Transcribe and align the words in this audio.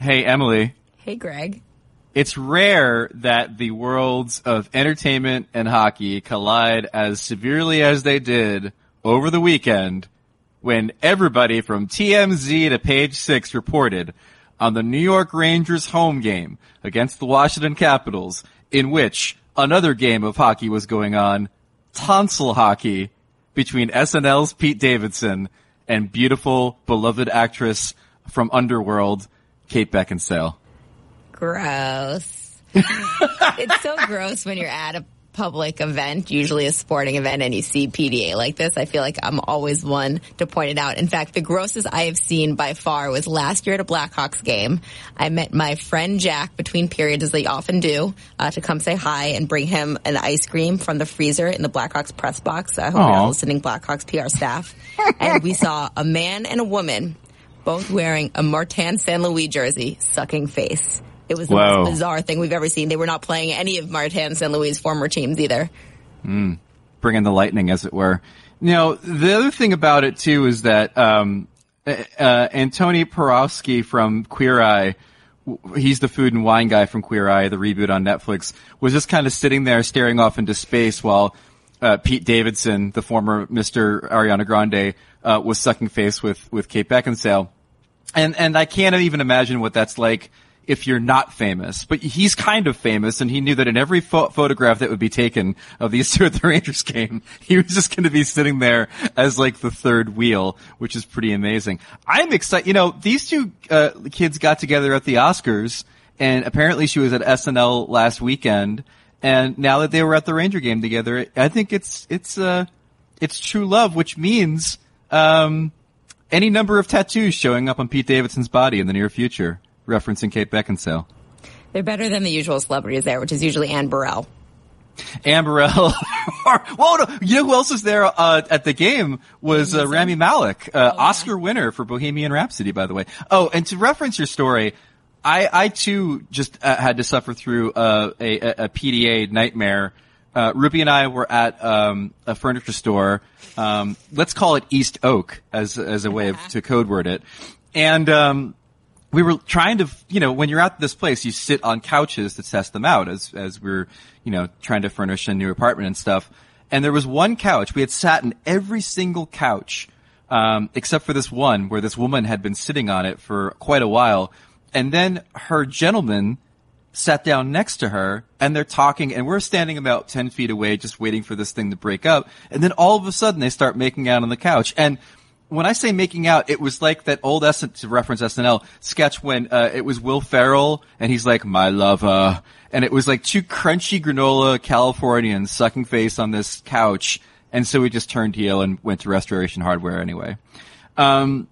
Hey, 0.00 0.24
Emily. 0.24 0.74
Hey, 0.98 1.16
Greg. 1.16 1.60
It's 2.14 2.38
rare 2.38 3.10
that 3.14 3.58
the 3.58 3.72
worlds 3.72 4.40
of 4.44 4.70
entertainment 4.72 5.48
and 5.52 5.66
hockey 5.66 6.20
collide 6.20 6.86
as 6.92 7.20
severely 7.20 7.82
as 7.82 8.04
they 8.04 8.20
did 8.20 8.72
over 9.02 9.28
the 9.28 9.40
weekend 9.40 10.06
when 10.60 10.92
everybody 11.02 11.62
from 11.62 11.88
TMZ 11.88 12.68
to 12.68 12.78
page 12.78 13.14
six 13.14 13.52
reported 13.54 14.14
on 14.60 14.74
the 14.74 14.84
New 14.84 14.98
York 14.98 15.34
Rangers 15.34 15.90
home 15.90 16.20
game 16.20 16.58
against 16.84 17.18
the 17.18 17.26
Washington 17.26 17.74
Capitals 17.74 18.44
in 18.70 18.92
which 18.92 19.36
another 19.56 19.94
game 19.94 20.22
of 20.22 20.36
hockey 20.36 20.68
was 20.68 20.86
going 20.86 21.16
on, 21.16 21.48
tonsil 21.92 22.54
hockey 22.54 23.10
between 23.54 23.88
SNL's 23.90 24.52
Pete 24.52 24.78
Davidson 24.78 25.48
and 25.88 26.12
beautiful, 26.12 26.78
beloved 26.86 27.28
actress 27.28 27.94
from 28.28 28.48
Underworld, 28.52 29.26
Kate 29.68 29.90
Beckinsale. 29.90 30.56
Gross. 31.32 32.60
it's 32.74 33.80
so 33.82 33.96
gross 34.06 34.44
when 34.44 34.58
you're 34.58 34.66
at 34.66 34.94
a 34.94 35.04
public 35.38 35.80
event, 35.80 36.32
usually 36.32 36.66
a 36.66 36.72
sporting 36.72 37.14
event, 37.14 37.42
and 37.42 37.54
you 37.54 37.62
see 37.62 37.86
PDA 37.86 38.34
like 38.34 38.56
this. 38.56 38.76
I 38.76 38.86
feel 38.86 39.02
like 39.02 39.18
I'm 39.22 39.38
always 39.38 39.84
one 39.84 40.20
to 40.38 40.48
point 40.48 40.70
it 40.72 40.78
out. 40.78 40.98
In 40.98 41.06
fact, 41.06 41.32
the 41.32 41.40
grossest 41.40 41.86
I 41.90 42.06
have 42.06 42.16
seen 42.16 42.56
by 42.56 42.74
far 42.74 43.08
was 43.08 43.28
last 43.28 43.64
year 43.64 43.74
at 43.74 43.80
a 43.80 43.84
Blackhawks 43.84 44.42
game. 44.42 44.80
I 45.16 45.28
met 45.28 45.54
my 45.54 45.76
friend 45.76 46.18
Jack 46.18 46.56
between 46.56 46.88
periods, 46.88 47.22
as 47.22 47.30
they 47.30 47.46
often 47.46 47.78
do, 47.78 48.14
uh, 48.36 48.50
to 48.50 48.60
come 48.60 48.80
say 48.80 48.96
hi 48.96 49.28
and 49.28 49.48
bring 49.48 49.68
him 49.68 49.96
an 50.04 50.16
ice 50.16 50.46
cream 50.46 50.76
from 50.76 50.98
the 50.98 51.06
freezer 51.06 51.46
in 51.46 51.62
the 51.62 51.70
Blackhawks 51.70 52.14
press 52.14 52.40
box. 52.40 52.76
I 52.76 52.90
hope 52.90 53.00
Aw. 53.00 53.06
you're 53.06 53.16
all 53.16 53.28
listening, 53.28 53.60
Blackhawks 53.60 54.08
PR 54.08 54.28
staff. 54.28 54.74
and 55.20 55.40
we 55.44 55.54
saw 55.54 55.88
a 55.96 56.04
man 56.04 56.46
and 56.46 56.60
a 56.60 56.64
woman 56.64 57.14
both 57.68 57.90
wearing 57.90 58.30
a 58.34 58.42
Martin 58.42 58.96
St. 58.96 59.20
Louis 59.20 59.46
jersey, 59.46 59.98
sucking 60.00 60.46
face. 60.46 61.02
It 61.28 61.36
was 61.36 61.48
the 61.48 61.56
Whoa. 61.56 61.76
most 61.80 61.90
bizarre 61.90 62.22
thing 62.22 62.38
we've 62.38 62.54
ever 62.54 62.70
seen. 62.70 62.88
They 62.88 62.96
were 62.96 63.04
not 63.04 63.20
playing 63.20 63.52
any 63.52 63.76
of 63.76 63.90
Martin 63.90 64.36
St. 64.36 64.50
Louis' 64.50 64.78
former 64.78 65.06
teams 65.06 65.38
either. 65.38 65.68
bringing 67.02 67.24
the 67.24 67.30
lightning, 67.30 67.68
as 67.68 67.84
it 67.84 67.92
were. 67.92 68.22
You 68.62 68.72
know, 68.72 68.94
the 68.94 69.34
other 69.36 69.50
thing 69.50 69.74
about 69.74 70.04
it 70.04 70.16
too 70.16 70.46
is 70.46 70.62
that 70.62 70.96
um, 70.96 71.46
uh, 71.86 71.90
uh, 72.18 72.48
Antoni 72.48 73.04
Porowski 73.04 73.84
from 73.84 74.24
Queer 74.24 74.62
Eye, 74.62 74.94
he's 75.76 76.00
the 76.00 76.08
food 76.08 76.32
and 76.32 76.44
wine 76.44 76.68
guy 76.68 76.86
from 76.86 77.02
Queer 77.02 77.28
Eye, 77.28 77.50
the 77.50 77.56
reboot 77.56 77.90
on 77.90 78.02
Netflix, 78.02 78.54
was 78.80 78.94
just 78.94 79.10
kind 79.10 79.26
of 79.26 79.32
sitting 79.34 79.64
there 79.64 79.82
staring 79.82 80.20
off 80.20 80.38
into 80.38 80.54
space 80.54 81.04
while 81.04 81.36
uh, 81.82 81.98
Pete 81.98 82.24
Davidson, 82.24 82.92
the 82.92 83.02
former 83.02 83.46
Mr. 83.48 84.08
Ariana 84.10 84.46
Grande, 84.46 84.94
uh, 85.22 85.38
was 85.44 85.58
sucking 85.58 85.88
face 85.88 86.22
with 86.22 86.50
with 86.50 86.70
Kate 86.70 86.88
Beckinsale 86.88 87.50
and 88.14 88.36
and 88.36 88.56
I 88.56 88.64
can't 88.64 88.94
even 88.96 89.20
imagine 89.20 89.60
what 89.60 89.72
that's 89.72 89.98
like 89.98 90.30
if 90.68 90.86
you're 90.86 91.00
not 91.00 91.32
famous. 91.32 91.84
But 91.84 92.00
he's 92.00 92.34
kind 92.36 92.68
of 92.68 92.76
famous, 92.76 93.20
and 93.20 93.30
he 93.30 93.40
knew 93.40 93.56
that 93.56 93.66
in 93.66 93.76
every 93.76 94.00
pho- 94.00 94.28
photograph 94.28 94.80
that 94.80 94.90
would 94.90 94.98
be 94.98 95.08
taken 95.08 95.56
of 95.80 95.90
these 95.90 96.10
two 96.14 96.26
at 96.26 96.34
the 96.34 96.46
Rangers 96.46 96.82
game, 96.82 97.22
he 97.40 97.56
was 97.56 97.66
just 97.66 97.96
going 97.96 98.04
to 98.04 98.10
be 98.10 98.22
sitting 98.22 98.60
there 98.60 98.88
as 99.16 99.38
like 99.38 99.58
the 99.58 99.70
third 99.70 100.16
wheel, 100.16 100.56
which 100.76 100.94
is 100.94 101.04
pretty 101.04 101.32
amazing. 101.32 101.80
I'm 102.06 102.32
excited. 102.32 102.66
You 102.68 102.74
know, 102.74 102.94
these 103.00 103.28
two 103.28 103.50
uh, 103.70 103.90
kids 104.12 104.38
got 104.38 104.60
together 104.60 104.94
at 104.94 105.04
the 105.04 105.14
Oscars, 105.14 105.84
and 106.20 106.44
apparently 106.44 106.86
she 106.86 107.00
was 107.00 107.12
at 107.12 107.22
SNL 107.22 107.88
last 107.88 108.20
weekend. 108.20 108.84
And 109.20 109.58
now 109.58 109.80
that 109.80 109.90
they 109.90 110.02
were 110.04 110.14
at 110.14 110.26
the 110.26 110.34
Ranger 110.34 110.60
game 110.60 110.80
together, 110.80 111.26
I 111.34 111.48
think 111.48 111.72
it's 111.72 112.06
it's 112.08 112.38
uh 112.38 112.66
it's 113.20 113.40
true 113.40 113.66
love, 113.66 113.96
which 113.96 114.16
means 114.16 114.78
um 115.10 115.72
any 116.30 116.50
number 116.50 116.78
of 116.78 116.86
tattoos 116.86 117.34
showing 117.34 117.68
up 117.68 117.78
on 117.78 117.88
Pete 117.88 118.06
Davidson's 118.06 118.48
body 118.48 118.80
in 118.80 118.86
the 118.86 118.92
near 118.92 119.08
future, 119.08 119.60
referencing 119.86 120.30
Kate 120.30 120.50
Beckinsale. 120.50 121.06
They're 121.72 121.82
better 121.82 122.08
than 122.08 122.22
the 122.22 122.30
usual 122.30 122.60
celebrities 122.60 123.04
there, 123.04 123.20
which 123.20 123.32
is 123.32 123.42
usually 123.42 123.68
Anne 123.68 123.88
Burrell. 123.88 124.26
Anne 125.24 125.44
Burrell. 125.44 125.90
whoa, 125.92 126.96
no, 126.96 127.18
you 127.20 127.36
know 127.36 127.44
who 127.44 127.52
else 127.52 127.70
was 127.70 127.82
there 127.82 128.04
uh, 128.04 128.42
at 128.50 128.64
the 128.64 128.72
game 128.72 129.20
was 129.40 129.74
uh, 129.74 129.86
Rami 129.86 130.14
Malek, 130.14 130.70
uh, 130.74 130.94
Oscar 130.96 131.38
winner 131.38 131.70
for 131.70 131.84
Bohemian 131.84 132.32
Rhapsody, 132.32 132.72
by 132.72 132.86
the 132.86 132.94
way. 132.94 133.04
Oh, 133.30 133.50
and 133.52 133.66
to 133.66 133.76
reference 133.76 134.18
your 134.18 134.26
story, 134.26 134.74
I, 135.24 135.48
I 135.52 135.68
too 135.68 136.26
just 136.30 136.58
uh, 136.62 136.76
had 136.76 136.96
to 136.96 137.04
suffer 137.04 137.34
through 137.34 137.72
uh, 137.72 138.12
a, 138.20 138.40
a, 138.40 138.50
a 138.64 138.68
PDA 138.68 139.30
nightmare. 139.30 139.92
Uh, 140.34 140.52
Ruby 140.54 140.80
and 140.80 140.90
I 140.90 141.08
were 141.08 141.30
at 141.30 141.64
um, 141.64 142.14
a 142.26 142.34
furniture 142.34 142.72
store. 142.72 143.22
Um, 143.56 143.96
let's 144.12 144.34
call 144.34 144.56
it 144.56 144.64
East 144.70 144.98
Oak 145.02 145.42
as 145.52 145.78
as 145.78 146.04
a 146.04 146.10
way 146.10 146.28
of 146.28 146.38
to 146.48 146.62
code 146.62 146.88
word 146.88 147.06
it, 147.06 147.22
and 147.74 148.08
um, 148.08 148.54
we 149.10 149.22
were 149.22 149.38
trying 149.38 149.78
to, 149.78 149.88
you 150.08 150.20
know, 150.20 150.32
when 150.32 150.48
you're 150.48 150.60
at 150.60 150.78
this 150.80 150.94
place, 150.94 151.24
you 151.24 151.32
sit 151.32 151.64
on 151.64 151.80
couches 151.80 152.34
to 152.34 152.42
test 152.42 152.72
them 152.72 152.84
out 152.84 153.08
as, 153.08 153.32
as 153.34 153.60
we're, 153.60 153.88
you 154.22 154.30
know, 154.30 154.48
trying 154.60 154.82
to 154.82 154.90
furnish 154.90 155.28
a 155.28 155.34
new 155.34 155.50
apartment 155.50 155.86
and 155.86 155.96
stuff. 155.96 156.30
And 156.70 156.84
there 156.84 156.92
was 156.92 157.06
one 157.06 157.36
couch. 157.36 157.74
We 157.74 157.80
had 157.80 157.90
sat 157.90 158.22
in 158.22 158.34
every 158.44 158.82
single 158.82 159.26
couch, 159.26 159.88
um, 160.28 160.68
except 160.74 161.06
for 161.06 161.14
this 161.14 161.32
one 161.32 161.70
where 161.70 161.80
this 161.80 161.96
woman 161.96 162.24
had 162.24 162.42
been 162.42 162.54
sitting 162.54 162.90
on 162.90 163.06
it 163.06 163.18
for 163.18 163.52
quite 163.58 163.80
a 163.80 163.88
while. 163.88 164.30
And 164.74 164.92
then 164.92 165.22
her 165.34 165.64
gentleman 165.64 166.36
sat 166.92 167.22
down 167.24 167.52
next 167.52 167.78
to 167.78 167.88
her 167.90 168.24
and 168.40 168.56
they're 168.56 168.64
talking 168.64 169.14
and 169.14 169.26
we're 169.26 169.40
standing 169.40 169.78
about 169.78 170.08
10 170.08 170.30
feet 170.30 170.50
away 170.50 170.76
just 170.76 170.98
waiting 170.98 171.22
for 171.22 171.34
this 171.34 171.52
thing 171.52 171.70
to 171.70 171.76
break 171.76 172.06
up. 172.06 172.28
And 172.50 172.62
then 172.62 172.72
all 172.72 172.96
of 172.96 173.06
a 173.06 173.12
sudden 173.12 173.40
they 173.40 173.50
start 173.50 173.76
making 173.76 174.08
out 174.08 174.22
on 174.22 174.28
the 174.28 174.36
couch. 174.36 174.74
And 174.76 174.98
when 175.48 175.66
I 175.66 175.72
say 175.72 175.92
making 175.92 176.26
out, 176.26 176.50
it 176.50 176.60
was 176.60 176.82
like 176.82 177.04
that 177.04 177.20
old 177.22 177.44
S 177.44 177.60
to 177.60 177.88
reference 177.88 178.20
SNL 178.20 178.64
sketch 178.80 179.22
when 179.22 179.48
uh, 179.50 179.70
it 179.72 179.84
was 179.84 180.00
Will 180.00 180.20
Ferrell 180.20 180.82
and 181.00 181.10
he's 181.10 181.24
like 181.24 181.44
my 181.44 181.70
lover, 181.70 182.42
and 182.70 182.84
it 182.84 182.92
was 182.92 183.08
like 183.08 183.22
two 183.22 183.42
crunchy 183.42 184.02
granola 184.02 184.60
Californians 184.60 185.50
sucking 185.50 185.86
face 185.86 186.18
on 186.18 186.30
this 186.30 186.62
couch, 186.64 187.20
and 187.52 187.66
so 187.66 187.80
we 187.80 187.88
just 187.88 188.10
turned 188.10 188.36
heel 188.36 188.60
and 188.60 188.78
went 188.82 189.00
to 189.00 189.08
Restoration 189.08 189.62
Hardware 189.62 190.00
anyway. 190.00 190.36
Um, 190.96 191.48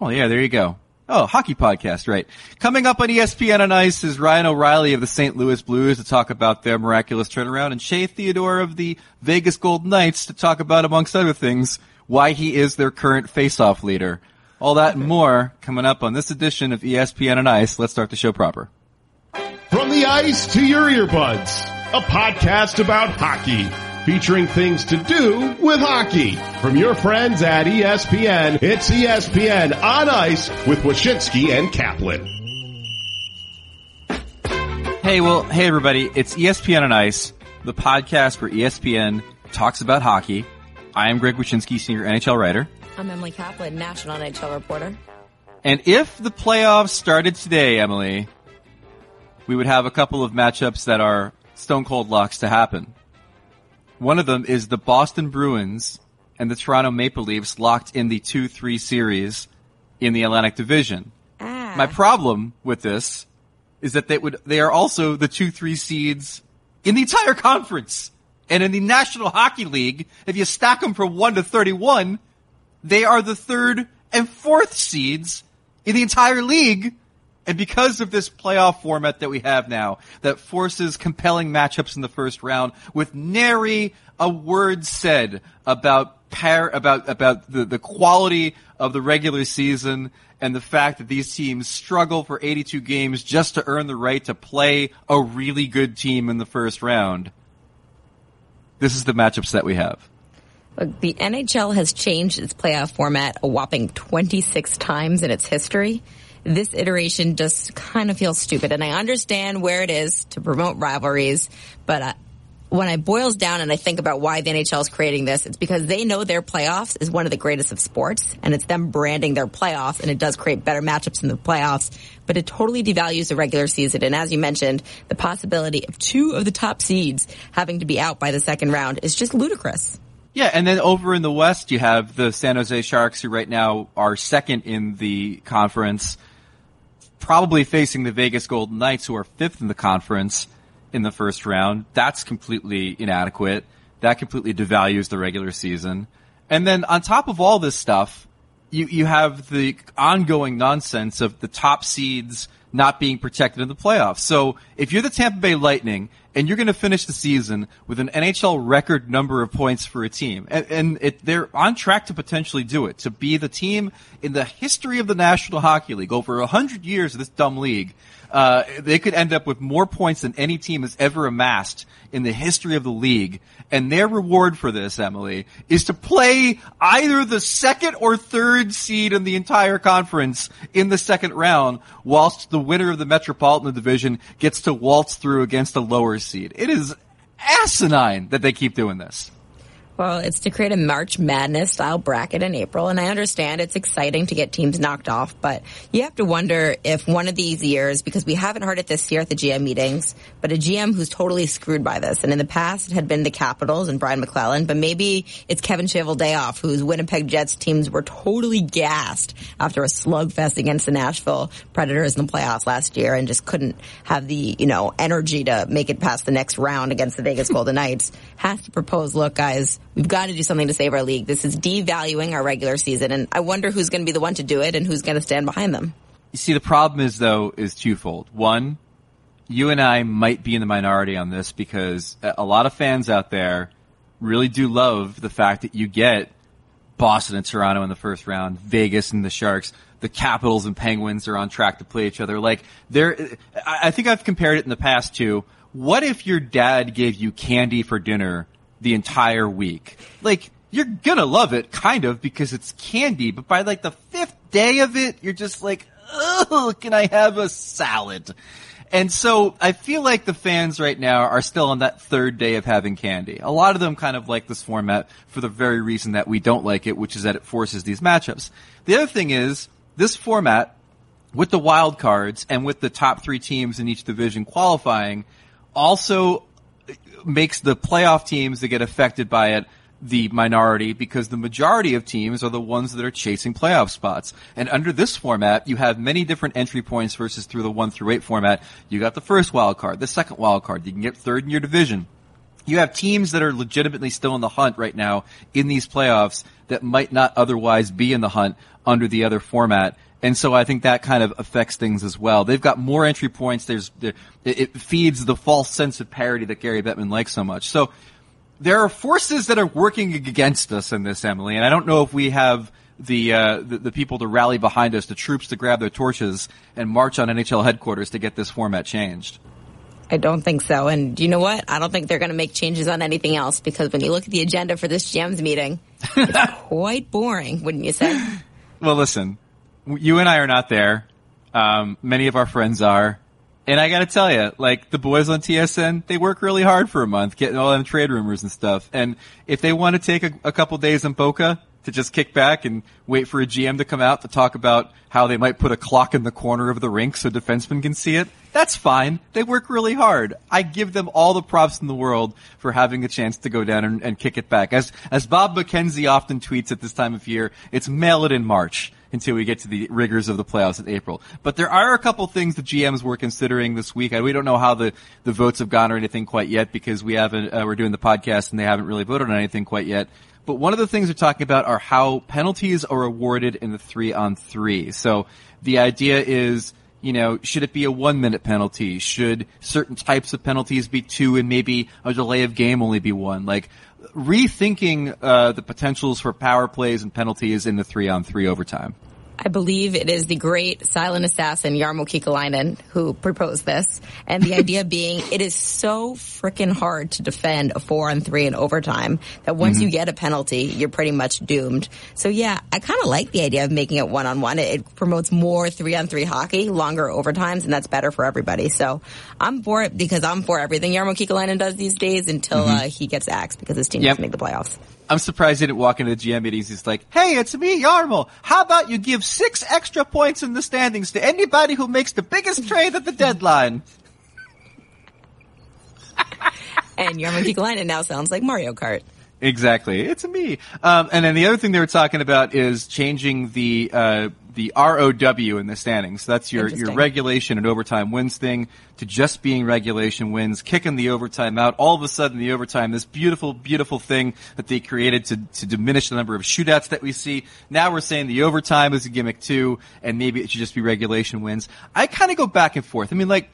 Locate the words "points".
159.50-159.86, 169.86-170.20, 286.82-287.14, 303.28-303.66, 420.04-420.42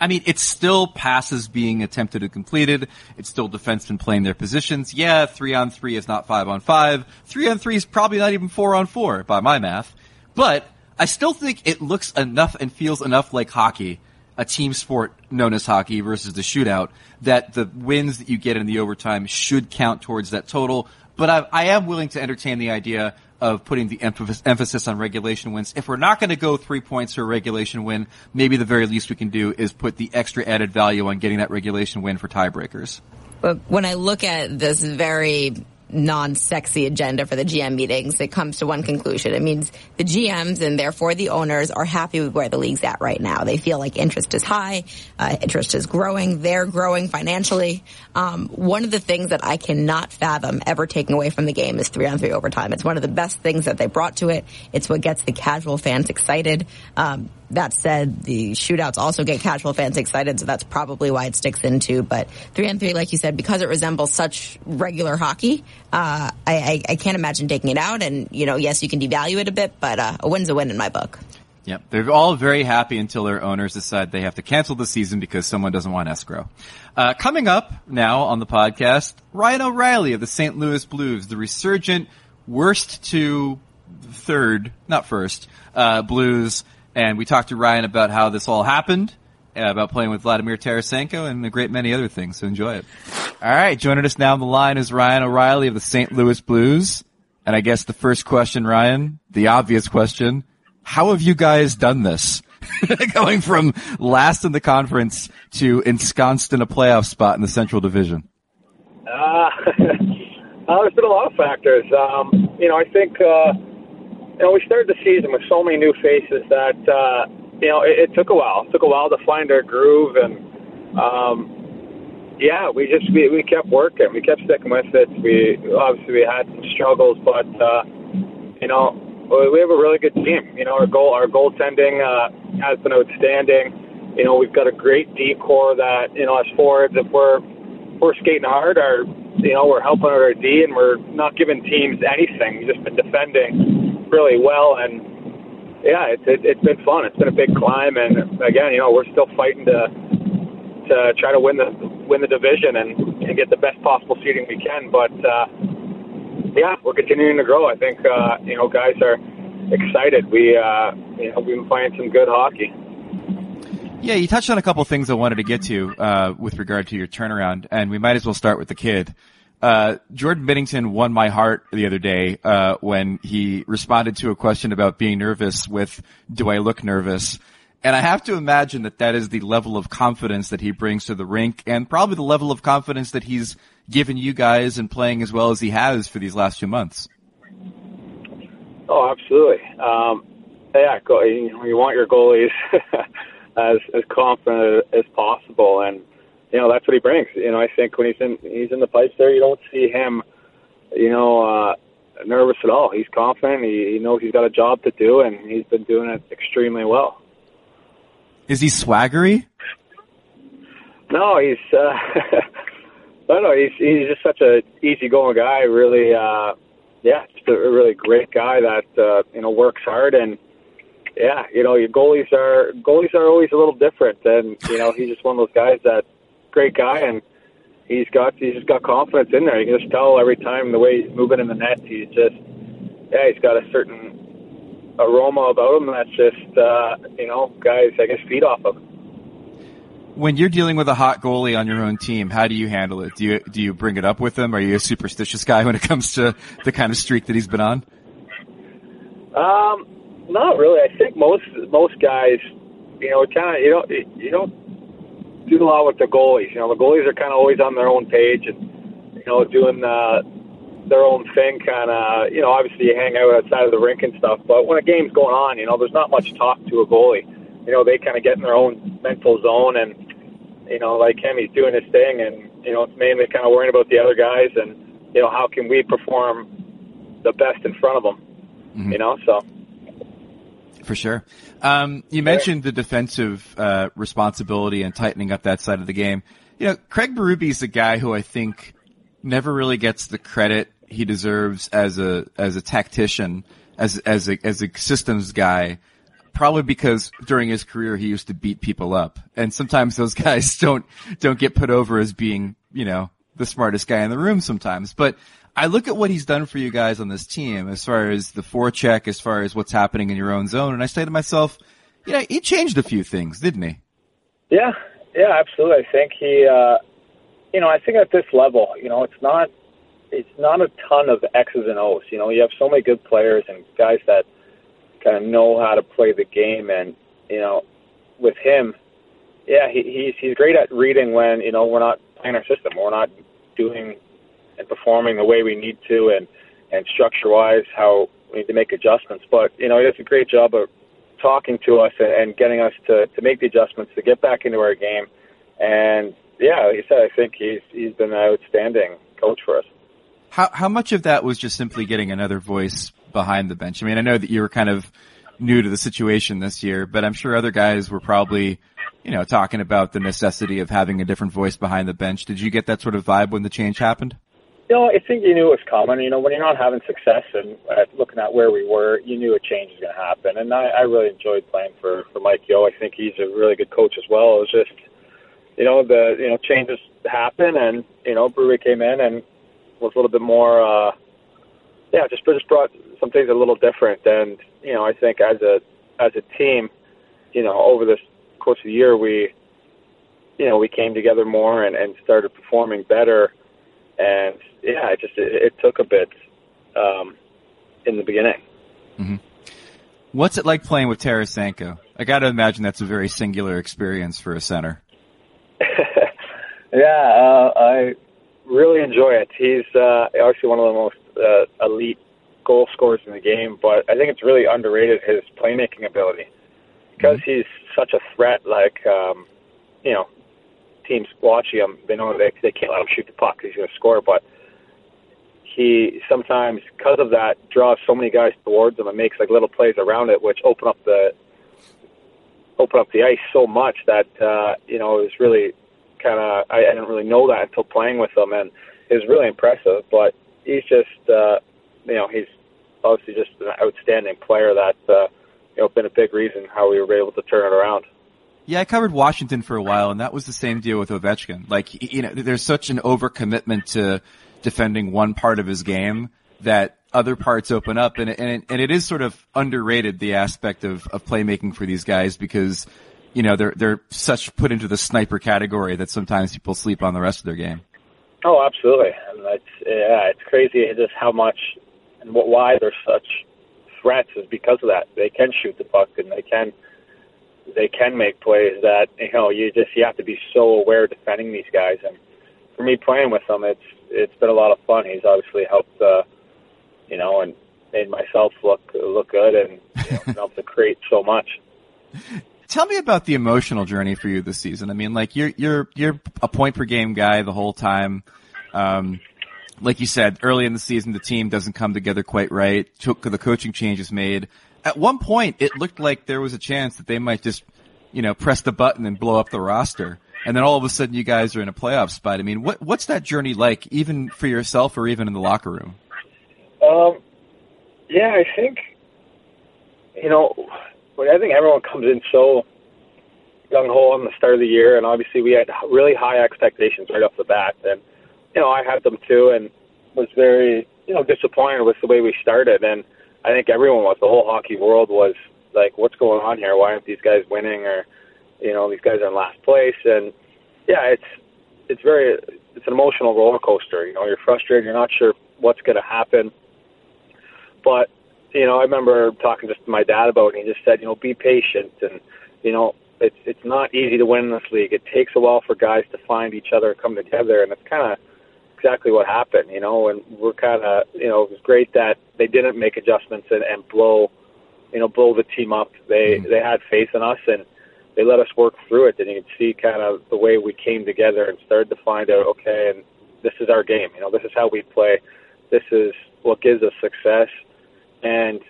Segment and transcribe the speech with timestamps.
[0.00, 2.88] I mean, it's still passes being attempted and completed.
[3.16, 4.94] It's still defensemen playing their positions.
[4.94, 7.04] Yeah, three on three is not five on five.
[7.26, 9.94] Three on three is probably not even four on four by my math.
[10.34, 10.66] But
[10.98, 14.00] I still think it looks enough and feels enough like hockey,
[14.36, 16.90] a team sport known as hockey versus the shootout,
[17.22, 20.88] that the wins that you get in the overtime should count towards that total.
[21.16, 25.52] But I, I am willing to entertain the idea of putting the emphasis on regulation
[25.52, 25.74] wins.
[25.76, 28.86] If we're not going to go three points for a regulation win, maybe the very
[28.86, 32.16] least we can do is put the extra added value on getting that regulation win
[32.16, 33.00] for tiebreakers.
[33.40, 35.54] But when I look at this very
[35.90, 38.20] non-sexy agenda for the GM meetings.
[38.20, 39.34] It comes to one conclusion.
[39.34, 43.00] It means the GMs and therefore the owners are happy with where the league's at
[43.00, 43.44] right now.
[43.44, 44.84] They feel like interest is high,
[45.18, 47.84] uh, interest is growing, they're growing financially.
[48.14, 51.78] Um, one of the things that I cannot fathom ever taking away from the game
[51.78, 52.72] is three on three overtime.
[52.72, 54.44] It's one of the best things that they brought to it.
[54.72, 56.66] It's what gets the casual fans excited.
[56.96, 61.36] Um, that said, the shootouts also get casual fans excited, so that's probably why it
[61.36, 62.02] sticks into.
[62.02, 66.54] But three on three, like you said, because it resembles such regular hockey, uh, I,
[66.54, 68.02] I, I, can't imagine taking it out.
[68.02, 70.54] And you know, yes, you can devalue it a bit, but uh, a win's a
[70.54, 71.18] win in my book.
[71.66, 75.18] Yep, they're all very happy until their owners decide they have to cancel the season
[75.18, 76.48] because someone doesn't want escrow.
[76.94, 80.58] Uh, coming up now on the podcast, Ryan O'Reilly of the St.
[80.58, 82.08] Louis Blues, the resurgent
[82.46, 83.58] worst to
[84.02, 89.14] third, not first, uh, Blues and we talked to Ryan about how this all happened,
[89.56, 92.36] uh, about playing with Vladimir Tarasenko, and a great many other things.
[92.38, 92.84] So enjoy it.
[93.42, 96.12] All right, joining us now on the line is Ryan O'Reilly of the St.
[96.12, 97.04] Louis Blues.
[97.46, 100.44] And I guess the first question, Ryan, the obvious question,
[100.82, 102.42] how have you guys done this?
[103.12, 107.80] Going from last in the conference to ensconced in a playoff spot in the Central
[107.80, 108.26] Division.
[109.06, 109.50] Uh, uh
[110.80, 111.84] there's been a lot of factors.
[111.92, 113.52] Um, you know, I think, uh,
[114.38, 117.30] you know, we started the season with so many new faces that uh,
[117.62, 118.66] you know it, it took a while.
[118.66, 120.42] It took a while to find our groove, and
[120.98, 124.10] um, yeah, we just we, we kept working.
[124.12, 125.06] We kept sticking with it.
[125.22, 127.86] We obviously we had some struggles, but uh,
[128.58, 128.98] you know
[129.30, 130.50] we have a really good team.
[130.58, 133.70] You know our goal our goaltending uh, has been outstanding.
[134.18, 137.38] You know we've got a great D core that you know as forwards if we're
[138.02, 139.06] we're skating hard, our
[139.38, 142.58] you know we're helping our D and we're not giving teams anything.
[142.58, 143.73] We've just been defending
[144.14, 145.02] really well, and
[145.82, 147.04] yeah, it's it, it's been fun.
[147.04, 149.90] It's been a big climb, and again, you know, we're still fighting to
[150.86, 151.74] to try to win the
[152.06, 152.94] win the division and,
[153.26, 154.90] and get the best possible seeding we can.
[154.94, 155.46] But uh,
[156.54, 157.66] yeah, we're continuing to grow.
[157.66, 159.18] I think uh, you know, guys are
[159.74, 160.30] excited.
[160.30, 162.72] We uh, you know we've been playing some good hockey.
[164.00, 166.88] Yeah, you touched on a couple things I wanted to get to uh, with regard
[166.88, 169.14] to your turnaround, and we might as well start with the kid.
[169.64, 174.36] Uh, Jordan Binnington won my heart the other day uh, when he responded to a
[174.36, 177.38] question about being nervous with "Do I look nervous?"
[177.82, 181.06] And I have to imagine that that is the level of confidence that he brings
[181.06, 183.56] to the rink, and probably the level of confidence that he's
[183.88, 187.08] given you guys and playing as well as he has for these last few months.
[188.86, 189.64] Oh, absolutely.
[189.78, 190.26] Um,
[190.74, 192.50] yeah, you, you want your goalies
[193.56, 196.02] as as confident as possible, and
[196.52, 197.28] you know that's what he brings.
[197.34, 199.88] You know, I think when he's in he's in the pipes there, you don't see
[199.88, 200.22] him,
[200.94, 201.74] you know, uh,
[202.26, 202.90] nervous at all.
[202.90, 203.64] He's confident.
[203.64, 206.84] He, he knows he's got a job to do, and he's been doing it extremely
[206.84, 207.20] well.
[208.48, 209.46] Is he swaggery?
[211.10, 211.56] No, he's.
[211.72, 212.40] Uh, I
[213.28, 213.56] don't know.
[213.56, 215.60] He's he's just such a easygoing guy.
[215.60, 216.54] Really, uh,
[217.02, 220.38] yeah, just a, a really great guy that uh, you know works hard and
[221.16, 224.92] yeah, you know, your goalies are goalies are always a little different, and you know,
[224.92, 226.04] he's just one of those guys that
[226.54, 227.20] great guy, and
[227.86, 229.60] he's got he's just got confidence in there.
[229.60, 231.80] You can just tell every time the way he's moving in the net.
[231.84, 232.36] He's just
[233.12, 238.06] yeah, he's got a certain aroma about him that's just uh, you know guys I
[238.06, 238.76] guess feed off of.
[240.14, 243.02] When you're dealing with a hot goalie on your own team, how do you handle
[243.02, 243.16] it?
[243.16, 244.54] Do you do you bring it up with him?
[244.54, 247.48] Are you a superstitious guy when it comes to the kind of streak that he's
[247.48, 247.84] been on?
[249.34, 249.86] Um,
[250.28, 250.80] not really.
[250.80, 252.38] I think most most guys,
[253.00, 254.63] you know, kind of you don't you don't
[255.48, 256.50] do a lot with the goalies.
[256.50, 259.44] You know, the goalies are kind of always on their own page and you know
[259.44, 260.22] doing uh,
[260.88, 261.60] their own thing.
[261.60, 264.40] Kind of you know, obviously you hang out outside of the rink and stuff.
[264.46, 267.26] But when a game's going on, you know, there's not much talk to a goalie.
[267.66, 269.94] You know, they kind of get in their own mental zone and
[270.68, 273.52] you know, like him, he's doing his thing, and you know, it's mainly kind of
[273.52, 274.76] worrying about the other guys and
[275.14, 276.48] you know how can we perform
[277.22, 278.22] the best in front of them.
[278.76, 278.92] Mm-hmm.
[278.92, 279.44] You know, so
[280.84, 281.24] for sure.
[281.62, 286.22] Um, you mentioned the defensive uh, responsibility and tightening up that side of the game.
[286.58, 288.74] You know, Craig Berube is a guy who I think
[289.22, 293.44] never really gets the credit he deserves as a as a tactician,
[293.78, 295.78] as as a as a systems guy.
[296.32, 300.56] Probably because during his career he used to beat people up, and sometimes those guys
[300.58, 300.84] don't
[301.20, 304.94] don't get put over as being you know the smartest guy in the room sometimes.
[304.94, 305.16] But
[305.56, 308.32] I look at what he's done for you guys on this team as far as
[308.32, 310.74] the forecheck, as far as what's happening in your own zone.
[310.74, 311.58] And I say to myself,
[312.06, 313.78] you know, he changed a few things, didn't he?
[314.50, 314.72] Yeah,
[315.14, 315.84] yeah, absolutely.
[315.86, 316.78] I think he, uh,
[317.52, 319.48] you know, I think at this level, you know, it's not,
[320.10, 322.02] it's not a ton of X's and O's.
[322.10, 324.24] You know, you have so many good players and guys that
[325.02, 326.68] kind of know how to play the game.
[326.68, 326.96] And,
[327.30, 327.62] you know,
[328.18, 328.74] with him,
[329.46, 332.72] yeah, he, he's, he's great at reading when, you know, we're not playing our system.
[332.76, 333.10] We're not
[333.56, 333.96] doing
[334.58, 336.26] and performing the way we need to, and
[336.72, 339.24] and structure wise how we need to make adjustments.
[339.30, 340.68] But you know, he does a great job of
[341.20, 344.44] talking to us and, and getting us to to make the adjustments to get back
[344.44, 345.06] into our game.
[345.60, 349.64] And yeah, like you said, I think he's he's been an outstanding coach for us.
[350.30, 353.82] How how much of that was just simply getting another voice behind the bench?
[353.82, 354.90] I mean, I know that you were kind of
[355.38, 358.60] new to the situation this year, but I'm sure other guys were probably,
[359.02, 362.24] you know, talking about the necessity of having a different voice behind the bench.
[362.24, 364.16] Did you get that sort of vibe when the change happened?
[364.70, 366.00] Know, I think you knew it was coming.
[366.00, 369.18] You know, when you're not having success and uh, looking at where we were, you
[369.18, 370.38] knew a change was going to happen.
[370.38, 372.64] And I, I really enjoyed playing for for Mike Yeo.
[372.64, 374.36] I think he's a really good coach as well.
[374.36, 374.72] It was just,
[375.58, 379.22] you know, the you know changes happen, and you know, Berube came in and
[379.80, 380.92] was a little bit more, uh,
[381.92, 384.00] yeah, just just brought some things a little different.
[384.06, 385.60] And you know, I think as a
[386.00, 386.70] as a team,
[387.34, 388.00] you know, over this
[388.38, 389.28] course of the year, we,
[390.38, 393.32] you know, we came together more and, and started performing better
[393.98, 396.08] and yeah, it just it, it took a bit
[396.76, 397.16] um,
[397.86, 398.40] in the beginning.
[398.98, 399.16] Mm-hmm.
[400.12, 401.78] What's it like playing with Tarasenko?
[401.96, 404.80] I got to imagine that's a very singular experience for a center.
[406.72, 407.94] yeah, uh, I
[408.46, 409.28] really enjoy it.
[409.36, 411.98] He's uh, obviously one of the most uh, elite
[412.44, 416.26] goal scorers in the game, but I think it's really underrated his playmaking ability
[416.96, 417.30] because mm-hmm.
[417.30, 418.46] he's such a threat.
[418.46, 419.26] Like, um,
[419.82, 420.08] you know,
[420.84, 423.68] teams watching him, they know they they can't let him shoot the puck he's going
[423.68, 424.00] to score.
[424.00, 424.22] But
[425.42, 429.48] he sometimes, because of that, draws so many guys towards him and makes like little
[429.48, 431.12] plays around it, which open up the
[432.58, 435.52] open up the ice so much that uh, you know it was really
[436.02, 438.50] kind of I, I didn't really know that until playing with him, and
[438.90, 439.84] it was really impressive.
[439.90, 441.38] But he's just uh,
[441.84, 442.28] you know he's
[442.82, 445.08] obviously just an outstanding player that uh,
[445.56, 447.84] you know been a big reason how we were able to turn it around.
[448.46, 451.48] Yeah, I covered Washington for a while, and that was the same deal with Ovechkin.
[451.48, 454.02] Like, you know, there's such an overcommitment to
[454.42, 458.60] defending one part of his game that other parts open up, and and it, and
[458.60, 462.66] it is sort of underrated the aspect of of playmaking for these guys because
[463.14, 466.94] you know they're they're such put into the sniper category that sometimes people sleep on
[466.94, 467.62] the rest of their game.
[468.24, 471.38] Oh, absolutely, and it's yeah, it's crazy just how much
[472.00, 473.06] and what, why they're such
[473.82, 474.86] threats is because of that.
[474.94, 476.52] They can shoot the puck and they can
[477.54, 480.86] they can make plays that you know you just you have to be so aware
[480.86, 481.78] defending these guys.
[481.86, 481.96] And
[482.56, 484.84] for me, playing with them, it's it's been a lot of fun.
[484.86, 486.02] He's obviously helped, uh,
[486.88, 487.34] you know, and
[487.72, 491.28] made myself look look good and you know, helped to create so much.
[492.48, 494.70] Tell me about the emotional journey for you this season.
[494.70, 498.04] I mean, like you're you're you're a point per game guy the whole time.
[498.52, 499.00] Um,
[499.60, 502.66] like you said, early in the season, the team doesn't come together quite right.
[502.78, 504.28] Took the coaching changes made
[504.64, 507.44] at one point it looked like there was a chance that they might just,
[507.92, 509.98] you know, press the button and blow up the roster.
[510.26, 512.18] And then all of a sudden you guys are in a playoff spot.
[512.18, 515.50] I mean, what, what's that journey like even for yourself or even in the locker
[515.50, 515.74] room?
[516.62, 516.98] Um,
[517.90, 518.58] yeah, I think,
[519.94, 520.32] you know,
[520.98, 522.46] I think everyone comes in so
[523.50, 526.88] gung ho on the start of the year, and obviously we had really high expectations
[526.90, 527.80] right off the bat, and
[528.34, 529.50] you know I had them too, and
[529.94, 532.84] was very you know disappointed with the way we started, and
[533.24, 533.96] I think everyone was.
[534.00, 535.14] The whole hockey world was
[535.54, 536.56] like, "What's going on here?
[536.56, 537.86] Why aren't these guys winning?" Or,
[538.40, 539.76] you know, these guys are in last place.
[539.84, 540.12] And
[540.68, 541.10] yeah, it's
[541.68, 542.18] it's very
[542.54, 543.86] it's an emotional roller coaster.
[543.86, 544.64] You know, you're frustrated.
[544.64, 546.30] You're not sure what's going to happen.
[547.64, 547.88] But
[548.32, 550.38] you know, I remember talking just to my dad about it.
[550.38, 552.00] And he just said, you know, be patient, and
[552.42, 554.72] you know, it's it's not easy to win in this league.
[554.72, 557.62] It takes a while for guys to find each other, and come together, and it's
[557.68, 557.98] kind of
[558.64, 559.50] exactly what happened.
[559.50, 562.76] You know, and we're kind of, you know, it was great that they didn't make
[562.76, 564.10] adjustments and, and blow,
[564.72, 565.72] you know, blow the team up.
[565.88, 566.30] They mm-hmm.
[566.30, 567.44] they had faith in us and
[567.96, 570.52] they let us work through it, and you could see kind of the way we
[570.52, 572.84] came together and started to find out, okay, and
[573.22, 573.88] this is our game.
[573.94, 574.98] You know, this is how we play.
[575.50, 577.28] This is what gives us success.
[578.02, 578.40] And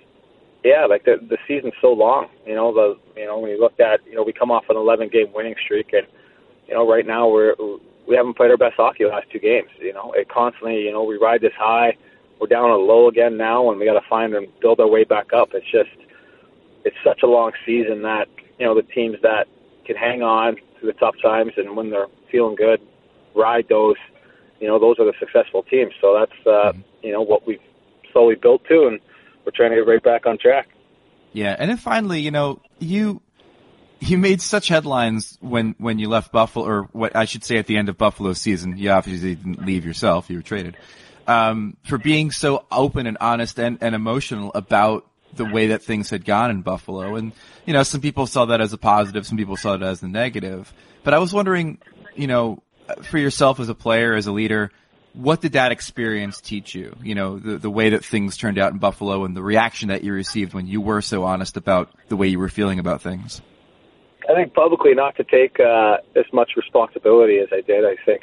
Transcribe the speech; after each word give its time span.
yeah, 0.64 0.87
like 0.87 1.05
the 1.05 1.16
the 1.29 1.38
season's 1.46 1.74
so 1.81 1.92
long. 1.92 2.29
You 2.46 2.55
know, 2.55 2.72
the 2.72 3.20
you 3.20 3.27
know 3.27 3.38
when 3.38 3.50
you 3.50 3.61
look 3.61 3.79
at 3.81 4.00
you 4.07 4.14
know 4.14 4.22
we 4.22 4.33
come 4.33 4.50
off 4.50 4.64
an 4.70 4.77
11 4.77 5.09
game 5.09 5.33
winning 5.35 5.57
streak, 5.62 5.92
and 5.92 6.07
you 6.66 6.74
know 6.74 6.88
right 6.88 7.07
now 7.07 7.29
we're 7.29 7.55
we 8.07 8.17
haven't 8.17 8.37
played 8.37 8.51
our 8.51 8.57
best 8.57 8.75
hockey 8.77 9.05
the 9.05 9.11
last 9.11 9.31
two 9.31 9.38
games. 9.38 9.69
You 9.81 9.93
know, 9.93 10.12
it 10.12 10.29
constantly 10.29 10.83
you 10.83 10.93
know 10.93 11.05
we 11.05 11.17
ride 11.17 11.40
this 11.40 11.53
high. 11.59 11.97
We're 12.40 12.49
down 12.49 12.71
a 12.71 12.77
low 12.77 13.09
again 13.09 13.37
now, 13.37 13.71
and 13.71 13.79
we 13.79 13.87
got 13.87 13.95
to 13.95 14.09
find 14.09 14.35
and 14.35 14.49
build 14.61 14.81
our 14.81 14.88
way 14.88 15.05
back 15.05 15.33
up. 15.33 15.51
It's 15.55 15.71
just 15.71 15.90
it's 16.85 16.97
such 17.05 17.23
a 17.23 17.27
long 17.27 17.53
season 17.64 18.03
that 18.03 18.29
you 18.59 18.67
know 18.67 18.75
the 18.75 18.83
teams 18.83 19.17
that 19.23 19.47
can 19.87 19.97
hang 19.97 20.23
on 20.23 20.57
through 20.79 20.93
the 20.93 20.99
tough 20.99 21.14
times 21.23 21.53
and 21.57 21.77
when 21.77 21.90
they're 21.90 22.09
feeling 22.31 22.57
good, 22.57 22.81
ride 23.35 23.67
those. 23.69 23.97
You 24.61 24.69
know, 24.69 24.79
those 24.79 24.99
are 24.99 25.05
the 25.05 25.14
successful 25.19 25.62
teams. 25.64 25.93
So 26.01 26.17
that's 26.19 26.47
uh, 26.47 26.73
mm-hmm. 26.73 26.81
you 27.03 27.12
know 27.12 27.23
what 27.23 27.47
we've 27.47 27.61
slowly 28.12 28.35
built 28.35 28.64
to, 28.69 28.87
and 28.87 29.01
we're 29.45 29.53
trying 29.55 29.71
to 29.71 29.77
get 29.77 29.87
right 29.87 30.03
back 30.03 30.27
on 30.27 30.38
track. 30.38 30.69
Yeah, 31.33 31.57
and 31.59 31.69
then 31.69 31.77
finally, 31.77 32.21
you 32.21 32.31
know, 32.31 32.61
you 32.79 33.21
you 34.09 34.19
made 34.19 34.40
such 34.43 34.69
headlines 34.69 35.38
when 35.40 35.75
when 35.79 35.99
you 35.99 36.09
left 36.09 36.33
Buffalo, 36.33 36.67
or 36.67 36.83
what 36.93 37.17
I 37.17 37.25
should 37.25 37.45
say 37.45 37.57
at 37.57 37.67
the 37.67 37.77
end 37.77 37.88
of 37.88 37.99
Buffalo 37.99 38.33
season. 38.33 38.77
You 38.79 38.90
obviously 38.90 39.35
didn't 39.35 39.64
leave 39.64 39.85
yourself; 39.85 40.31
you 40.31 40.37
were 40.37 40.43
traded 40.43 40.77
um, 41.27 41.77
for 41.85 41.99
being 41.99 42.31
so 42.31 42.64
open 42.71 43.07
and 43.07 43.17
honest 43.21 43.59
and, 43.59 43.79
and 43.81 43.95
emotional 43.95 44.51
about 44.55 45.07
the 45.35 45.45
way 45.45 45.69
that 45.69 45.83
things 45.83 46.11
had 46.11 46.25
gone 46.25 46.51
in 46.51 46.62
Buffalo. 46.62 47.17
And, 47.17 47.33
you 47.67 47.73
know, 47.73 47.83
some 47.83 48.01
people 48.01 48.27
saw 48.27 48.45
that 48.47 48.61
as 48.61 48.73
a 48.73 48.79
positive, 48.79 49.27
some 49.27 49.37
people 49.37 49.57
saw 49.57 49.75
it 49.75 49.83
as 49.83 50.03
a 50.03 50.09
negative. 50.09 50.73
But 51.03 51.14
I 51.14 51.19
was 51.19 51.33
wondering, 51.33 51.79
you 52.14 52.27
know, 52.27 52.62
for 53.03 53.19
yourself 53.19 53.59
as 53.59 53.69
a 53.69 53.75
player, 53.75 54.14
as 54.14 54.27
a 54.27 54.33
leader, 54.33 54.71
what 55.12 55.40
did 55.40 55.53
that 55.53 55.73
experience 55.73 56.40
teach 56.40 56.75
you? 56.75 56.97
You 57.03 57.14
know, 57.14 57.38
the, 57.38 57.59
the 57.59 57.71
way 57.71 57.90
that 57.90 58.05
things 58.05 58.37
turned 58.37 58.59
out 58.59 58.73
in 58.73 58.79
Buffalo 58.79 59.25
and 59.25 59.37
the 59.37 59.43
reaction 59.43 59.88
that 59.88 60.05
you 60.05 60.12
received 60.12 60.55
when 60.55 60.67
you 60.67 60.81
were 60.81 61.03
so 61.03 61.25
honest 61.25 61.57
about 61.57 61.90
the 62.09 62.17
way 62.17 62.29
you 62.29 62.38
were 62.38 62.49
feeling 62.49 62.79
about 62.79 63.03
things. 63.03 63.40
I 64.29 64.35
think 64.35 64.55
publicly 64.55 64.95
not 64.95 65.17
to 65.17 65.25
take 65.25 65.61
uh, 65.61 65.99
as 66.17 66.25
much 66.33 66.53
responsibility 66.57 67.39
as 67.39 67.49
I 67.53 67.61
did. 67.61 67.85
I 67.85 67.97
think 68.05 68.23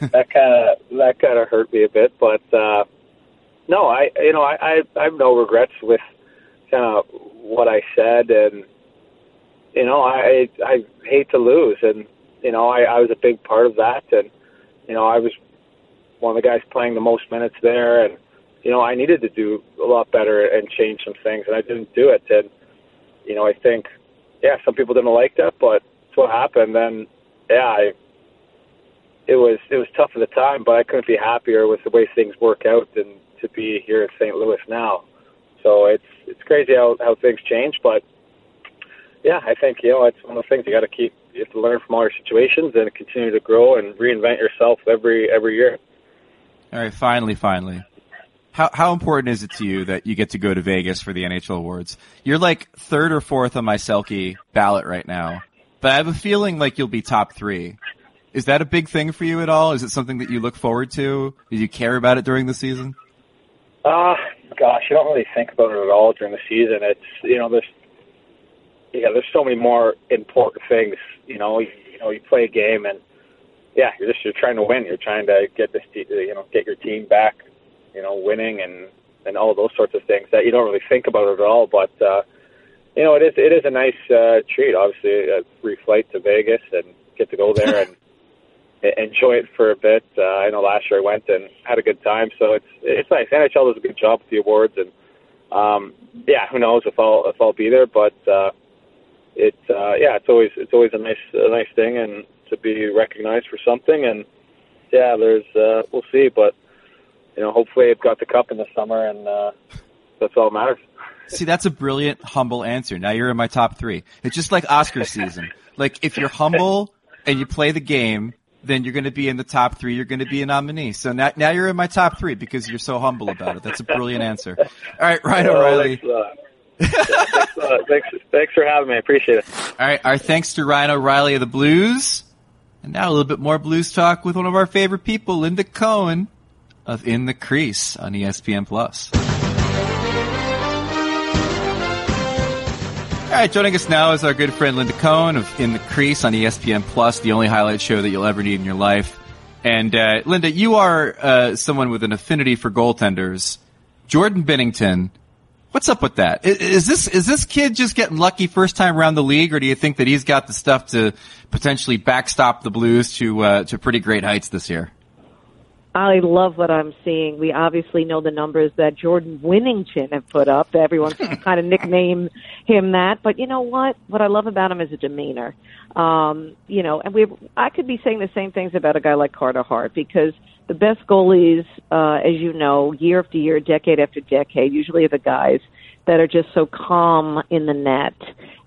that 0.12 0.30
kind 0.30 0.52
of 0.52 0.78
that 0.98 1.18
kind 1.18 1.38
of 1.38 1.48
hurt 1.48 1.72
me 1.72 1.84
a 1.84 1.88
bit, 1.88 2.12
but 2.18 2.42
uh, 2.52 2.84
no, 3.68 3.86
I 3.88 4.10
you 4.16 4.32
know 4.32 4.42
I, 4.42 4.56
I 4.60 4.82
I 4.96 5.04
have 5.04 5.14
no 5.14 5.36
regrets 5.36 5.72
with 5.82 6.00
kind 6.70 6.84
of 6.84 7.06
what 7.08 7.68
I 7.68 7.82
said, 7.96 8.30
and 8.30 8.64
you 9.74 9.86
know 9.86 10.02
I 10.02 10.48
I 10.64 10.84
hate 11.04 11.30
to 11.30 11.38
lose, 11.38 11.78
and 11.82 12.06
you 12.42 12.52
know 12.52 12.68
I, 12.68 12.82
I 12.82 13.00
was 13.00 13.10
a 13.10 13.16
big 13.16 13.42
part 13.44 13.66
of 13.66 13.76
that, 13.76 14.04
and 14.12 14.30
you 14.86 14.94
know 14.94 15.06
I 15.06 15.18
was 15.18 15.32
one 16.20 16.36
of 16.36 16.42
the 16.42 16.46
guys 16.46 16.60
playing 16.70 16.94
the 16.94 17.00
most 17.00 17.30
minutes 17.30 17.56
there, 17.62 18.04
and 18.04 18.18
you 18.62 18.70
know 18.70 18.82
I 18.82 18.94
needed 18.94 19.22
to 19.22 19.30
do 19.30 19.62
a 19.82 19.86
lot 19.86 20.10
better 20.10 20.46
and 20.46 20.68
change 20.68 21.00
some 21.04 21.14
things, 21.22 21.44
and 21.46 21.56
I 21.56 21.62
didn't 21.62 21.94
do 21.94 22.10
it, 22.10 22.24
and 22.28 22.50
you 23.24 23.34
know 23.34 23.46
I 23.46 23.54
think 23.54 23.86
yeah 24.42 24.56
some 24.64 24.74
people 24.74 24.94
didn't 24.94 25.12
like 25.12 25.36
that, 25.36 25.54
but 25.60 25.82
it's 26.08 26.16
what 26.16 26.30
happened, 26.30 26.76
and 26.76 27.06
yeah 27.50 27.64
I 27.64 27.92
it 29.26 29.36
was 29.36 29.58
it 29.70 29.76
was 29.76 29.86
tough 29.96 30.10
at 30.14 30.20
the 30.20 30.34
time, 30.34 30.64
but 30.64 30.72
I 30.72 30.82
couldn't 30.82 31.06
be 31.06 31.16
happier 31.16 31.66
with 31.66 31.80
the 31.84 31.90
way 31.90 32.08
things 32.14 32.34
work 32.40 32.64
out 32.66 32.88
and 32.96 33.14
to 33.40 33.48
be 33.50 33.82
here 33.86 34.02
in 34.02 34.08
St. 34.18 34.34
Louis 34.34 34.58
now. 34.68 35.04
So 35.62 35.86
it's 35.86 36.02
it's 36.26 36.42
crazy 36.42 36.74
how 36.74 36.96
how 37.00 37.14
things 37.14 37.38
change, 37.48 37.78
but 37.82 38.02
yeah, 39.22 39.40
I 39.44 39.54
think 39.54 39.78
you 39.82 39.90
know 39.90 40.06
it's 40.06 40.22
one 40.24 40.36
of 40.36 40.42
the 40.42 40.48
things 40.48 40.64
you 40.66 40.72
got 40.72 40.80
to 40.80 40.88
keep. 40.88 41.12
You 41.34 41.44
have 41.44 41.52
to 41.52 41.60
learn 41.60 41.78
from 41.86 41.94
all 41.94 42.02
your 42.02 42.12
situations 42.22 42.72
and 42.74 42.92
continue 42.94 43.30
to 43.30 43.40
grow 43.40 43.76
and 43.76 43.94
reinvent 43.98 44.38
yourself 44.38 44.80
every 44.88 45.30
every 45.30 45.56
year. 45.56 45.78
All 46.72 46.80
right, 46.80 46.92
finally, 46.92 47.34
finally. 47.34 47.82
How 48.58 48.70
how 48.72 48.92
important 48.92 49.28
is 49.28 49.44
it 49.44 49.52
to 49.58 49.64
you 49.64 49.84
that 49.84 50.04
you 50.04 50.16
get 50.16 50.30
to 50.30 50.38
go 50.38 50.52
to 50.52 50.60
Vegas 50.60 51.00
for 51.00 51.12
the 51.12 51.22
NHL 51.22 51.58
awards? 51.58 51.96
You're 52.24 52.38
like 52.38 52.68
third 52.72 53.12
or 53.12 53.20
fourth 53.20 53.54
on 53.54 53.64
my 53.64 53.76
Selke 53.76 54.34
ballot 54.52 54.84
right 54.84 55.06
now, 55.06 55.42
but 55.80 55.92
I 55.92 55.94
have 55.94 56.08
a 56.08 56.12
feeling 56.12 56.58
like 56.58 56.76
you'll 56.76 56.88
be 56.88 57.00
top 57.00 57.34
three. 57.34 57.76
Is 58.32 58.46
that 58.46 58.60
a 58.60 58.64
big 58.64 58.88
thing 58.88 59.12
for 59.12 59.24
you 59.24 59.42
at 59.42 59.48
all? 59.48 59.74
Is 59.74 59.84
it 59.84 59.90
something 59.90 60.18
that 60.18 60.28
you 60.28 60.40
look 60.40 60.56
forward 60.56 60.90
to? 60.92 61.34
Do 61.52 61.56
you 61.56 61.68
care 61.68 61.94
about 61.94 62.18
it 62.18 62.24
during 62.24 62.46
the 62.46 62.52
season? 62.52 62.96
Uh, 63.84 64.16
gosh, 64.58 64.82
you 64.90 64.96
don't 64.96 65.06
really 65.06 65.26
think 65.36 65.52
about 65.52 65.70
it 65.70 65.78
at 65.80 65.90
all 65.90 66.12
during 66.12 66.32
the 66.32 66.40
season. 66.48 66.78
It's 66.82 67.00
you 67.22 67.38
know 67.38 67.48
there's 67.48 67.70
yeah 68.92 69.06
there's 69.12 69.24
so 69.32 69.44
many 69.44 69.54
more 69.54 69.94
important 70.10 70.64
things. 70.68 70.96
You 71.28 71.38
know 71.38 71.60
you, 71.60 71.70
you 71.92 72.00
know 72.00 72.10
you 72.10 72.18
play 72.28 72.42
a 72.42 72.48
game 72.48 72.86
and 72.86 72.98
yeah 73.76 73.92
you're 74.00 74.10
just 74.10 74.24
you're 74.24 74.34
trying 74.36 74.56
to 74.56 74.64
win. 74.64 74.84
You're 74.84 74.96
trying 74.96 75.26
to 75.26 75.46
get 75.56 75.72
this 75.72 75.82
you 75.94 76.34
know 76.34 76.44
get 76.52 76.66
your 76.66 76.74
team 76.74 77.06
back. 77.06 77.36
You 77.94 78.02
know 78.02 78.16
winning 78.16 78.60
and 78.60 78.88
and 79.26 79.36
all 79.36 79.54
those 79.54 79.70
sorts 79.76 79.94
of 79.94 80.02
things 80.04 80.28
that 80.32 80.44
you 80.44 80.50
don't 80.50 80.64
really 80.64 80.82
think 80.88 81.06
about 81.06 81.28
it 81.28 81.40
at 81.40 81.46
all. 81.46 81.66
But 81.66 81.90
uh, 82.00 82.22
you 82.96 83.04
know 83.04 83.14
it 83.14 83.22
is 83.22 83.34
it 83.36 83.52
is 83.52 83.64
a 83.64 83.70
nice 83.70 83.98
uh, 84.10 84.40
treat. 84.48 84.74
Obviously 84.74 85.30
a 85.30 85.42
free 85.60 85.76
flight 85.84 86.10
to 86.12 86.20
Vegas 86.20 86.62
and 86.72 86.84
get 87.16 87.30
to 87.30 87.36
go 87.36 87.52
there 87.52 87.86
and 87.86 87.96
enjoy 88.96 89.34
it 89.34 89.46
for 89.56 89.70
a 89.70 89.76
bit. 89.76 90.04
Uh, 90.16 90.22
I 90.22 90.50
know 90.50 90.60
last 90.60 90.90
year 90.90 91.00
I 91.00 91.02
went 91.02 91.28
and 91.28 91.48
had 91.64 91.78
a 91.78 91.82
good 91.82 92.02
time, 92.02 92.30
so 92.38 92.52
it's 92.52 92.66
it's 92.82 93.10
nice. 93.10 93.26
NHL 93.32 93.72
does 93.72 93.82
a 93.82 93.86
good 93.86 93.98
job 93.98 94.20
with 94.20 94.30
the 94.30 94.38
awards, 94.38 94.74
and 94.76 94.90
um, 95.52 95.94
yeah, 96.26 96.46
who 96.50 96.58
knows 96.58 96.82
if 96.86 96.98
I'll 96.98 97.24
if 97.26 97.40
I'll 97.40 97.52
be 97.52 97.70
there, 97.70 97.86
but 97.86 98.14
uh, 98.28 98.50
it 99.34 99.56
uh, 99.70 99.94
yeah, 99.94 100.16
it's 100.16 100.28
always 100.28 100.50
it's 100.56 100.72
always 100.72 100.90
a 100.92 100.98
nice 100.98 101.16
a 101.34 101.50
nice 101.50 101.68
thing 101.74 101.98
and 101.98 102.24
to 102.50 102.56
be 102.56 102.86
recognized 102.86 103.46
for 103.48 103.58
something, 103.64 104.04
and 104.04 104.24
yeah, 104.92 105.16
there's 105.16 105.44
uh, 105.56 105.82
we'll 105.92 106.04
see, 106.12 106.28
but 106.28 106.54
you 107.38 107.44
know, 107.44 107.52
hopefully 107.52 107.88
I've 107.90 108.00
got 108.00 108.18
the 108.18 108.26
cup 108.26 108.50
in 108.50 108.56
the 108.56 108.66
summer, 108.74 109.06
and 109.06 109.26
uh, 109.28 109.52
that's 110.20 110.36
all 110.36 110.50
that 110.50 110.54
matters. 110.54 110.78
See, 111.28 111.44
that's 111.44 111.66
a 111.66 111.70
brilliant, 111.70 112.20
humble 112.24 112.64
answer. 112.64 112.98
Now 112.98 113.10
you're 113.10 113.30
in 113.30 113.36
my 113.36 113.46
top 113.46 113.78
three. 113.78 114.02
It's 114.24 114.34
just 114.34 114.50
like 114.50 114.68
Oscar 114.68 115.04
season. 115.04 115.52
Like 115.76 116.00
if 116.02 116.16
you're 116.16 116.28
humble 116.28 116.92
and 117.26 117.38
you 117.38 117.46
play 117.46 117.70
the 117.70 117.80
game, 117.80 118.34
then 118.64 118.82
you're 118.82 118.94
going 118.94 119.04
to 119.04 119.12
be 119.12 119.28
in 119.28 119.36
the 119.36 119.44
top 119.44 119.78
three. 119.78 119.94
You're 119.94 120.04
going 120.04 120.18
to 120.18 120.26
be 120.26 120.42
a 120.42 120.46
nominee. 120.46 120.92
So 120.92 121.12
now, 121.12 121.30
now 121.36 121.50
you're 121.50 121.68
in 121.68 121.76
my 121.76 121.86
top 121.86 122.18
three 122.18 122.34
because 122.34 122.68
you're 122.68 122.80
so 122.80 122.98
humble 122.98 123.28
about 123.28 123.56
it. 123.56 123.62
That's 123.62 123.78
a 123.78 123.84
brilliant 123.84 124.24
answer. 124.24 124.56
All 124.58 124.66
right, 124.98 125.22
Ryan 125.22 125.46
oh, 125.46 125.56
O'Reilly. 125.56 125.96
Thanks, 125.96 126.08
uh, 126.08 126.34
thanks, 126.80 127.58
uh, 127.58 127.78
thanks, 127.86 128.08
thanks 128.32 128.54
for 128.54 128.64
having 128.64 128.88
me. 128.88 128.94
I 128.96 128.98
appreciate 128.98 129.38
it. 129.38 129.44
All 129.78 129.86
right, 129.86 130.00
our 130.04 130.18
thanks 130.18 130.54
to 130.54 130.64
Ryan 130.64 130.90
O'Reilly 130.90 131.34
of 131.34 131.40
the 131.40 131.46
Blues. 131.46 132.24
And 132.82 132.94
now 132.94 133.08
a 133.08 133.10
little 133.10 133.24
bit 133.24 133.38
more 133.38 133.58
blues 133.58 133.92
talk 133.92 134.24
with 134.24 134.34
one 134.34 134.46
of 134.46 134.54
our 134.54 134.66
favorite 134.66 135.04
people, 135.04 135.40
Linda 135.40 135.62
Cohn 135.62 136.26
of 136.88 137.06
In 137.06 137.26
the 137.26 137.34
Crease 137.34 137.96
on 137.96 138.14
ESPN 138.14 138.66
Plus. 138.66 139.10
All 143.28 143.34
right, 143.34 143.52
joining 143.52 143.74
us 143.74 143.90
now 143.90 144.12
is 144.12 144.24
our 144.24 144.32
good 144.32 144.54
friend 144.54 144.76
Linda 144.78 144.94
Cohn 144.94 145.36
of 145.36 145.60
In 145.60 145.74
the 145.74 145.78
Crease 145.78 146.24
on 146.24 146.32
ESPN 146.32 146.82
Plus, 146.82 147.20
the 147.20 147.32
only 147.32 147.46
highlight 147.46 147.82
show 147.82 148.00
that 148.00 148.08
you'll 148.08 148.24
ever 148.24 148.42
need 148.42 148.58
in 148.58 148.64
your 148.64 148.74
life. 148.74 149.20
And 149.62 149.94
uh, 149.94 150.22
Linda, 150.24 150.50
you 150.50 150.76
are 150.76 151.14
uh, 151.20 151.56
someone 151.56 151.90
with 151.90 152.02
an 152.04 152.12
affinity 152.12 152.56
for 152.56 152.70
goaltenders. 152.70 153.58
Jordan 154.06 154.44
Binnington, 154.44 155.10
what's 155.72 155.90
up 155.90 156.00
with 156.00 156.14
that? 156.14 156.46
Is, 156.46 156.56
is 156.56 156.86
this 156.86 157.06
is 157.06 157.26
this 157.26 157.44
kid 157.44 157.74
just 157.74 157.96
getting 157.96 158.16
lucky 158.16 158.46
first 158.46 158.76
time 158.76 158.96
around 158.96 159.14
the 159.14 159.22
league, 159.22 159.52
or 159.52 159.60
do 159.60 159.66
you 159.66 159.74
think 159.74 159.98
that 159.98 160.06
he's 160.06 160.24
got 160.24 160.46
the 160.46 160.54
stuff 160.54 160.86
to 160.86 161.12
potentially 161.50 161.98
backstop 161.98 162.62
the 162.62 162.70
Blues 162.70 163.12
to 163.18 163.40
uh, 163.40 163.64
to 163.64 163.78
pretty 163.78 164.00
great 164.00 164.24
heights 164.24 164.48
this 164.48 164.70
year? 164.70 164.90
I 165.94 166.20
love 166.20 166.56
what 166.58 166.70
I'm 166.70 166.94
seeing. 167.04 167.38
We 167.38 167.52
obviously 167.52 168.04
know 168.04 168.20
the 168.20 168.30
numbers 168.30 168.70
that 168.76 168.94
Jordan 168.94 169.40
Winnington 169.42 170.12
have 170.12 170.28
put 170.28 170.46
up. 170.46 170.74
Everyone 170.74 171.12
kind 171.44 171.58
of 171.58 171.66
nickname 171.66 172.28
him 172.66 172.92
that, 172.92 173.22
but 173.22 173.38
you 173.38 173.46
know 173.46 173.62
what? 173.62 173.96
What 174.06 174.20
I 174.20 174.26
love 174.26 174.46
about 174.46 174.70
him 174.70 174.80
is 174.80 174.92
a 174.92 174.96
demeanor. 174.96 175.54
Um, 175.96 176.56
you 176.66 176.82
know, 176.82 177.00
and 177.00 177.14
we 177.14 177.26
I 177.56 177.70
could 177.70 177.86
be 177.86 178.00
saying 178.04 178.18
the 178.18 178.30
same 178.34 178.52
things 178.52 178.74
about 178.74 178.96
a 178.96 179.00
guy 179.00 179.14
like 179.14 179.32
Carter 179.32 179.62
Hart 179.62 179.94
because 179.94 180.34
the 180.68 180.74
best 180.74 181.00
goalies, 181.06 181.66
uh, 181.90 182.20
as 182.24 182.34
you 182.34 182.52
know, 182.52 182.92
year 182.92 183.20
after 183.20 183.38
year, 183.38 183.58
decade 183.58 183.98
after 183.98 184.20
decade, 184.20 184.72
usually 184.72 185.04
are 185.04 185.08
the 185.08 185.18
guys 185.18 185.60
that 186.06 186.20
are 186.20 186.26
just 186.26 186.48
so 186.54 186.66
calm 186.66 187.42
in 187.50 187.66
the 187.66 187.74
net. 187.74 188.14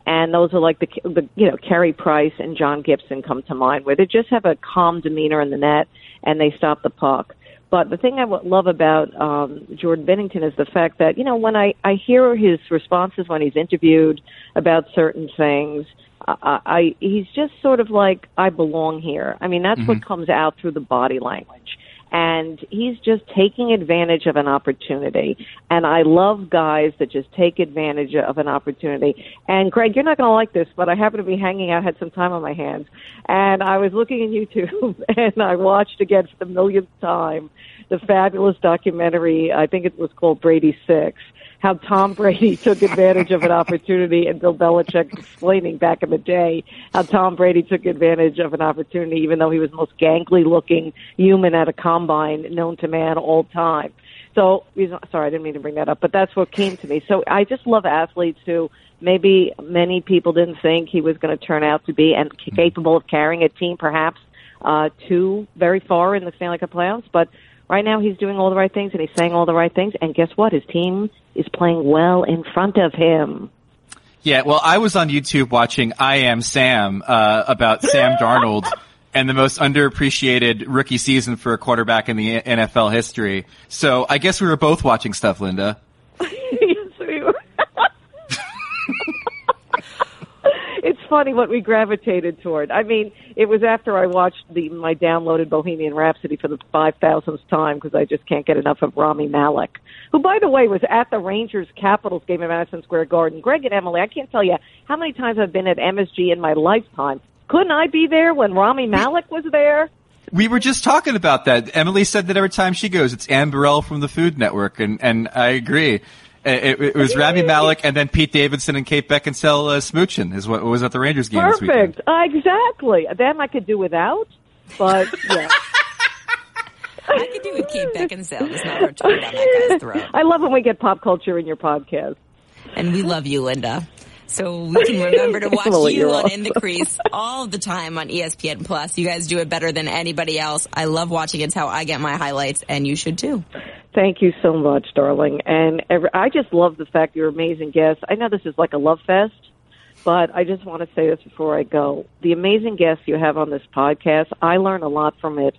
And 0.06 0.34
those 0.34 0.54
are 0.54 0.60
like 0.60 0.80
the, 0.80 0.88
the 1.04 1.28
you 1.36 1.50
know, 1.50 1.58
Carey 1.58 1.94
Price 1.94 2.34
and 2.40 2.58
John 2.58 2.82
Gibson 2.82 3.22
come 3.22 3.44
to 3.44 3.56
mind, 3.56 3.86
where 3.86 3.96
they 3.96 4.06
just 4.06 4.30
have 4.30 4.46
a 4.46 4.56
calm 4.56 5.02
demeanor 5.02 5.42
in 5.42 5.50
the 5.50 5.58
net 5.58 5.88
and 6.24 6.40
they 6.40 6.54
stop 6.58 6.82
the 6.82 6.90
puck. 6.90 7.36
But 7.70 7.90
the 7.90 7.98
thing 7.98 8.20
I 8.20 8.26
love 8.26 8.68
about 8.68 9.16
um, 9.20 9.66
Jordan 9.76 10.06
Binnington 10.06 10.46
is 10.46 10.54
the 10.58 10.66
fact 10.66 11.00
that 11.00 11.18
you 11.18 11.24
know 11.24 11.38
when 11.38 11.56
I 11.56 11.74
I 11.86 11.94
hear 11.94 12.36
his 12.36 12.60
responses 12.70 13.30
when 13.30 13.42
he's 13.42 13.56
interviewed 13.56 14.20
about 14.56 14.86
certain 14.94 15.30
things, 15.38 15.86
I, 16.28 16.60
I 16.66 16.96
he's 17.00 17.28
just 17.34 17.54
sort 17.62 17.80
of 17.80 17.90
like 17.90 18.28
I 18.38 18.50
belong 18.50 19.02
here. 19.02 19.38
I 19.40 19.48
mean 19.48 19.64
that's 19.64 19.80
mm-hmm. 19.80 19.88
what 19.88 20.06
comes 20.06 20.28
out 20.28 20.56
through 20.60 20.72
the 20.72 20.82
body 20.82 21.20
language 21.20 21.78
and 22.12 22.60
he's 22.70 22.98
just 23.00 23.24
taking 23.36 23.72
advantage 23.72 24.26
of 24.26 24.36
an 24.36 24.48
opportunity. 24.48 25.38
And 25.70 25.86
I 25.86 26.02
love 26.04 26.50
guys 26.50 26.92
that 27.00 27.12
just 27.12 27.32
take 27.34 27.60
advantage 27.60 28.16
of 28.16 28.38
an 28.38 28.48
opportunity. 28.48 29.26
And 29.48 29.72
Greg, 29.72 29.96
you're 29.96 30.04
not 30.04 30.18
going 30.18 30.28
to 30.28 30.34
like 30.34 30.54
this, 30.54 30.68
but 30.76 30.90
I 30.90 30.96
happen 30.96 31.20
to 31.20 31.24
be 31.24 31.38
hanging 31.38 31.72
out, 31.72 31.84
had 31.84 31.98
some 32.00 32.12
time 32.12 32.34
on 32.34 32.42
my 32.42 32.54
hands, 32.54 32.88
and 33.28 33.64
I 33.64 33.78
was 33.78 33.94
looking 33.94 34.22
in 34.22 34.32
YouTube 34.32 35.02
and 35.18 35.42
I 35.42 35.56
watched 35.56 36.02
again 36.02 36.28
for 36.28 36.46
the 36.46 36.52
millionth 36.52 36.90
time 37.00 37.50
the 37.90 38.00
fabulous 38.00 38.56
documentary. 38.62 39.52
I 39.52 39.68
think 39.68 39.86
it 39.86 40.00
was 40.00 40.10
called 40.16 40.42
Brady 40.42 40.78
Six 40.88 41.20
how 41.62 41.76
Tom 41.76 42.14
Brady 42.14 42.58
took 42.64 42.82
advantage 42.82 43.32
of 43.32 43.44
an 43.44 43.52
opportunity 43.52 44.28
and 44.28 44.40
Bill 44.40 44.54
Belichick 44.54 45.14
explaining 45.14 45.78
back 45.78 46.04
in 46.04 46.10
the 46.10 46.18
day 46.18 46.64
how 46.94 47.04
Tom 47.04 47.36
Brady 47.36 47.64
took 47.64 47.86
advantage 47.86 48.40
of 48.40 48.54
an 48.54 48.62
opportunity 48.62 49.18
even 49.22 49.40
though 49.40 49.50
he 49.50 49.60
was 49.60 49.70
the 49.70 49.78
most 49.78 49.98
gangly 49.98 50.46
looking 50.46 50.92
human 51.18 51.56
at 51.56 51.70
a 51.70 51.74
combine 51.74 52.54
known 52.54 52.78
to 52.78 52.88
man 52.88 53.18
all 53.18 53.44
time. 53.46 53.94
So, 54.34 54.64
sorry, 55.12 55.28
I 55.28 55.30
didn't 55.30 55.44
mean 55.44 55.56
to 55.56 55.60
bring 55.60 55.76
that 55.76 55.90
up, 55.90 56.00
but 56.00 56.12
that's 56.12 56.36
what 56.36 56.52
came 56.52 56.78
to 56.78 56.88
me. 56.88 57.04
So 57.08 57.24
I 57.28 57.44
just 57.44 57.68
love 57.68 57.86
athletes 57.86 58.40
who 58.46 58.72
maybe 59.02 59.52
many 59.62 60.02
people 60.02 60.32
didn't 60.32 60.62
think 60.62 60.90
he 60.90 61.02
was 61.02 61.18
going 61.18 61.38
to 61.38 61.46
turn 61.46 61.64
out 61.64 61.86
to 61.86 61.94
be 61.94 62.14
and 62.16 62.32
capable 62.56 62.96
of 62.96 63.08
carrying 63.08 63.44
a 63.44 63.50
team 63.50 63.78
perhaps 63.78 64.22
uh, 64.62 64.90
to 65.08 65.48
very 65.56 65.80
far 65.80 66.16
in 66.16 66.24
the 66.24 66.32
Stanley 66.36 66.60
Cup 66.60 66.72
playoffs, 66.72 67.04
but 67.12 67.30
right 67.72 67.86
now 67.86 68.02
he's 68.02 68.18
doing 68.18 68.38
all 68.38 68.50
the 68.50 68.56
right 68.56 68.72
things 68.72 68.92
and 68.92 69.02
he's 69.02 69.10
saying 69.18 69.34
all 69.34 69.46
the 69.46 69.54
right 69.54 69.74
things. 69.74 69.94
And 70.02 70.14
guess 70.14 70.30
what? 70.36 70.52
His 70.52 70.64
team 70.66 71.10
is 71.34 71.48
playing 71.54 71.84
well 71.84 72.24
in 72.24 72.44
front 72.54 72.78
of 72.78 72.94
him. 72.94 73.50
Yeah, 74.24 74.44
well, 74.46 74.60
I 74.64 74.78
was 74.78 74.96
on 74.96 75.10
YouTube 75.10 75.50
watching 75.50 75.94
I 75.98 76.18
Am 76.18 76.42
Sam 76.42 77.02
uh, 77.08 77.44
about 77.48 77.82
Sam 77.82 78.18
Darnold 78.18 78.70
and 79.16 79.28
the 79.28 79.34
most 79.34 79.58
underappreciated 79.58 80.66
rookie 80.68 81.00
season 81.00 81.38
for 81.38 81.54
a 81.54 81.58
quarterback 81.58 82.10
in 82.10 82.18
the 82.18 82.42
NFL 82.42 82.92
history. 82.92 83.48
So 83.70 84.06
I 84.08 84.20
guess 84.20 84.42
we 84.42 84.48
were 84.48 84.58
both 84.58 84.84
watching 84.84 85.14
stuff, 85.14 85.40
Linda. 85.42 85.80
funny 91.12 91.34
what 91.34 91.50
we 91.50 91.60
gravitated 91.60 92.42
toward. 92.42 92.72
I 92.72 92.84
mean, 92.84 93.12
it 93.36 93.50
was 93.50 93.64
after 93.64 93.98
I 93.98 94.06
watched 94.06 94.46
the 94.50 94.70
my 94.70 94.96
downloaded 94.96 95.50
Bohemian 95.50 95.94
Rhapsody 95.94 96.38
for 96.38 96.48
the 96.48 96.58
five 96.72 96.96
thousandth 97.02 97.42
time 97.50 97.76
because 97.76 97.94
I 97.94 98.06
just 98.06 98.26
can't 98.26 98.46
get 98.46 98.56
enough 98.56 98.82
of 98.82 98.96
Rami 98.96 99.28
Malek, 99.28 99.78
who, 100.14 100.20
by 100.20 100.40
the 100.40 100.48
way, 100.48 100.70
was 100.70 100.80
at 100.90 101.10
the 101.10 101.20
Rangers 101.20 101.68
Capitals 101.76 102.24
game 102.28 102.42
at 102.42 102.48
Madison 102.48 102.82
Square 102.84 103.06
Garden. 103.06 103.42
Greg 103.42 103.66
and 103.66 103.74
Emily, 103.74 104.00
I 104.00 104.08
can't 104.08 104.32
tell 104.32 104.42
you 104.44 104.56
how 104.86 104.96
many 104.96 105.12
times 105.12 105.38
I've 105.38 105.52
been 105.52 105.68
at 105.68 105.78
MSG 105.78 106.32
in 106.32 106.40
my 106.40 106.54
lifetime. 106.54 107.20
Couldn't 107.50 107.74
I 107.74 107.88
be 107.88 108.08
there 108.10 108.34
when 108.34 108.54
Rami 108.54 108.88
Malek 108.88 109.30
was 109.30 109.44
there? 109.52 109.90
We 110.32 110.48
were 110.48 110.60
just 110.60 110.86
talking 110.86 111.18
about 111.18 111.44
that. 111.44 111.76
Emily 111.76 112.06
said 112.06 112.28
that 112.28 112.38
every 112.38 112.50
time 112.50 112.72
she 112.72 112.88
goes, 112.88 113.12
it's 113.12 113.28
Anne 113.28 113.50
Burrell 113.50 113.82
from 113.82 114.00
the 114.00 114.08
Food 114.08 114.38
Network, 114.40 114.80
and 114.80 115.04
and 115.04 115.28
I 115.36 115.48
agree. 115.50 116.00
It, 116.44 116.82
it, 116.82 116.96
was 116.96 117.16
Rami 117.16 117.44
Malek 117.44 117.82
and 117.84 117.96
then 117.96 118.08
Pete 118.08 118.32
Davidson 118.32 118.76
and 118.76 118.86
Kate 118.86 119.08
Beckinsale 119.08 119.78
uh, 119.78 119.80
smooching 119.80 120.36
is 120.36 120.48
what 120.48 120.64
was 120.64 120.82
at 120.82 120.92
the 120.92 121.00
Rangers 121.00 121.30
game 121.30 121.42
Perfect. 121.42 122.02
Uh, 122.08 122.24
exactly. 122.26 123.06
Them 123.16 123.40
I 123.40 123.46
could 123.46 123.68
do 123.68 123.78
without, 123.78 124.28
but 124.80 125.08
yeah. 125.30 125.48
I 127.08 127.28
could 127.32 127.44
do 127.44 127.54
with 127.54 127.68
Kate 127.68 127.94
Beckinsale. 127.94 128.50
Just 128.50 128.66
not 128.66 128.82
her 128.82 128.92
tongue 128.92 129.20
down 129.22 129.34
that 129.34 129.68
guy's 129.70 129.80
throat. 129.80 130.04
I 130.14 130.24
love 130.24 130.42
when 130.42 130.52
we 130.52 130.62
get 130.62 130.80
pop 130.80 131.02
culture 131.02 131.38
in 131.38 131.46
your 131.46 131.58
podcast. 131.58 132.16
And 132.76 132.92
we 132.94 133.04
love 133.04 133.28
you, 133.28 133.44
Linda. 133.44 133.88
So 134.32 134.64
we 134.64 134.86
can 134.86 135.02
remember 135.02 135.42
to 135.42 135.50
watch 135.52 135.94
you 135.94 136.10
on 136.12 136.32
In 136.32 136.44
the 136.44 136.52
Crease 136.52 136.98
all 137.12 137.48
the 137.48 137.58
time 137.58 137.98
on 137.98 138.08
ESPN 138.08 138.66
Plus. 138.66 138.98
You 138.98 139.06
guys 139.06 139.28
do 139.28 139.40
it 139.40 139.50
better 139.50 139.72
than 139.72 139.88
anybody 139.88 140.40
else. 140.40 140.68
I 140.74 140.86
love 140.86 141.10
watching. 141.10 141.42
It's 141.42 141.54
how 141.54 141.68
I 141.68 141.84
get 141.84 142.00
my 142.00 142.16
highlights, 142.16 142.64
and 142.68 142.88
you 142.88 142.96
should 142.96 143.18
too. 143.18 143.44
Thank 143.94 144.22
you 144.22 144.32
so 144.42 144.54
much, 144.54 144.88
darling. 144.96 145.42
And 145.46 145.84
every, 145.90 146.10
I 146.14 146.30
just 146.30 146.54
love 146.54 146.78
the 146.78 146.86
fact 146.86 147.16
you're 147.16 147.28
amazing 147.28 147.72
guests. 147.72 148.04
I 148.08 148.16
know 148.16 148.30
this 148.30 148.46
is 148.46 148.58
like 148.58 148.72
a 148.72 148.78
love 148.78 149.00
fest, 149.06 149.34
but 150.06 150.34
I 150.34 150.46
just 150.46 150.64
want 150.64 150.82
to 150.82 150.88
say 150.96 151.10
this 151.10 151.20
before 151.22 151.58
I 151.58 151.64
go. 151.64 152.06
The 152.22 152.32
amazing 152.32 152.78
guests 152.78 153.04
you 153.08 153.18
have 153.18 153.38
on 153.38 153.50
this 153.50 153.64
podcast, 153.76 154.28
I 154.42 154.58
learn 154.58 154.82
a 154.84 154.88
lot 154.88 155.16
from 155.20 155.40
it, 155.40 155.58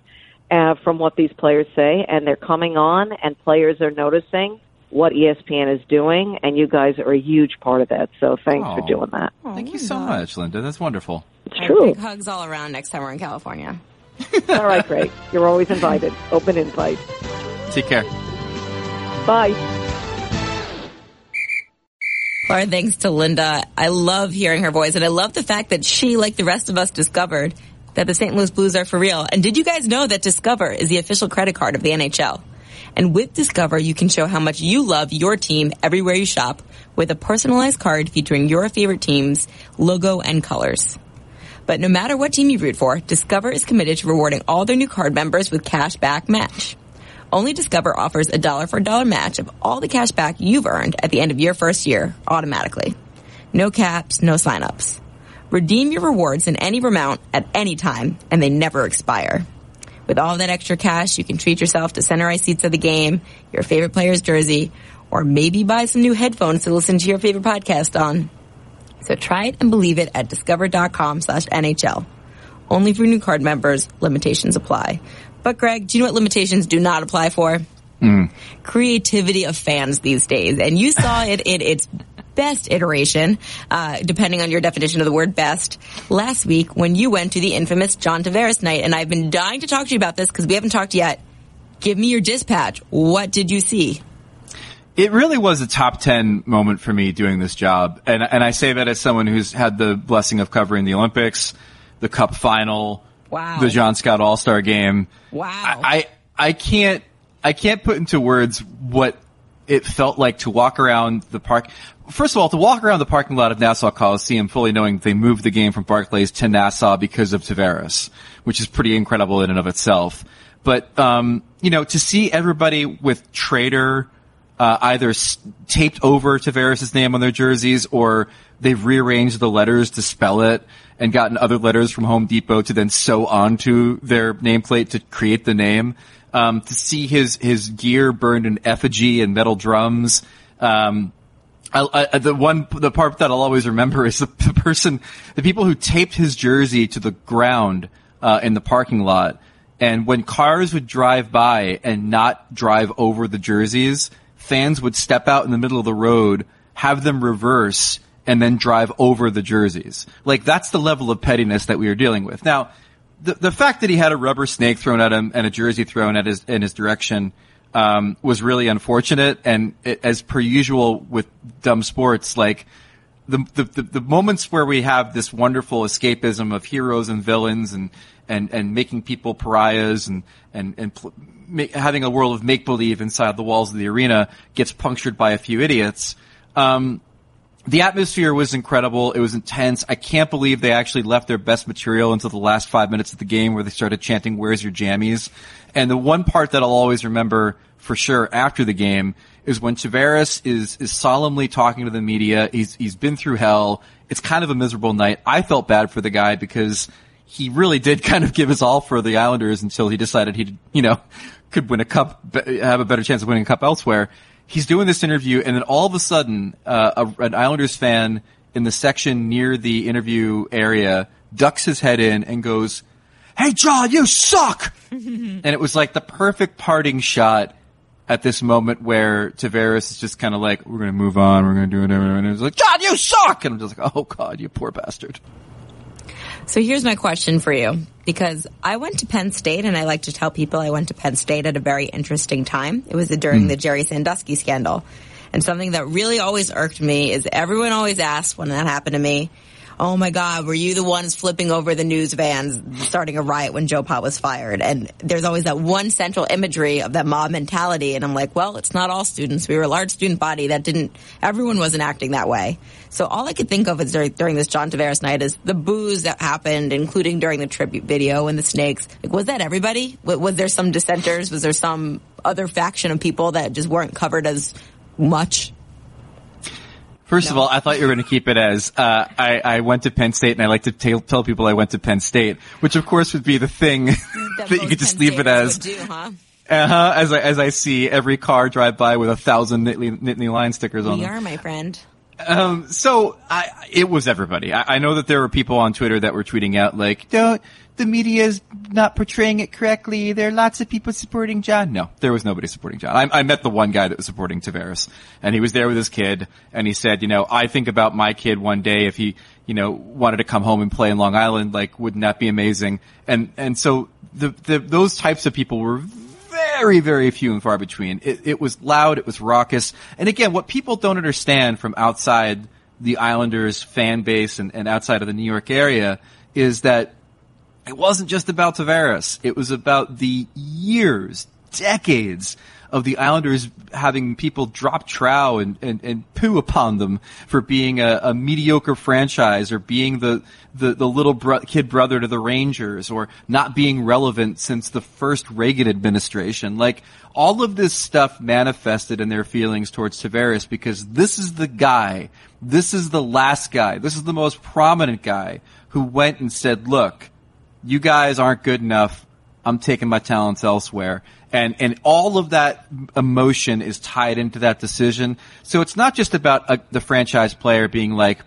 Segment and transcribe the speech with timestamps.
[0.49, 4.59] uh, from what these players say, and they're coming on, and players are noticing
[4.93, 8.09] what ESPN is doing, and you guys are a huge part of that.
[8.19, 9.33] So thanks for doing that.
[9.43, 10.61] Oh, Thank you so much, Linda.
[10.61, 11.25] That's wonderful.
[11.47, 11.87] It's true.
[11.87, 13.79] Big hugs all around next time we're in California.
[14.49, 15.11] all right, great.
[15.31, 16.13] You're always invited.
[16.31, 16.99] Open invite.
[17.71, 18.03] Take care.
[19.25, 19.53] Bye.
[22.49, 23.63] Our thanks to Linda.
[23.75, 26.69] I love hearing her voice, and I love the fact that she, like the rest
[26.69, 27.55] of us, discovered
[27.95, 28.35] that the St.
[28.35, 29.25] Louis Blues are for real.
[29.31, 32.41] And did you guys know that Discover is the official credit card of the NHL?
[32.95, 36.61] And with Discover, you can show how much you love your team everywhere you shop
[36.95, 40.97] with a personalized card featuring your favorite team's logo and colors.
[41.65, 44.75] But no matter what team you root for, Discover is committed to rewarding all their
[44.75, 46.75] new card members with cash back match.
[47.31, 50.95] Only Discover offers a dollar for dollar match of all the cash back you've earned
[51.01, 52.93] at the end of your first year automatically.
[53.53, 54.99] No caps, no signups.
[55.49, 59.45] Redeem your rewards in any amount at any time and they never expire.
[60.07, 62.77] With all that extra cash, you can treat yourself to center ice seats of the
[62.77, 64.71] game, your favorite player's jersey,
[65.09, 68.29] or maybe buy some new headphones to listen to your favorite podcast on.
[69.01, 72.05] So try it and believe it at discover.com slash NHL.
[72.69, 75.01] Only for new card members, limitations apply.
[75.43, 77.59] But Greg, do you know what limitations do not apply for?
[78.01, 78.31] Mm.
[78.63, 80.59] Creativity of fans these days.
[80.59, 81.87] And you saw it in its
[82.35, 83.37] best iteration,
[83.69, 87.39] uh, depending on your definition of the word best, last week when you went to
[87.39, 88.83] the infamous John Tavares night.
[88.83, 91.21] And I've been dying to talk to you about this because we haven't talked yet.
[91.79, 92.79] Give me your dispatch.
[92.89, 94.01] What did you see?
[94.95, 98.01] It really was a top 10 moment for me doing this job.
[98.05, 101.53] And, and I say that as someone who's had the blessing of covering the Olympics,
[101.99, 103.59] the Cup final, Wow.
[103.59, 105.07] The John Scott All Star Game.
[105.31, 105.49] Wow.
[105.51, 105.97] I,
[106.37, 107.03] I, I can't
[107.43, 109.17] I can't put into words what
[109.65, 111.67] it felt like to walk around the park.
[112.09, 115.13] First of all, to walk around the parking lot of Nassau Coliseum fully knowing they
[115.13, 118.09] moved the game from Barclays to Nassau because of Tavares,
[118.43, 120.25] which is pretty incredible in and of itself.
[120.63, 124.09] But, um, you know, to see everybody with Trader,
[124.59, 125.37] uh, either s-
[125.67, 128.27] taped over Tavares' name on their jerseys or
[128.61, 130.61] they've rearranged the letters to spell it
[130.99, 135.45] and gotten other letters from Home Depot to then sew onto their nameplate to create
[135.45, 135.95] the name.
[136.35, 140.23] um, to see his his gear burned in effigy and metal drums.
[140.59, 141.13] Um,
[141.73, 145.01] I, I, the one, the part that I'll always remember is the, the, person,
[145.35, 147.89] the people who taped his jersey to the ground
[148.21, 149.41] uh, in the parking lot.
[149.79, 155.27] And when cars would drive by and not drive over the jerseys, fans would step
[155.27, 159.41] out in the middle of the road, have them reverse, and then drive over the
[159.41, 160.05] jerseys.
[160.25, 162.45] Like that's the level of pettiness that we are dealing with.
[162.45, 162.69] Now,
[163.21, 165.83] the the fact that he had a rubber snake thrown at him and a jersey
[165.83, 167.33] thrown at his in his direction
[167.73, 169.39] um, was really unfortunate.
[169.45, 171.27] And it, as per usual with
[171.61, 172.65] dumb sports, like
[173.27, 177.89] the, the, the moments where we have this wonderful escapism of heroes and villains and
[178.27, 181.13] and and making people pariahs and and and pl-
[181.73, 185.31] having a world of make believe inside the walls of the arena gets punctured by
[185.31, 186.15] a few idiots.
[186.55, 187.01] Um,
[187.65, 189.13] the atmosphere was incredible.
[189.13, 189.85] It was intense.
[189.87, 193.19] I can't believe they actually left their best material until the last five minutes of
[193.19, 195.29] the game where they started chanting, where's your jammies?
[195.73, 199.75] And the one part that I'll always remember for sure after the game is when
[199.75, 202.49] Tavares is, is solemnly talking to the media.
[202.51, 203.81] He's, he's been through hell.
[204.09, 205.19] It's kind of a miserable night.
[205.25, 206.89] I felt bad for the guy because
[207.25, 210.57] he really did kind of give his all for the Islanders until he decided he,
[210.73, 210.99] you know,
[211.51, 214.09] could win a cup, have a better chance of winning a cup elsewhere
[214.47, 218.21] he's doing this interview, and then all of a sudden, uh, a, an Islanders fan
[218.53, 222.83] in the section near the interview area ducks his head in and goes,
[223.37, 227.55] "Hey, John, you suck!" and it was like the perfect parting shot
[228.07, 231.45] at this moment where Tavares is just kind of like, "We're going to move on.
[231.45, 233.77] We're going to do whatever," and it was like, "John, you suck!" And I'm just
[233.77, 235.19] like, "Oh God, you poor bastard."
[236.45, 240.03] So here's my question for you because I went to Penn State and I like
[240.03, 242.83] to tell people I went to Penn State at a very interesting time.
[242.89, 243.47] It was during mm.
[243.47, 244.83] the Jerry Sandusky scandal.
[245.31, 248.99] And something that really always irked me is everyone always asks when that happened to
[248.99, 249.31] me,
[249.79, 253.53] oh my God, were you the ones flipping over the news vans, starting a riot
[253.53, 254.61] when Joe Pa was fired?
[254.61, 257.95] And there's always that one central imagery of that mob mentality.
[257.95, 259.47] And I'm like, well, it's not all students.
[259.47, 262.59] We were a large student body that didn't, everyone wasn't acting that way.
[262.89, 265.53] So all I could think of is during, during this John Tavares night is the
[265.53, 268.87] booze that happened, including during the tribute video and the snakes.
[269.01, 269.97] Like, was that everybody?
[270.03, 271.31] Was there some dissenters?
[271.31, 274.53] Was there some other faction of people that just weren't covered as
[274.97, 275.51] much?
[277.13, 277.33] First no.
[277.33, 279.83] of all, I thought you were going to keep it as uh, I, I, went
[279.83, 282.41] to Penn State, and I like to t- tell people I went to Penn State,
[282.59, 285.59] which of course would be the thing that, that you could just leave it as.
[285.59, 286.09] Do, huh?
[286.49, 290.31] Uh-huh, as I as I see every car drive by with a thousand Nittany, Nittany
[290.31, 291.09] Lion stickers we on them.
[291.11, 291.79] We are, my friend.
[292.25, 294.51] Um, so I, it was everybody.
[294.51, 297.41] I, I, know that there were people on Twitter that were tweeting out like, "Don't
[297.75, 300.13] the media is not portraying it correctly.
[300.13, 302.95] There are lots of people supporting John." No, there was nobody supporting John.
[302.95, 304.89] I, I met the one guy that was supporting Tavares,
[305.21, 307.95] and he was there with his kid, and he said, "You know, I think about
[307.95, 310.97] my kid one day if he, you know, wanted to come home and play in
[310.97, 311.53] Long Island.
[311.53, 315.77] Like, wouldn't that be amazing?" And and so the, the those types of people were
[315.79, 317.99] very, very few and far between.
[318.03, 322.47] It, it was loud, it was raucous, and again, what people don't understand from outside
[322.81, 325.99] the Islanders fan base and, and outside of the New York area
[326.35, 326.95] is that
[327.67, 329.19] it wasn't just about Tavares.
[329.23, 332.37] It was about the years, decades
[332.71, 337.79] of the Islanders having people drop trow and, and, and poo upon them for being
[337.79, 340.23] a, a mediocre franchise or being the,
[340.55, 344.81] the, the little bro- kid brother to the Rangers or not being relevant since the
[344.81, 346.57] first Reagan administration.
[346.57, 346.81] Like,
[347.13, 352.09] all of this stuff manifested in their feelings towards Tavares because this is the guy,
[352.41, 356.67] this is the last guy, this is the most prominent guy who went and said,
[356.67, 357.11] look,
[357.63, 359.05] you guys aren't good enough.
[359.45, 364.59] I'm taking my talents elsewhere and and all of that emotion is tied into that
[364.59, 365.17] decision.
[365.41, 368.19] So it's not just about a, the franchise player being like,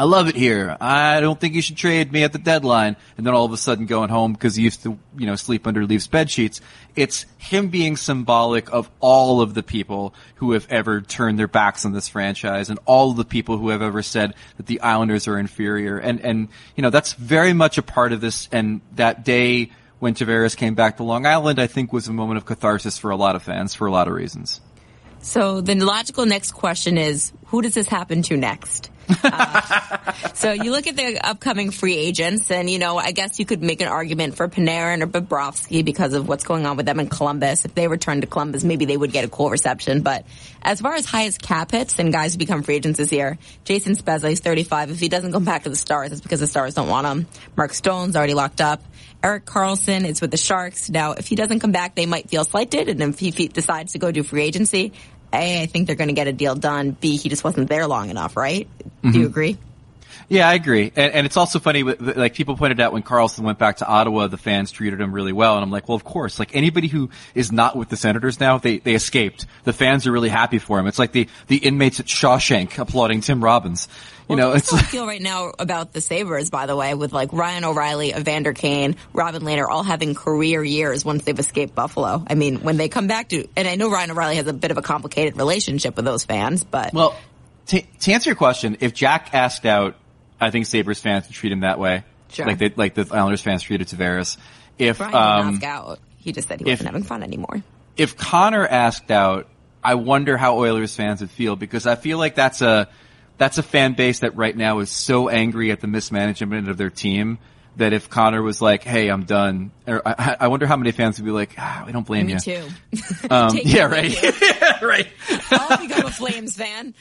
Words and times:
"I 0.00 0.04
love 0.04 0.28
it 0.28 0.34
here. 0.34 0.78
I 0.80 1.20
don't 1.20 1.38
think 1.38 1.54
you 1.54 1.60
should 1.60 1.76
trade 1.76 2.10
me 2.10 2.22
at 2.22 2.32
the 2.32 2.38
deadline," 2.38 2.96
and 3.18 3.26
then 3.26 3.34
all 3.34 3.44
of 3.44 3.52
a 3.52 3.58
sudden 3.58 3.84
going 3.84 4.08
home 4.08 4.32
because 4.32 4.54
he 4.54 4.62
used 4.62 4.82
to, 4.84 4.98
you 5.18 5.26
know, 5.26 5.36
sleep 5.36 5.66
under 5.66 5.84
Leafs 5.84 6.06
bed 6.06 6.30
sheets. 6.30 6.62
It's 6.96 7.26
him 7.36 7.68
being 7.68 7.98
symbolic 7.98 8.72
of 8.72 8.90
all 9.00 9.42
of 9.42 9.52
the 9.52 9.62
people 9.62 10.14
who 10.36 10.52
have 10.52 10.66
ever 10.70 11.02
turned 11.02 11.38
their 11.38 11.48
backs 11.48 11.84
on 11.84 11.92
this 11.92 12.08
franchise 12.08 12.70
and 12.70 12.78
all 12.86 13.10
of 13.10 13.18
the 13.18 13.26
people 13.26 13.58
who 13.58 13.68
have 13.68 13.82
ever 13.82 14.02
said 14.02 14.32
that 14.56 14.64
the 14.64 14.80
Islanders 14.80 15.28
are 15.28 15.38
inferior. 15.38 15.98
And 15.98 16.18
and 16.22 16.48
you 16.76 16.82
know 16.82 16.90
that's 16.90 17.12
very 17.12 17.52
much 17.52 17.76
a 17.76 17.82
part 17.82 18.14
of 18.14 18.22
this. 18.22 18.48
And 18.50 18.80
that 18.94 19.22
day 19.22 19.70
when 19.98 20.14
Tavares 20.14 20.56
came 20.56 20.74
back 20.74 20.96
to 20.96 21.02
Long 21.02 21.26
Island, 21.26 21.60
I 21.60 21.66
think 21.66 21.92
was 21.92 22.08
a 22.08 22.12
moment 22.14 22.38
of 22.38 22.46
catharsis 22.46 22.96
for 22.96 23.10
a 23.10 23.16
lot 23.16 23.36
of 23.36 23.42
fans 23.42 23.74
for 23.74 23.86
a 23.86 23.90
lot 23.90 24.08
of 24.08 24.14
reasons. 24.14 24.62
So 25.20 25.60
the 25.60 25.74
logical 25.74 26.24
next 26.24 26.52
question 26.52 26.96
is, 26.96 27.32
who 27.46 27.60
does 27.60 27.74
this 27.74 27.86
happen 27.86 28.22
to 28.22 28.38
next? 28.38 28.90
So 30.34 30.52
you 30.52 30.70
look 30.70 30.86
at 30.86 30.96
the 30.96 31.18
upcoming 31.22 31.70
free 31.70 31.96
agents, 31.96 32.50
and 32.50 32.68
you 32.68 32.78
know, 32.78 32.96
I 32.96 33.12
guess 33.12 33.38
you 33.38 33.44
could 33.44 33.62
make 33.62 33.80
an 33.80 33.88
argument 33.88 34.36
for 34.36 34.48
Panarin 34.48 35.02
or 35.02 35.06
Bobrovsky 35.06 35.84
because 35.84 36.14
of 36.14 36.28
what's 36.28 36.44
going 36.44 36.66
on 36.66 36.76
with 36.76 36.86
them 36.86 36.98
in 36.98 37.08
Columbus. 37.08 37.64
If 37.64 37.74
they 37.74 37.88
return 37.88 38.22
to 38.22 38.26
Columbus, 38.26 38.64
maybe 38.64 38.84
they 38.84 38.96
would 38.96 39.12
get 39.12 39.24
a 39.24 39.28
cool 39.28 39.50
reception. 39.50 40.00
But 40.00 40.24
as 40.62 40.80
far 40.80 40.94
as 40.94 41.04
highest 41.04 41.42
cap 41.42 41.72
hits 41.72 41.98
and 41.98 42.12
guys 42.12 42.32
who 42.32 42.38
become 42.38 42.62
free 42.62 42.76
agents 42.76 42.98
this 42.98 43.12
year, 43.12 43.38
Jason 43.64 43.94
Spezza 43.94 44.30
is 44.30 44.40
35. 44.40 44.92
If 44.92 45.00
he 45.00 45.08
doesn't 45.08 45.32
come 45.32 45.44
back 45.44 45.64
to 45.64 45.70
the 45.70 45.76
Stars, 45.76 46.12
it's 46.12 46.20
because 46.20 46.40
the 46.40 46.46
Stars 46.46 46.74
don't 46.74 46.88
want 46.88 47.06
him. 47.06 47.26
Mark 47.56 47.74
Stone's 47.74 48.16
already 48.16 48.34
locked 48.34 48.60
up. 48.60 48.82
Erik 49.22 49.44
Karlsson 49.44 50.06
is 50.06 50.22
with 50.22 50.30
the 50.30 50.38
Sharks. 50.38 50.88
Now, 50.88 51.12
if 51.12 51.26
he 51.26 51.36
doesn't 51.36 51.60
come 51.60 51.72
back, 51.72 51.94
they 51.94 52.06
might 52.06 52.30
feel 52.30 52.44
slighted. 52.44 52.88
And 52.88 53.02
if 53.02 53.18
he 53.18 53.30
decides 53.30 53.92
to 53.92 53.98
go 53.98 54.10
do 54.10 54.22
free 54.22 54.42
agency, 54.42 54.92
a, 55.32 55.62
I 55.62 55.66
think 55.66 55.86
they're 55.86 55.96
going 55.96 56.08
to 56.08 56.14
get 56.14 56.26
a 56.26 56.32
deal 56.32 56.54
done. 56.54 56.92
B, 56.92 57.16
he 57.16 57.28
just 57.28 57.44
wasn't 57.44 57.68
there 57.68 57.86
long 57.86 58.10
enough, 58.10 58.36
right? 58.36 58.68
Mm-hmm. 58.78 59.10
Do 59.10 59.18
you 59.18 59.24
mm-hmm. 59.24 59.30
agree? 59.30 59.58
Yeah, 60.28 60.48
I 60.48 60.54
agree. 60.54 60.92
And, 60.94 61.12
and 61.12 61.26
it's 61.26 61.36
also 61.36 61.58
funny, 61.58 61.82
like 61.82 62.34
people 62.34 62.56
pointed 62.56 62.78
out 62.78 62.92
when 62.92 63.02
Karlsson 63.02 63.40
went 63.40 63.58
back 63.58 63.78
to 63.78 63.86
Ottawa, 63.86 64.28
the 64.28 64.38
fans 64.38 64.70
treated 64.70 65.00
him 65.00 65.12
really 65.12 65.32
well. 65.32 65.56
And 65.56 65.64
I'm 65.64 65.72
like, 65.72 65.88
well, 65.88 65.96
of 65.96 66.04
course, 66.04 66.38
like 66.38 66.54
anybody 66.54 66.86
who 66.86 67.10
is 67.34 67.50
not 67.50 67.74
with 67.74 67.88
the 67.88 67.96
Senators 67.96 68.38
now, 68.38 68.58
they, 68.58 68.78
they 68.78 68.94
escaped. 68.94 69.46
The 69.64 69.72
fans 69.72 70.06
are 70.06 70.12
really 70.12 70.28
happy 70.28 70.60
for 70.60 70.78
him. 70.78 70.86
It's 70.86 71.00
like 71.00 71.10
the, 71.10 71.28
the 71.48 71.56
inmates 71.56 71.98
at 71.98 72.06
Shawshank 72.06 72.78
applauding 72.78 73.22
Tim 73.22 73.42
Robbins. 73.42 73.88
You 74.30 74.36
know, 74.36 74.52
it's 74.52 74.72
like, 74.72 74.84
I 74.84 74.86
feel 74.86 75.06
right 75.06 75.20
now 75.20 75.52
about 75.58 75.92
the 75.92 76.00
Sabres, 76.00 76.50
by 76.50 76.66
the 76.66 76.76
way, 76.76 76.94
with 76.94 77.12
like 77.12 77.32
Ryan 77.32 77.64
O'Reilly, 77.64 78.10
Evander 78.10 78.52
Kane, 78.52 78.96
Robin 79.12 79.42
Lehner 79.42 79.66
all 79.68 79.82
having 79.82 80.14
career 80.14 80.62
years 80.64 81.04
once 81.04 81.24
they've 81.24 81.38
escaped 81.38 81.74
Buffalo. 81.74 82.24
I 82.26 82.34
mean, 82.34 82.62
when 82.62 82.76
they 82.76 82.88
come 82.88 83.06
back 83.06 83.28
to, 83.30 83.46
and 83.56 83.68
I 83.68 83.74
know 83.74 83.90
Ryan 83.90 84.12
O'Reilly 84.12 84.36
has 84.36 84.46
a 84.46 84.52
bit 84.52 84.70
of 84.70 84.78
a 84.78 84.82
complicated 84.82 85.36
relationship 85.36 85.96
with 85.96 86.04
those 86.04 86.24
fans, 86.24 86.64
but. 86.64 86.92
Well, 86.92 87.16
to, 87.66 87.82
to 87.82 88.12
answer 88.12 88.30
your 88.30 88.36
question, 88.36 88.78
if 88.80 88.94
Jack 88.94 89.34
asked 89.34 89.66
out 89.66 89.96
I 90.40 90.50
think 90.50 90.66
Sabres 90.66 90.98
fans 90.98 91.26
would 91.26 91.34
treat 91.34 91.52
him 91.52 91.60
that 91.60 91.78
way. 91.78 92.04
Sure. 92.30 92.46
Like 92.46 92.58
they, 92.58 92.70
like 92.70 92.94
the 92.94 93.06
Islanders 93.10 93.42
fans 93.42 93.62
treated 93.62 93.88
Tavares. 93.88 94.38
If, 94.78 94.98
Brian 94.98 95.14
um, 95.14 95.54
ask 95.54 95.62
out. 95.62 95.98
He 96.18 96.32
just 96.32 96.48
said 96.48 96.60
he 96.60 96.64
wasn't 96.64 96.86
having 96.86 97.02
fun 97.02 97.22
anymore. 97.22 97.62
If 97.96 98.16
Connor 98.16 98.66
asked 98.66 99.10
out, 99.10 99.48
I 99.82 99.94
wonder 99.94 100.36
how 100.36 100.58
Oilers 100.58 100.94
fans 100.94 101.20
would 101.20 101.30
feel 101.30 101.56
because 101.56 101.86
I 101.86 101.96
feel 101.96 102.18
like 102.18 102.34
that's 102.34 102.62
a, 102.62 102.88
that's 103.40 103.56
a 103.56 103.62
fan 103.62 103.94
base 103.94 104.18
that 104.18 104.36
right 104.36 104.54
now 104.54 104.80
is 104.80 104.90
so 104.90 105.30
angry 105.30 105.70
at 105.70 105.80
the 105.80 105.86
mismanagement 105.86 106.68
of 106.68 106.76
their 106.76 106.90
team 106.90 107.38
that 107.76 107.94
if 107.94 108.10
Connor 108.10 108.42
was 108.42 108.60
like, 108.60 108.84
"Hey, 108.84 109.08
I'm 109.08 109.24
done," 109.24 109.70
or 109.86 110.06
I, 110.06 110.36
I 110.40 110.48
wonder 110.48 110.66
how 110.66 110.76
many 110.76 110.92
fans 110.92 111.18
would 111.18 111.24
be 111.24 111.30
like, 111.30 111.54
ah, 111.56 111.84
"I 111.86 111.90
don't 111.90 112.06
blame 112.06 112.26
Me 112.26 112.32
you." 112.34 112.38
too. 112.38 112.68
Um, 113.30 113.58
yeah, 113.64 113.84
right, 113.84 114.22
yeah, 114.42 114.84
right. 114.84 115.08
I'll 115.52 115.78
become 115.78 116.04
a 116.04 116.10
Flames 116.10 116.54
fan. 116.54 116.92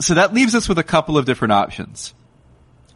so 0.00 0.14
that 0.14 0.34
leaves 0.34 0.56
us 0.56 0.68
with 0.68 0.78
a 0.78 0.82
couple 0.82 1.18
of 1.18 1.24
different 1.24 1.52
options. 1.52 2.12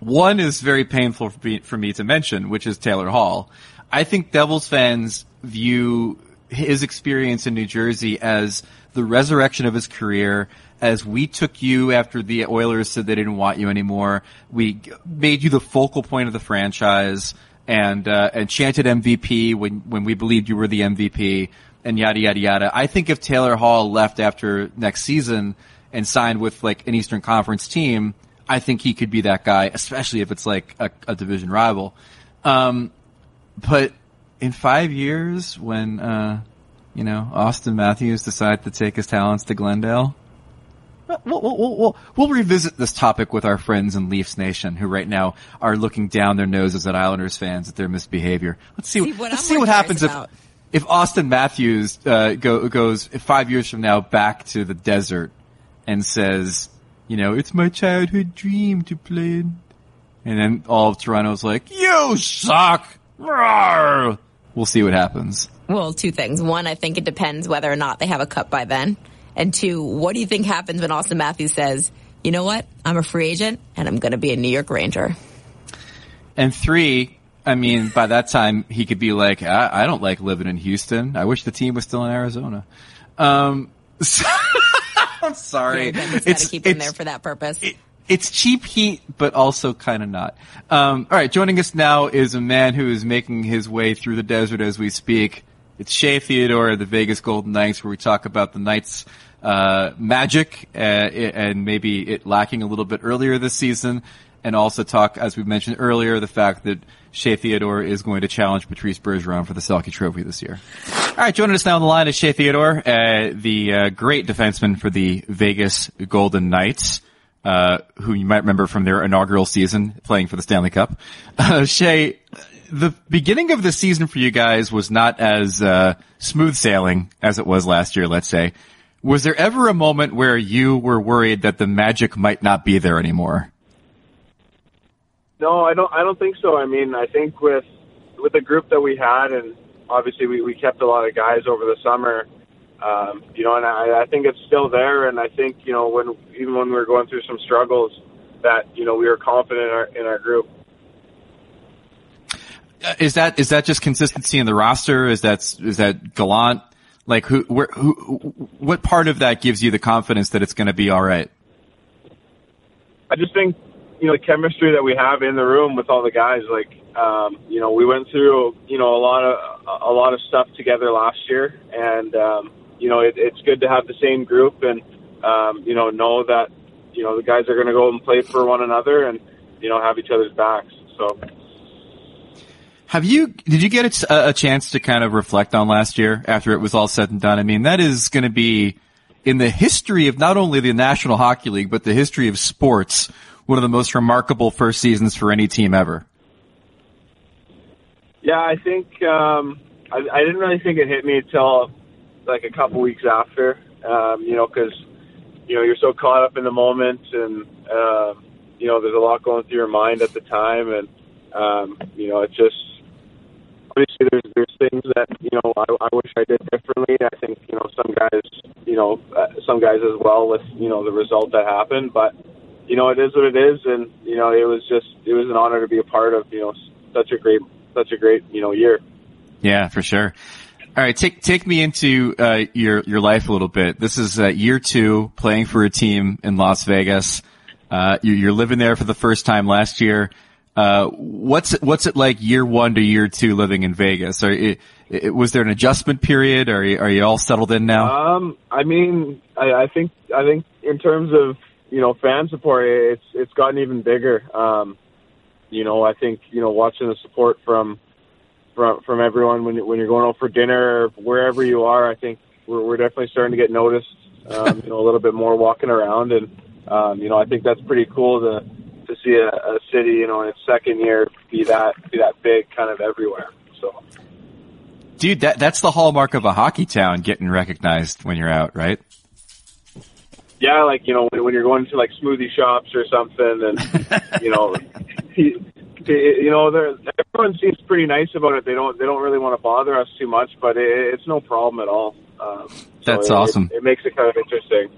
One 0.01 0.41
is 0.41 0.61
very 0.61 0.85
painful 0.85 1.31
for 1.31 1.47
me, 1.47 1.61
for 1.61 1.77
me 1.77 1.93
to 1.93 2.03
mention, 2.03 2.49
which 2.51 2.67
is 2.67 2.77
Taylor 2.79 3.09
Hall. 3.09 3.53
I 3.93 4.03
think 4.03 4.33
Devils 4.33 4.67
fans 4.67 5.27
view 5.45 6.19
his 6.49 6.83
experience 6.83 7.47
in 7.47 7.55
New 7.55 7.67
Jersey 7.67 8.21
as 8.21 8.65
the 8.95 9.05
resurrection 9.05 9.67
of 9.67 9.75
his 9.75 9.87
career, 9.87 10.49
as 10.81 11.05
we 11.05 11.27
took 11.27 11.63
you 11.63 11.93
after 11.93 12.23
the 12.23 12.47
Oilers 12.47 12.91
said 12.91 13.07
they 13.07 13.15
didn't 13.15 13.37
want 13.37 13.59
you 13.59 13.69
anymore. 13.69 14.23
We 14.51 14.81
made 15.05 15.43
you 15.43 15.51
the 15.51 15.61
focal 15.61 16.03
point 16.03 16.29
of 16.29 16.33
the 16.33 16.41
franchise 16.41 17.35
and, 17.67 18.07
uh, 18.07 18.31
and 18.33 18.49
chanted 18.49 18.87
MVP 18.87 19.55
when, 19.55 19.81
when 19.89 20.05
we 20.05 20.15
believed 20.15 20.49
you 20.49 20.57
were 20.57 20.69
the 20.69 20.81
MVP 20.81 21.51
and 21.85 21.99
yada, 21.99 22.21
yada, 22.21 22.39
yada. 22.39 22.71
I 22.73 22.87
think 22.87 23.11
if 23.11 23.21
Taylor 23.21 23.57
Hall 23.57 23.91
left 23.91 24.21
after 24.21 24.71
next 24.77 25.03
season 25.03 25.57
and 25.93 26.07
signed 26.07 26.41
with 26.41 26.63
like 26.63 26.87
an 26.87 26.95
Eastern 26.95 27.21
Conference 27.21 27.69
team, 27.69 28.15
I 28.49 28.61
think 28.61 28.81
he 28.81 28.95
could 28.95 29.11
be 29.11 29.23
that 29.23 29.45
guy, 29.45 29.71
especially 29.73 30.21
if 30.21 30.31
it's 30.31 30.47
like 30.47 30.75
a, 30.79 30.91
a 31.07 31.15
division 31.15 31.51
rival. 31.51 31.95
Um, 32.45 32.93
but 33.57 33.93
in 34.41 34.53
five 34.53 34.93
years, 34.93 35.59
when 35.59 36.01
uh, 36.01 36.43
you 36.95 37.05
know 37.05 37.31
Auston 37.35 37.75
Matthews 37.75 38.23
decided 38.23 38.65
to 38.65 38.71
take 38.71 38.97
his 38.97 39.07
talents 39.07 39.45
to 39.45 39.55
Glendale, 39.55 40.15
we'll, 41.25 41.41
we'll, 41.41 41.79
we'll, 41.79 41.97
we'll, 42.17 42.29
revisit 42.29 42.77
this 42.77 42.93
topic 42.93 43.33
with 43.33 43.45
our 43.45 43.59
friends 43.59 43.97
in 43.97 44.09
Leafs 44.09 44.37
Nation, 44.39 44.77
who 44.77 44.87
right 44.87 45.09
now 45.09 45.35
are 45.61 45.77
looking 45.77 46.09
down 46.09 46.37
their 46.37 46.47
noses 46.47 46.87
at 46.87 46.95
Islanders 46.95 47.37
fans 47.37 47.69
at 47.69 47.77
their 47.77 47.89
misbehavior. 47.89 48.59
Let's 48.77 48.89
see, 48.89 49.01
See, 49.01 49.13
what 49.13 49.31
let's 49.31 49.45
see 49.45 49.57
what 49.57 49.69
happens 49.69 50.03
if 50.03 50.13
if 50.73 50.85
Auston 50.85 51.29
Matthews 51.29 51.99
uh, 52.05 52.35
go, 52.35 52.69
goes 52.69 53.07
five 53.07 53.51
years 53.51 53.69
from 53.71 53.81
now 53.81 54.01
back 54.01 54.45
to 54.47 54.65
the 54.65 54.75
desert 54.75 55.31
and 55.87 56.05
says, 56.05 56.69
you 57.07 57.17
know, 57.17 57.35
it's 57.35 57.55
my 57.55 57.69
childhood 57.69 58.35
dream 58.35 58.83
to 58.83 58.97
play. 58.97 59.41
In. 59.41 59.61
And 60.25 60.39
then 60.39 60.65
all 60.69 60.91
of 60.91 60.99
Toronto's 60.99 61.43
like, 61.43 61.71
you 61.71 62.17
suck. 62.19 62.87
Rawr. 63.19 64.19
We'll 64.55 64.67
see 64.67 64.83
what 64.83 64.93
happens. 64.93 65.49
Well, 65.69 65.93
two 65.93 66.13
things. 66.13 66.43
One, 66.43 66.67
I 66.67 66.75
think 66.75 66.99
it 66.99 67.05
depends 67.05 67.49
whether 67.49 67.71
or 67.71 67.77
not 67.77 67.99
they 67.99 68.07
have 68.07 68.21
a 68.21 68.27
cup 68.27 68.51
by 68.51 68.65
then. 68.65 68.97
And 69.39 69.55
two, 69.55 69.83
what 69.83 70.15
do 70.15 70.21
you 70.21 70.27
think 70.27 70.47
happens 70.47 70.81
when 70.81 70.91
Auston 70.91 71.17
Matthews 71.17 71.55
says, 71.55 71.93
you 72.25 72.33
know 72.33 72.43
what? 72.43 72.67
I'm 72.85 72.97
a 72.97 73.05
free 73.05 73.29
agent 73.29 73.61
and 73.77 73.87
I'm 73.87 74.01
going 74.01 74.11
to 74.11 74.19
be 74.19 74.33
a 74.33 74.37
New 74.37 74.49
York 74.49 74.69
Ranger. 74.69 75.17
And 76.37 76.53
three, 76.53 77.19
I 77.47 77.55
mean, 77.55 77.89
by 77.89 78.09
that 78.09 78.29
time 78.31 78.65
he 78.69 78.85
could 78.85 78.99
be 78.99 79.13
like, 79.13 79.45
I, 79.45 79.85
I 79.85 79.87
don't 79.87 80.03
like 80.03 80.19
living 80.19 80.49
in 80.49 80.57
Houston. 80.57 81.17
I 81.17 81.25
wish 81.25 81.45
the 81.45 81.53
team 81.53 81.75
was 81.75 81.85
still 81.85 82.05
in 82.05 82.11
Arizona. 82.11 82.67
Um, 83.17 83.71
so 84.03 84.27
I'm 85.23 85.35
sorry. 85.35 85.93
Yeah, 85.93 86.19
it's 86.27 86.45
to 86.45 86.51
keep 86.51 86.67
him 86.67 86.79
there 86.79 86.93
for 86.93 87.05
that 87.05 87.23
purpose. 87.23 87.63
It, 87.63 87.77
it's 88.09 88.33
cheap 88.33 88.65
heat, 88.65 89.03
but 89.19 89.35
also 89.35 89.73
kind 89.73 90.03
of 90.03 90.09
not. 90.09 90.37
Um, 90.69 91.07
all 91.11 91.17
right, 91.17 91.31
joining 91.31 91.61
us 91.61 91.77
now 91.77 92.09
is 92.09 92.35
a 92.35 92.41
man 92.41 92.75
who 92.75 92.91
is 92.91 93.05
making 93.05 93.45
his 93.45 93.69
way 93.69 93.95
through 93.95 94.17
the 94.17 94.23
desert 94.25 94.61
as 94.61 94.81
we 94.81 94.91
speak. 94.91 95.45
It's 95.79 95.93
Shea 95.93 96.19
Theodore 96.19 96.71
of 96.71 96.81
the 96.81 96.87
Vegas 96.87 97.21
Golden 97.21 97.53
Knights, 97.53 97.85
where 97.85 97.91
we 97.91 97.97
talk 97.97 98.25
about 98.25 98.53
the 98.53 98.59
Knights' 98.59 99.05
uh, 99.43 99.93
magic 99.99 100.69
uh, 100.75 100.79
and 100.79 101.65
maybe 101.65 102.09
it 102.09 102.27
lacking 102.27 102.63
a 102.63 102.67
little 102.67 102.85
bit 102.85 103.01
earlier 103.03 103.39
this 103.39 103.55
season, 103.55 104.03
and 104.45 104.57
also 104.57 104.83
talk, 104.83 105.19
as 105.19 105.37
we 105.37 105.43
mentioned 105.43 105.77
earlier, 105.79 106.21
the 106.21 106.27
fact 106.27 106.65
that 106.65 106.79
Shea 107.11 107.37
Theodore 107.37 107.83
is 107.83 108.03
going 108.03 108.21
to 108.23 108.29
challenge 108.29 108.69
Patrice 108.69 108.99
Bergeron 108.99 109.47
for 109.47 109.55
the 109.55 109.61
Selke 109.61 109.91
Trophy 109.91 110.23
this 110.23 110.43
year. 110.43 110.61
All 110.93 111.15
right, 111.17 111.35
joining 111.35 111.55
us 111.55 111.65
now 111.65 111.77
on 111.77 111.81
the 111.81 111.87
line 111.87 112.09
is 112.09 112.15
Shea 112.15 112.33
Theodore, 112.33 112.79
uh, 112.87 113.33
the 113.35 113.73
uh, 113.73 113.89
great 113.91 114.27
defenseman 114.27 114.79
for 114.79 114.91
the 114.91 115.25
Vegas 115.29 115.91
Golden 116.09 116.51
Knights. 116.51 117.01
Uh, 117.45 117.79
who 117.95 118.15
you 118.15 118.27
might 118.27 118.39
remember 118.39 118.67
from 118.67 118.85
their 118.85 119.03
inaugural 119.03 119.47
season 119.47 119.95
playing 120.03 120.27
for 120.27 120.37
the 120.37 120.43
Stanley 120.43 120.71
Cup. 120.71 121.01
Uh, 121.39 121.65
Shea, 121.65 122.19
the 122.71 122.93
beginning 123.09 123.53
of 123.53 123.63
the 123.63 123.71
season 123.71 124.09
for 124.09 124.19
you 124.19 124.33
guys 124.33 124.73
was 124.73 124.91
not 124.91 125.21
as 125.21 125.63
uh, 125.63 125.95
smooth 126.19 126.57
sailing 126.57 127.13
as 127.23 127.39
it 127.39 127.47
was 127.47 127.65
last 127.65 127.95
year, 127.95 128.09
let's 128.09 128.29
say. 128.29 128.53
Was 129.03 129.23
there 129.23 129.39
ever 129.39 129.69
a 129.69 129.75
moment 129.75 130.15
where 130.15 130.37
you 130.37 130.77
were 130.77 131.01
worried 131.01 131.43
that 131.43 131.59
the 131.59 131.67
magic 131.67 132.17
might 132.17 132.43
not 132.43 132.65
be 132.65 132.79
there 132.79 132.99
anymore? 132.99 133.53
No, 135.41 135.65
I 135.65 135.75
don't. 135.75 135.93
I 135.93 136.03
don't 136.03 136.19
think 136.19 136.37
so. 136.43 136.57
I 136.57 136.67
mean, 136.67 136.95
I 136.95 137.07
think 137.07 137.41
with 137.41 137.65
with 138.19 138.33
the 138.33 138.41
group 138.41 138.71
that 138.71 138.81
we 138.81 138.97
had, 138.97 139.33
and 139.33 139.57
obviously 139.89 140.27
we, 140.27 140.43
we 140.43 140.55
kept 140.55 140.83
a 140.83 140.87
lot 140.87 141.09
of 141.09 141.15
guys 141.15 141.43
over 141.47 141.65
the 141.65 141.77
summer. 141.83 142.27
Um, 142.83 143.25
you 143.35 143.45
know, 143.45 143.57
and 143.57 143.65
I, 143.65 144.03
I 144.03 144.07
think 144.07 144.27
it's 144.27 144.39
still 144.47 144.69
there. 144.69 145.09
And 145.09 145.19
I 145.19 145.29
think 145.29 145.59
you 145.65 145.73
know 145.73 145.89
when 145.89 146.17
even 146.35 146.55
when 146.55 146.67
we 146.67 146.75
were 146.75 146.87
going 146.87 147.07
through 147.07 147.23
some 147.23 147.39
struggles, 147.45 147.93
that 148.43 148.77
you 148.77 148.85
know 148.85 148.97
we 148.97 149.07
were 149.07 149.17
confident 149.17 149.67
in 149.67 149.71
our 149.71 149.85
in 149.85 150.07
our 150.07 150.19
group. 150.19 150.49
Uh, 152.85 152.95
is 152.99 153.15
that 153.15 153.39
is 153.39 153.51
that 153.51 153.65
just 153.65 153.81
consistency 153.81 154.39
in 154.39 154.47
the 154.47 154.55
roster? 154.55 155.07
Is 155.09 155.21
that 155.21 155.41
is 155.61 155.77
that 155.77 156.15
Gallant? 156.15 156.63
Like 157.09 157.25
who 157.25 157.43
where 157.45 157.69
who 157.73 157.95
what 158.59 158.83
part 158.83 159.09
of 159.09 159.21
that 159.21 159.41
gives 159.41 159.63
you 159.63 159.71
the 159.71 159.79
confidence 159.79 160.29
that 160.31 160.43
it's 160.43 160.53
going 160.53 160.67
to 160.67 160.75
be 160.75 160.91
all 160.91 161.01
right? 161.01 161.31
I 163.11 163.17
just 163.17 163.33
think 163.33 163.57
you 163.99 164.09
know 164.09 164.13
the 164.13 164.19
chemistry 164.19 164.73
that 164.73 164.85
we 164.85 164.95
have 164.95 165.23
in 165.23 165.35
the 165.35 165.43
room 165.43 165.75
with 165.75 165.89
all 165.89 166.03
the 166.03 166.11
guys. 166.11 166.43
Like 166.51 166.69
um, 166.95 167.39
you 167.49 167.61
know 167.61 167.73
we 167.73 167.87
went 167.87 168.11
through 168.11 168.55
you 168.67 168.77
know 168.77 168.95
a 168.95 169.01
lot 169.01 169.25
of 169.25 169.83
a 169.89 169.91
lot 169.91 170.13
of 170.13 170.21
stuff 170.29 170.49
together 170.55 170.93
last 170.93 171.19
year, 171.31 171.59
and 171.73 172.15
um, 172.15 172.51
you 172.79 172.91
know 172.91 173.01
it, 173.01 173.15
it's 173.17 173.41
good 173.41 173.63
to 173.63 173.69
have 173.71 173.87
the 173.87 173.95
same 174.03 174.25
group 174.25 174.63
and 174.63 174.83
um, 175.25 175.63
you 175.65 175.75
know 175.75 175.89
know 175.89 176.25
that 176.25 176.51
you 176.93 177.03
know 177.03 177.17
the 177.17 177.23
guys 177.23 177.49
are 177.49 177.55
going 177.55 177.69
to 177.69 177.73
go 177.73 177.89
and 177.89 178.05
play 178.05 178.21
for 178.21 178.45
one 178.45 178.63
another 178.63 179.09
and 179.09 179.19
you 179.63 179.71
know 179.71 179.81
have 179.81 179.99
each 179.99 180.11
other's 180.13 180.33
backs. 180.33 180.75
So. 180.99 181.19
Have 182.89 183.05
you, 183.05 183.29
did 183.29 183.63
you 183.63 183.69
get 183.69 184.03
a, 184.05 184.29
a, 184.31 184.33
chance 184.33 184.71
to 184.71 184.81
kind 184.81 185.05
of 185.05 185.13
reflect 185.13 185.55
on 185.55 185.69
last 185.69 185.99
year 185.99 186.25
after 186.27 186.53
it 186.53 186.57
was 186.57 186.73
all 186.73 186.89
said 186.89 187.11
and 187.11 187.21
done? 187.21 187.39
I 187.39 187.43
mean, 187.43 187.63
that 187.63 187.81
is 187.81 188.09
going 188.09 188.25
to 188.25 188.31
be 188.31 188.79
in 189.27 189.37
the 189.37 189.51
history 189.51 190.09
of 190.09 190.19
not 190.19 190.39
only 190.39 190.61
the 190.61 190.73
National 190.73 191.19
Hockey 191.19 191.51
League, 191.51 191.69
but 191.69 191.85
the 191.85 191.93
history 191.93 192.29
of 192.29 192.39
sports, 192.39 193.11
one 193.45 193.59
of 193.59 193.63
the 193.63 193.69
most 193.69 193.95
remarkable 193.95 194.51
first 194.51 194.81
seasons 194.81 195.15
for 195.15 195.31
any 195.31 195.49
team 195.49 195.75
ever. 195.75 196.07
Yeah, 198.23 198.41
I 198.41 198.57
think, 198.57 199.03
um, 199.03 199.61
I, 199.93 199.99
I 200.11 200.21
didn't 200.21 200.39
really 200.39 200.59
think 200.59 200.79
it 200.79 200.89
hit 200.89 201.05
me 201.05 201.19
until 201.19 201.71
like 202.27 202.45
a 202.45 202.51
couple 202.51 202.81
weeks 202.81 203.03
after, 203.05 203.59
um, 203.85 204.23
you 204.23 204.35
know, 204.35 204.47
cause, 204.47 204.73
you 205.47 205.57
know, 205.57 205.63
you're 205.63 205.77
so 205.77 205.93
caught 205.93 206.25
up 206.25 206.39
in 206.39 206.45
the 206.45 206.51
moment 206.51 207.03
and, 207.13 207.45
uh, 207.71 208.15
you 208.59 208.67
know, 208.67 208.81
there's 208.81 208.95
a 208.95 208.99
lot 208.99 209.23
going 209.23 209.45
through 209.45 209.59
your 209.59 209.69
mind 209.69 210.01
at 210.01 210.15
the 210.15 210.23
time. 210.23 210.73
And, 210.73 210.89
um, 211.35 211.79
you 211.95 212.09
know, 212.09 212.23
it 212.23 212.31
just, 212.31 212.57
some 219.49 219.61
guys 219.61 219.81
as 219.83 219.99
well 219.99 220.29
with 220.29 220.43
you 220.55 220.69
know 220.69 220.85
the 220.85 220.93
result 220.93 221.33
that 221.33 221.47
happened. 221.47 221.93
But 221.93 222.15
you 222.69 222.77
know 222.77 222.91
it 222.91 222.99
is 222.99 223.17
what 223.17 223.25
it 223.25 223.37
is, 223.37 223.61
and 223.65 223.91
you 224.05 224.17
know 224.17 224.31
it 224.31 224.47
was 224.47 224.63
just 224.69 224.87
it 225.07 225.15
was 225.15 225.29
an 225.29 225.37
honor 225.37 225.61
to 225.63 225.69
be 225.69 225.79
a 225.79 225.83
part 225.83 226.15
of 226.15 226.31
you 226.31 226.41
know 226.41 226.55
such 226.93 227.11
a 227.13 227.19
great 227.19 227.41
such 227.75 227.91
a 227.91 227.97
great 227.97 228.25
you 228.31 228.43
know 228.43 228.53
year. 228.53 228.79
Yeah, 229.41 229.69
for 229.69 229.83
sure. 229.83 230.15
All 230.77 230.85
right, 230.85 230.95
take 230.95 231.23
take 231.23 231.47
me 231.47 231.63
into 231.63 232.15
uh, 232.19 232.45
your 232.53 232.83
your 232.87 233.01
life 233.01 233.29
a 233.29 233.33
little 233.33 233.49
bit. 233.49 233.81
This 233.81 233.99
is 233.99 234.21
uh, 234.21 234.27
year 234.27 234.61
two 234.61 235.11
playing 235.17 235.47
for 235.47 235.65
a 235.65 235.71
team 235.71 236.19
in 236.23 236.37
Las 236.37 236.65
Vegas. 236.65 237.23
Uh, 237.71 237.99
you, 238.03 238.13
you're 238.13 238.33
living 238.33 238.59
there 238.59 238.77
for 238.77 238.85
the 238.85 238.95
first 238.95 239.27
time 239.27 239.47
last 239.47 239.81
year. 239.81 240.11
Uh, 240.55 240.87
what's 240.89 241.53
what's 241.61 241.87
it 241.87 241.97
like 241.97 242.19
year 242.21 242.45
one 242.45 242.75
to 242.75 242.81
year 242.81 243.09
two 243.09 243.35
living 243.35 243.63
in 243.63 243.75
Vegas? 243.75 244.23
Are, 244.23 244.57
it, 244.91 245.15
was 245.15 245.33
there 245.33 245.43
an 245.43 245.49
adjustment 245.49 246.03
period? 246.03 246.49
Are 246.49 246.65
you, 246.65 246.79
are 246.79 246.91
you 246.91 247.05
all 247.05 247.19
settled 247.19 247.53
in 247.53 247.67
now? 247.67 248.17
Um, 248.17 248.37
I 248.51 248.65
mean, 248.65 249.23
I, 249.37 249.53
I 249.53 249.67
think 249.67 249.93
I 250.15 250.25
think 250.25 250.45
in 250.63 250.79
terms 250.79 251.13
of 251.13 251.37
you 251.71 251.81
know 251.81 251.95
fan 251.95 252.29
support, 252.29 252.67
it's 252.67 253.05
it's 253.15 253.33
gotten 253.33 253.59
even 253.59 253.83
bigger. 253.83 254.25
Um, 254.35 254.77
you 255.51 255.65
know, 255.65 255.83
I 255.83 255.95
think 255.95 256.21
you 256.31 256.41
know 256.41 256.51
watching 256.51 256.89
the 256.89 256.97
support 257.03 257.39
from 257.45 257.79
from 258.55 258.83
from 258.83 259.01
everyone 259.01 259.45
when 259.45 259.67
when 259.67 259.79
you're 259.79 259.89
going 259.89 260.07
out 260.07 260.19
for 260.19 260.29
dinner 260.29 260.85
or 260.85 260.89
wherever 260.97 261.45
you 261.45 261.65
are, 261.65 261.91
I 261.91 261.95
think 261.95 262.19
we're 262.47 262.63
we're 262.63 262.77
definitely 262.77 263.09
starting 263.09 263.33
to 263.33 263.43
get 263.43 263.51
noticed. 263.51 263.95
Um, 264.29 264.61
you 264.63 264.69
know, 264.69 264.81
a 264.81 264.85
little 264.85 265.01
bit 265.01 265.15
more 265.15 265.37
walking 265.37 265.71
around, 265.71 266.13
and 266.13 266.41
um, 266.67 266.99
you 266.99 267.09
know, 267.09 267.17
I 267.17 267.25
think 267.25 267.45
that's 267.45 267.61
pretty 267.63 267.87
cool 267.87 268.21
to 268.21 268.45
to 268.89 268.97
see 269.05 269.15
a, 269.15 269.29
a 269.29 269.59
city, 269.71 269.93
you 269.93 270.07
know, 270.07 270.23
in 270.23 270.29
its 270.29 270.39
second 270.47 270.81
year 270.81 271.09
be 271.31 271.45
that 271.45 271.75
be 271.91 271.99
that 271.99 272.21
big, 272.23 272.51
kind 272.55 272.71
of 272.71 272.81
everywhere. 272.81 273.29
So, 273.61 273.83
dude, 274.99 275.21
that 275.21 275.39
that's 275.39 275.61
the 275.61 275.71
hallmark 275.71 276.15
of 276.15 276.25
a 276.25 276.33
hockey 276.33 276.67
town 276.67 277.01
getting 277.01 277.29
recognized 277.29 278.05
when 278.05 278.17
you're 278.17 278.31
out, 278.31 278.55
right? 278.55 278.81
Yeah, 280.41 280.63
like 280.65 280.87
you 280.87 280.95
know, 280.95 281.09
when, 281.11 281.25
when 281.25 281.35
you're 281.35 281.43
going 281.43 281.67
to 281.67 281.77
like 281.77 281.91
smoothie 282.03 282.31
shops 282.35 282.75
or 282.75 282.85
something, 282.87 283.43
and 283.43 284.23
you 284.23 284.31
know, 284.31 284.55
you, 285.17 285.45
you 285.87 286.31
know, 286.31 286.49
everyone 287.15 287.39
seems 287.41 287.57
pretty 287.67 287.87
nice 287.87 288.09
about 288.15 288.35
it. 288.35 288.45
They 288.45 288.55
don't 288.55 288.79
they 288.79 288.85
don't 288.85 289.03
really 289.03 289.19
want 289.19 289.37
to 289.37 289.43
bother 289.43 289.79
us 289.79 289.89
too 289.99 290.07
much, 290.07 290.31
but 290.41 290.57
it, 290.57 290.95
it's 290.95 291.07
no 291.07 291.21
problem 291.21 291.61
at 291.61 291.69
all. 291.69 291.97
Um, 292.21 292.49
so 292.49 292.67
That's 292.85 293.11
it, 293.11 293.13
awesome. 293.13 293.49
It, 293.53 293.59
it 293.59 293.63
makes 293.63 293.83
it 293.85 293.97
kind 293.97 294.09
of 294.09 294.17
interesting. 294.17 294.71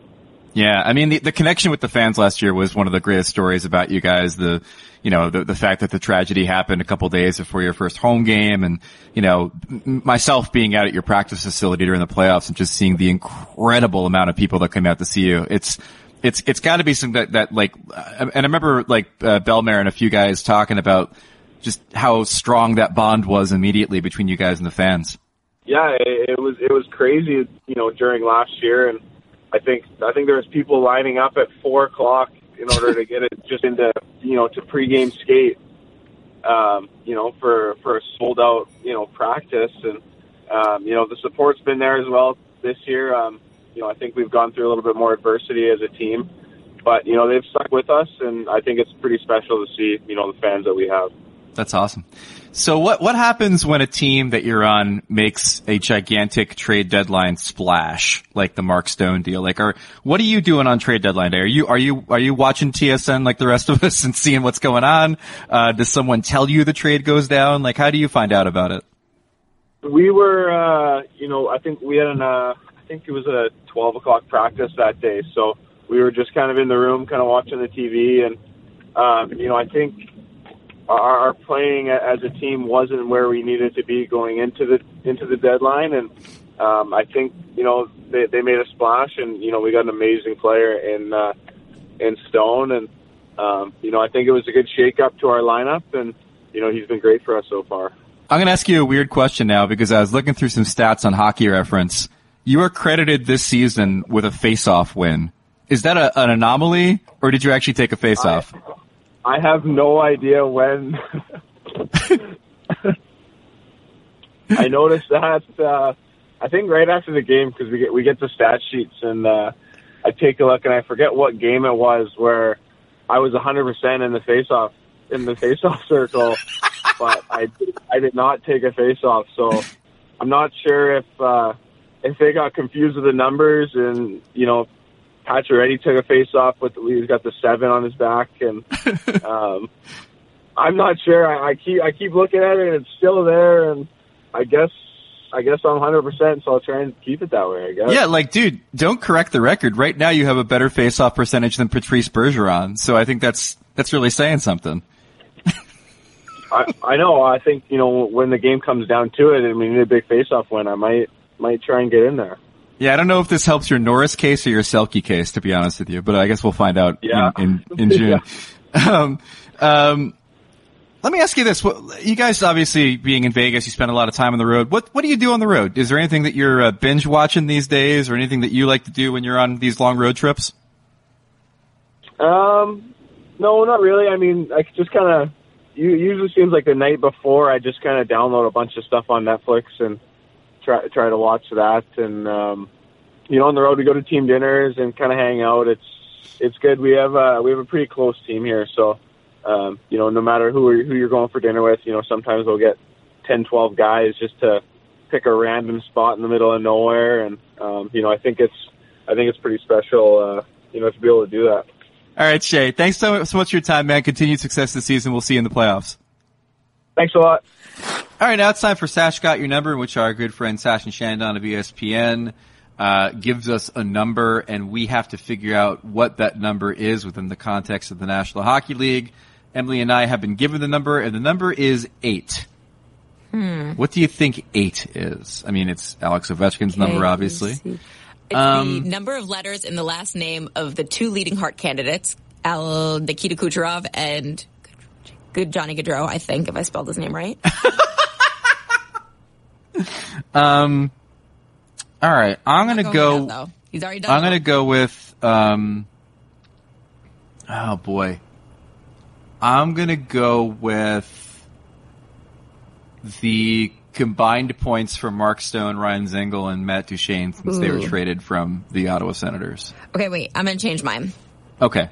Yeah, 0.52 0.82
I 0.84 0.92
mean 0.92 1.10
the, 1.10 1.18
the 1.18 1.32
connection 1.32 1.70
with 1.70 1.80
the 1.80 1.88
fans 1.88 2.18
last 2.18 2.42
year 2.42 2.52
was 2.52 2.74
one 2.74 2.86
of 2.86 2.92
the 2.92 3.00
greatest 3.00 3.30
stories 3.30 3.64
about 3.64 3.90
you 3.90 4.00
guys. 4.00 4.36
The 4.36 4.62
you 5.02 5.10
know 5.10 5.30
the 5.30 5.44
the 5.44 5.54
fact 5.54 5.80
that 5.80 5.90
the 5.90 5.98
tragedy 5.98 6.44
happened 6.44 6.82
a 6.82 6.84
couple 6.84 7.08
days 7.08 7.38
before 7.38 7.62
your 7.62 7.72
first 7.72 7.98
home 7.98 8.24
game, 8.24 8.64
and 8.64 8.80
you 9.14 9.22
know 9.22 9.52
myself 9.84 10.52
being 10.52 10.74
out 10.74 10.86
at 10.86 10.92
your 10.92 11.02
practice 11.02 11.44
facility 11.44 11.84
during 11.84 12.00
the 12.00 12.06
playoffs 12.06 12.48
and 12.48 12.56
just 12.56 12.74
seeing 12.74 12.96
the 12.96 13.10
incredible 13.10 14.06
amount 14.06 14.28
of 14.28 14.36
people 14.36 14.58
that 14.58 14.72
came 14.72 14.86
out 14.86 14.98
to 14.98 15.04
see 15.04 15.22
you. 15.22 15.46
It's 15.48 15.78
it's 16.22 16.42
it's 16.46 16.60
got 16.60 16.78
to 16.78 16.84
be 16.84 16.94
something 16.94 17.20
that, 17.20 17.32
that 17.32 17.52
like, 17.52 17.72
and 17.94 18.30
I 18.34 18.40
remember 18.40 18.84
like 18.88 19.06
uh, 19.22 19.40
Bellemare 19.40 19.78
and 19.78 19.88
a 19.88 19.92
few 19.92 20.10
guys 20.10 20.42
talking 20.42 20.78
about 20.78 21.14
just 21.62 21.80
how 21.94 22.24
strong 22.24 22.76
that 22.76 22.94
bond 22.94 23.24
was 23.24 23.52
immediately 23.52 24.00
between 24.00 24.28
you 24.28 24.36
guys 24.36 24.58
and 24.58 24.66
the 24.66 24.70
fans. 24.70 25.18
Yeah, 25.64 25.96
it, 26.00 26.30
it 26.30 26.38
was 26.38 26.56
it 26.60 26.72
was 26.72 26.86
crazy, 26.90 27.46
you 27.66 27.74
know, 27.74 27.90
during 27.90 28.24
last 28.24 28.62
year 28.62 28.88
and 28.88 29.00
I 29.52 29.58
think 29.58 29.84
I 30.02 30.12
think 30.12 30.26
there 30.26 30.36
was 30.36 30.46
people 30.46 30.80
lining 30.80 31.18
up 31.18 31.36
at 31.36 31.48
four 31.62 31.84
o'clock 31.84 32.30
in 32.58 32.70
order 32.70 32.94
to 32.94 33.04
get 33.04 33.22
it 33.22 33.32
just 33.48 33.64
into 33.64 33.92
you 34.20 34.36
know 34.36 34.48
to 34.48 34.62
pregame 34.62 35.12
skate. 35.20 35.58
Um, 36.44 36.88
you 37.04 37.14
know, 37.14 37.34
for 37.38 37.76
for 37.82 37.98
a 37.98 38.00
sold 38.18 38.40
out 38.40 38.68
you 38.82 38.92
know 38.92 39.06
practice, 39.06 39.72
and 39.82 39.98
um, 40.50 40.86
you 40.86 40.94
know 40.94 41.06
the 41.06 41.16
support's 41.16 41.60
been 41.60 41.78
there 41.78 42.00
as 42.00 42.08
well 42.08 42.38
this 42.62 42.76
year. 42.86 43.14
Um, 43.14 43.40
you 43.74 43.82
know, 43.82 43.90
I 43.90 43.94
think 43.94 44.16
we've 44.16 44.30
gone 44.30 44.52
through 44.52 44.66
a 44.66 44.70
little 44.70 44.82
bit 44.82 44.96
more 44.96 45.12
adversity 45.12 45.68
as 45.68 45.80
a 45.80 45.88
team, 45.88 46.30
but 46.84 47.06
you 47.06 47.14
know 47.14 47.28
they've 47.28 47.44
stuck 47.50 47.70
with 47.70 47.90
us, 47.90 48.08
and 48.20 48.48
I 48.48 48.60
think 48.60 48.78
it's 48.78 48.92
pretty 49.00 49.18
special 49.22 49.64
to 49.66 49.72
see 49.76 49.98
you 50.06 50.16
know 50.16 50.32
the 50.32 50.38
fans 50.40 50.64
that 50.64 50.74
we 50.74 50.88
have. 50.88 51.10
That's 51.54 51.74
awesome. 51.74 52.04
So 52.52 52.80
what 52.80 53.00
what 53.00 53.14
happens 53.14 53.64
when 53.64 53.80
a 53.80 53.86
team 53.86 54.30
that 54.30 54.42
you're 54.42 54.64
on 54.64 55.02
makes 55.08 55.62
a 55.68 55.78
gigantic 55.78 56.56
trade 56.56 56.88
deadline 56.88 57.36
splash 57.36 58.24
like 58.34 58.56
the 58.56 58.62
Mark 58.62 58.88
Stone 58.88 59.22
deal? 59.22 59.40
Like, 59.40 59.60
what 60.02 60.20
are 60.20 60.24
you 60.24 60.40
doing 60.40 60.66
on 60.66 60.80
trade 60.80 61.02
deadline 61.02 61.30
day? 61.30 61.38
Are 61.38 61.46
you 61.46 61.68
are 61.68 61.78
you 61.78 62.04
are 62.08 62.18
you 62.18 62.34
watching 62.34 62.72
TSN 62.72 63.24
like 63.24 63.38
the 63.38 63.46
rest 63.46 63.68
of 63.68 63.84
us 63.84 64.02
and 64.04 64.16
seeing 64.16 64.42
what's 64.42 64.58
going 64.58 64.82
on? 64.82 65.16
Uh, 65.48 65.70
does 65.72 65.88
someone 65.88 66.22
tell 66.22 66.50
you 66.50 66.64
the 66.64 66.72
trade 66.72 67.04
goes 67.04 67.28
down? 67.28 67.62
Like, 67.62 67.76
how 67.76 67.92
do 67.92 67.98
you 67.98 68.08
find 68.08 68.32
out 68.32 68.48
about 68.48 68.72
it? 68.72 68.84
We 69.82 70.10
were, 70.10 70.50
uh, 70.50 71.02
you 71.16 71.28
know, 71.28 71.48
I 71.48 71.58
think 71.58 71.80
we 71.80 71.96
had 71.96 72.08
an, 72.08 72.20
uh, 72.20 72.54
I 72.54 72.86
think 72.86 73.04
it 73.06 73.12
was 73.12 73.26
a 73.26 73.48
12 73.68 73.96
o'clock 73.96 74.28
practice 74.28 74.70
that 74.76 75.00
day, 75.00 75.22
so 75.34 75.56
we 75.88 76.00
were 76.00 76.10
just 76.10 76.34
kind 76.34 76.50
of 76.50 76.58
in 76.58 76.68
the 76.68 76.76
room, 76.76 77.06
kind 77.06 77.22
of 77.22 77.28
watching 77.28 77.58
the 77.60 77.68
TV, 77.68 78.26
and 78.26 78.36
um, 78.96 79.38
you 79.38 79.48
know, 79.48 79.56
I 79.56 79.66
think 79.66 80.09
our 80.88 81.34
playing 81.34 81.88
as 81.88 82.22
a 82.22 82.30
team 82.30 82.66
wasn't 82.66 83.08
where 83.08 83.28
we 83.28 83.42
needed 83.42 83.74
to 83.76 83.84
be 83.84 84.06
going 84.06 84.38
into 84.38 84.66
the 84.66 84.80
into 85.08 85.26
the 85.26 85.36
deadline, 85.36 85.92
and 85.92 86.10
um, 86.58 86.92
I 86.92 87.04
think 87.04 87.32
you 87.56 87.64
know 87.64 87.88
they, 88.10 88.26
they 88.26 88.42
made 88.42 88.58
a 88.58 88.66
splash, 88.66 89.16
and 89.16 89.42
you 89.42 89.52
know 89.52 89.60
we 89.60 89.72
got 89.72 89.84
an 89.84 89.90
amazing 89.90 90.36
player 90.36 90.78
in 90.78 91.12
uh, 91.12 91.32
in 91.98 92.16
Stone, 92.28 92.72
and 92.72 92.88
um, 93.38 93.72
you 93.82 93.90
know 93.90 94.00
I 94.00 94.08
think 94.08 94.26
it 94.26 94.32
was 94.32 94.46
a 94.48 94.52
good 94.52 94.68
shake 94.76 95.00
up 95.00 95.18
to 95.20 95.28
our 95.28 95.40
lineup, 95.40 95.82
and 95.92 96.14
you 96.52 96.60
know 96.60 96.70
he's 96.70 96.86
been 96.86 97.00
great 97.00 97.24
for 97.24 97.36
us 97.38 97.44
so 97.48 97.62
far. 97.62 97.92
I'm 98.28 98.38
going 98.38 98.46
to 98.46 98.52
ask 98.52 98.68
you 98.68 98.80
a 98.80 98.84
weird 98.84 99.10
question 99.10 99.48
now 99.48 99.66
because 99.66 99.90
I 99.90 100.00
was 100.00 100.12
looking 100.12 100.34
through 100.34 100.50
some 100.50 100.62
stats 100.62 101.04
on 101.04 101.12
Hockey 101.12 101.48
Reference. 101.48 102.08
You 102.44 102.60
are 102.60 102.70
credited 102.70 103.26
this 103.26 103.44
season 103.44 104.04
with 104.06 104.24
a 104.24 104.30
face-off 104.30 104.94
win. 104.94 105.32
Is 105.68 105.82
that 105.82 105.96
a, 105.96 106.16
an 106.16 106.30
anomaly, 106.30 107.00
or 107.20 107.32
did 107.32 107.42
you 107.42 107.50
actually 107.50 107.74
take 107.74 107.90
a 107.90 107.96
face-off? 107.96 108.54
I, 108.54 108.72
I 109.24 109.40
have 109.40 109.64
no 109.64 110.00
idea 110.00 110.46
when. 110.46 110.98
I 114.50 114.68
noticed 114.68 115.08
that. 115.10 115.42
Uh, 115.58 115.92
I 116.40 116.48
think 116.48 116.70
right 116.70 116.88
after 116.88 117.12
the 117.12 117.22
game 117.22 117.50
because 117.50 117.70
we 117.70 117.78
get 117.78 117.92
we 117.92 118.02
get 118.02 118.18
the 118.18 118.28
stat 118.34 118.60
sheets 118.70 118.94
and 119.02 119.26
uh, 119.26 119.52
I 120.04 120.10
take 120.10 120.40
a 120.40 120.44
look 120.44 120.64
and 120.64 120.72
I 120.72 120.82
forget 120.82 121.14
what 121.14 121.38
game 121.38 121.64
it 121.64 121.74
was 121.74 122.08
where 122.16 122.58
I 123.08 123.18
was 123.18 123.32
100 123.32 123.64
percent 123.64 124.02
in 124.02 124.12
the 124.12 124.20
face-off 124.20 124.72
in 125.10 125.24
the 125.24 125.36
face-off 125.36 125.82
circle, 125.88 126.36
but 126.98 127.22
I 127.30 127.48
I 127.92 127.98
did 127.98 128.14
not 128.14 128.42
take 128.44 128.62
a 128.62 128.72
face-off, 128.72 129.26
so 129.36 129.62
I'm 130.20 130.28
not 130.28 130.52
sure 130.66 130.96
if 130.96 131.06
uh, 131.20 131.52
if 132.02 132.16
they 132.18 132.32
got 132.32 132.54
confused 132.54 132.96
with 132.96 133.04
the 133.04 133.12
numbers 133.12 133.72
and 133.74 134.22
you 134.32 134.46
know 134.46 134.66
Pacioretty 135.30 135.80
took 135.80 135.96
a 135.96 136.02
face 136.02 136.34
off 136.34 136.60
with 136.60 136.74
he's 136.74 137.06
got 137.06 137.22
the 137.22 137.32
seven 137.40 137.68
on 137.68 137.84
his 137.84 137.94
back, 137.94 138.30
and 138.40 138.64
um, 139.24 139.70
I'm 140.56 140.76
not 140.76 140.96
sure. 141.04 141.24
I, 141.24 141.50
I 141.50 141.54
keep 141.54 141.80
I 141.80 141.92
keep 141.92 142.12
looking 142.12 142.42
at 142.42 142.56
it, 142.56 142.66
and 142.66 142.82
it's 142.82 142.90
still 142.98 143.24
there, 143.24 143.70
and 143.70 143.86
I 144.34 144.42
guess 144.42 144.70
I 145.32 145.42
guess 145.42 145.60
I'm 145.64 145.78
100, 145.78 146.02
percent 146.02 146.42
so 146.44 146.54
I'll 146.54 146.60
try 146.60 146.82
and 146.82 147.00
keep 147.02 147.22
it 147.22 147.30
that 147.30 147.48
way. 147.48 147.68
I 147.68 147.72
guess. 147.74 147.92
Yeah, 147.92 148.06
like, 148.06 148.32
dude, 148.32 148.60
don't 148.74 149.00
correct 149.00 149.30
the 149.30 149.40
record. 149.40 149.76
Right 149.76 149.96
now, 149.96 150.08
you 150.10 150.26
have 150.26 150.36
a 150.36 150.42
better 150.42 150.68
face-off 150.68 151.14
percentage 151.14 151.58
than 151.58 151.68
Patrice 151.68 152.08
Bergeron, 152.08 152.76
so 152.76 152.96
I 152.96 153.04
think 153.04 153.20
that's 153.20 153.56
that's 153.76 153.92
really 153.92 154.10
saying 154.10 154.38
something. 154.38 154.82
I 156.52 156.72
I 156.82 156.96
know. 156.96 157.22
I 157.22 157.38
think 157.38 157.64
you 157.68 157.78
know 157.78 158.06
when 158.06 158.30
the 158.30 158.38
game 158.38 158.60
comes 158.60 158.88
down 158.88 159.10
to 159.10 159.30
it, 159.34 159.44
and 159.44 159.56
we 159.56 159.68
need 159.68 159.80
a 159.80 159.86
big 159.86 160.06
face-off 160.06 160.50
win, 160.50 160.66
I 160.66 160.74
might 160.74 161.08
might 161.38 161.62
try 161.62 161.82
and 161.82 161.90
get 161.90 162.02
in 162.02 162.16
there. 162.16 162.38
Yeah, 162.80 162.94
I 162.94 162.96
don't 162.96 163.08
know 163.08 163.20
if 163.20 163.28
this 163.28 163.44
helps 163.44 163.68
your 163.68 163.78
Norris 163.78 164.16
case 164.16 164.46
or 164.46 164.50
your 164.50 164.62
Selke 164.62 165.04
case, 165.04 165.32
to 165.32 165.42
be 165.42 165.52
honest 165.52 165.80
with 165.80 165.90
you, 165.90 166.00
but 166.00 166.14
I 166.14 166.26
guess 166.26 166.42
we'll 166.42 166.54
find 166.54 166.78
out 166.78 167.00
yeah. 167.02 167.30
in, 167.36 167.62
in, 167.72 167.78
in 167.78 167.90
June. 167.90 168.20
yeah. 168.74 168.90
um, 168.90 169.18
um, 169.60 170.14
let 171.02 171.12
me 171.12 171.20
ask 171.20 171.36
you 171.36 171.44
this. 171.44 171.62
You 171.62 172.16
guys 172.16 172.42
obviously 172.42 172.96
being 172.96 173.24
in 173.24 173.32
Vegas, 173.32 173.66
you 173.66 173.70
spend 173.70 173.90
a 173.90 173.94
lot 173.94 174.08
of 174.08 174.14
time 174.14 174.32
on 174.32 174.38
the 174.38 174.46
road. 174.46 174.70
What, 174.70 174.88
what 174.94 175.02
do 175.02 175.08
you 175.08 175.18
do 175.18 175.34
on 175.34 175.40
the 175.40 175.46
road? 175.46 175.76
Is 175.76 175.90
there 175.90 175.98
anything 175.98 176.22
that 176.22 176.34
you're 176.34 176.62
uh, 176.62 176.70
binge 176.72 177.06
watching 177.06 177.46
these 177.46 177.68
days 177.68 178.08
or 178.08 178.14
anything 178.14 178.40
that 178.40 178.50
you 178.50 178.64
like 178.64 178.84
to 178.84 178.90
do 178.90 179.12
when 179.12 179.24
you're 179.24 179.38
on 179.38 179.58
these 179.58 179.78
long 179.78 179.98
road 179.98 180.16
trips? 180.16 180.54
Um, 182.18 182.94
no, 183.38 183.64
not 183.64 183.80
really. 183.80 184.08
I 184.08 184.16
mean, 184.16 184.52
I 184.54 184.62
just 184.74 184.90
kind 184.90 185.22
of, 185.22 185.30
usually 185.74 186.32
seems 186.34 186.50
like 186.50 186.64
the 186.64 186.74
night 186.74 187.02
before 187.02 187.50
I 187.50 187.58
just 187.58 187.82
kind 187.82 188.00
of 188.00 188.08
download 188.08 188.46
a 188.46 188.50
bunch 188.50 188.78
of 188.78 188.84
stuff 188.84 189.10
on 189.10 189.24
Netflix 189.24 189.64
and 189.80 190.00
try 190.64 190.86
try 190.88 191.08
to 191.08 191.16
watch 191.16 191.44
that. 191.50 191.84
And 191.96 192.26
um, 192.28 192.68
you 193.28 193.38
know, 193.38 193.46
on 193.46 193.54
the 193.54 193.60
road 193.60 193.78
we 193.78 193.84
go 193.84 193.92
to 193.92 194.02
team 194.02 194.26
dinners 194.26 194.76
and 194.78 194.96
kind 194.96 195.12
of 195.12 195.18
hang 195.18 195.42
out. 195.42 195.68
It's 195.68 195.82
it's 196.38 196.56
good. 196.58 196.80
We 196.80 196.92
have 196.92 197.14
uh, 197.14 197.40
we 197.42 197.50
have 197.50 197.58
a 197.58 197.64
pretty 197.64 197.86
close 197.86 198.16
team 198.26 198.44
here, 198.44 198.66
so 198.74 198.98
um, 199.44 199.78
you 199.88 199.98
know, 199.98 200.10
no 200.10 200.20
matter 200.20 200.50
who 200.50 200.82
who 200.84 200.94
you're 200.94 201.08
going 201.08 201.28
for 201.28 201.40
dinner 201.40 201.62
with, 201.62 201.80
you 201.84 201.92
know, 201.92 202.02
sometimes 202.02 202.46
we'll 202.46 202.58
get 202.58 202.76
10, 203.26 203.44
12 203.44 203.76
guys 203.76 204.14
just 204.18 204.38
to 204.40 204.60
pick 205.10 205.26
a 205.26 205.34
random 205.34 205.80
spot 205.82 206.16
in 206.16 206.22
the 206.22 206.28
middle 206.28 206.52
of 206.52 206.62
nowhere, 206.62 207.24
and 207.24 207.38
um, 207.60 207.90
you 207.92 208.02
know, 208.02 208.10
I 208.10 208.18
think 208.18 208.40
it's 208.40 208.54
I 209.08 209.14
think 209.14 209.28
it's 209.28 209.38
pretty 209.38 209.62
special, 209.62 210.18
uh, 210.18 210.42
you 210.72 210.80
know, 210.80 210.90
to 210.90 211.00
be 211.00 211.08
able 211.08 211.24
to 211.24 211.30
do 211.30 211.44
that. 211.44 211.66
All 212.18 212.26
right, 212.26 212.42
Shea. 212.42 212.70
Thanks 212.72 212.98
so, 212.98 213.24
so 213.24 213.38
much 213.38 213.50
for 213.50 213.56
your 213.56 213.62
time, 213.62 213.86
man. 213.86 214.02
Continued 214.02 214.40
success 214.40 214.72
this 214.72 214.84
season. 214.84 215.12
We'll 215.12 215.20
see 215.20 215.34
you 215.34 215.38
in 215.38 215.44
the 215.44 215.50
playoffs. 215.50 215.96
Thanks 216.96 217.14
a 217.14 217.18
lot. 217.18 217.44
All 218.20 218.26
right, 218.28 218.36
now 218.36 218.50
it's 218.50 218.60
time 218.60 218.76
for 218.76 218.86
Sash 218.86 219.20
Got 219.20 219.38
Your 219.38 219.48
Number, 219.48 219.76
which 219.76 219.96
our 219.96 220.12
good 220.12 220.34
friend 220.34 220.60
Sash 220.60 220.84
and 220.84 220.92
Shandon 220.92 221.36
of 221.36 221.42
ESPN 221.42 222.32
uh, 222.78 223.10
gives 223.12 223.48
us 223.48 223.70
a 223.74 223.82
number, 223.82 224.40
and 224.40 224.70
we 224.70 224.86
have 224.86 225.08
to 225.08 225.16
figure 225.16 225.54
out 225.56 225.84
what 225.84 226.18
that 226.18 226.38
number 226.38 226.72
is 226.72 227.04
within 227.06 227.28
the 227.28 227.36
context 227.36 227.90
of 227.90 227.98
the 227.98 228.06
National 228.06 228.44
Hockey 228.44 228.74
League. 228.74 229.12
Emily 229.54 229.80
and 229.80 229.90
I 229.92 230.06
have 230.06 230.20
been 230.20 230.34
given 230.36 230.60
the 230.60 230.68
number, 230.68 231.00
and 231.00 231.14
the 231.14 231.20
number 231.20 231.52
is 231.52 231.88
eight. 232.02 232.46
Hmm. 233.30 233.72
What 233.72 233.90
do 233.92 234.00
you 234.00 234.06
think 234.06 234.44
eight 234.54 234.86
is? 234.94 235.44
I 235.46 235.50
mean, 235.50 235.68
it's 235.68 235.96
Alex 236.02 236.30
Ovechkin's 236.30 236.76
Okay, 236.78 236.80
number, 236.92 237.06
obviously. 237.06 237.52
It's 237.64 237.80
Um, 238.34 238.82
the 238.84 238.88
number 238.90 239.16
of 239.16 239.28
letters 239.28 239.64
in 239.64 239.76
the 239.76 239.82
last 239.82 240.14
name 240.14 240.50
of 240.54 240.74
the 240.74 240.84
two 240.84 241.10
leading 241.10 241.36
heart 241.36 241.56
candidates, 241.56 242.16
Al 242.44 242.98
Nikita 243.00 243.34
Kucherov 243.36 243.86
and 243.94 244.44
good 245.32 245.52
Johnny 245.52 245.74
Gaudreau, 245.76 246.06
I 246.06 246.18
think, 246.18 246.48
if 246.48 246.56
I 246.56 246.62
spelled 246.62 246.88
his 246.88 246.98
name 246.98 247.14
right. 247.14 247.38
Um, 250.34 250.90
all 252.02 252.10
right, 252.10 252.38
I'm 252.46 252.66
gonna 252.66 252.92
go. 252.92 253.48
He's 253.70 253.82
already 253.82 254.00
done. 254.00 254.12
I'm 254.12 254.22
gonna 254.22 254.40
go 254.40 254.64
with. 254.64 255.14
Um, 255.22 255.86
oh 257.48 257.76
boy, 257.76 258.20
I'm 259.40 259.74
gonna 259.74 259.96
go 259.96 260.44
with 260.44 261.16
the 263.20 263.72
combined 263.92 264.56
points 264.58 264.96
for 264.96 265.10
Mark 265.10 265.40
Stone, 265.40 265.76
Ryan 265.76 266.04
Dzingel, 266.04 266.52
and 266.52 266.64
Matt 266.64 266.86
Duchene 266.86 267.32
since 267.32 267.58
they 267.58 267.70
were 267.70 267.80
traded 267.80 268.22
from 268.22 268.64
the 268.70 268.88
Ottawa 268.88 269.12
Senators. 269.12 269.74
Okay, 269.94 270.08
wait. 270.08 270.30
I'm 270.34 270.44
gonna 270.44 270.58
change 270.58 270.82
mine. 270.82 271.12
Okay. 271.60 271.88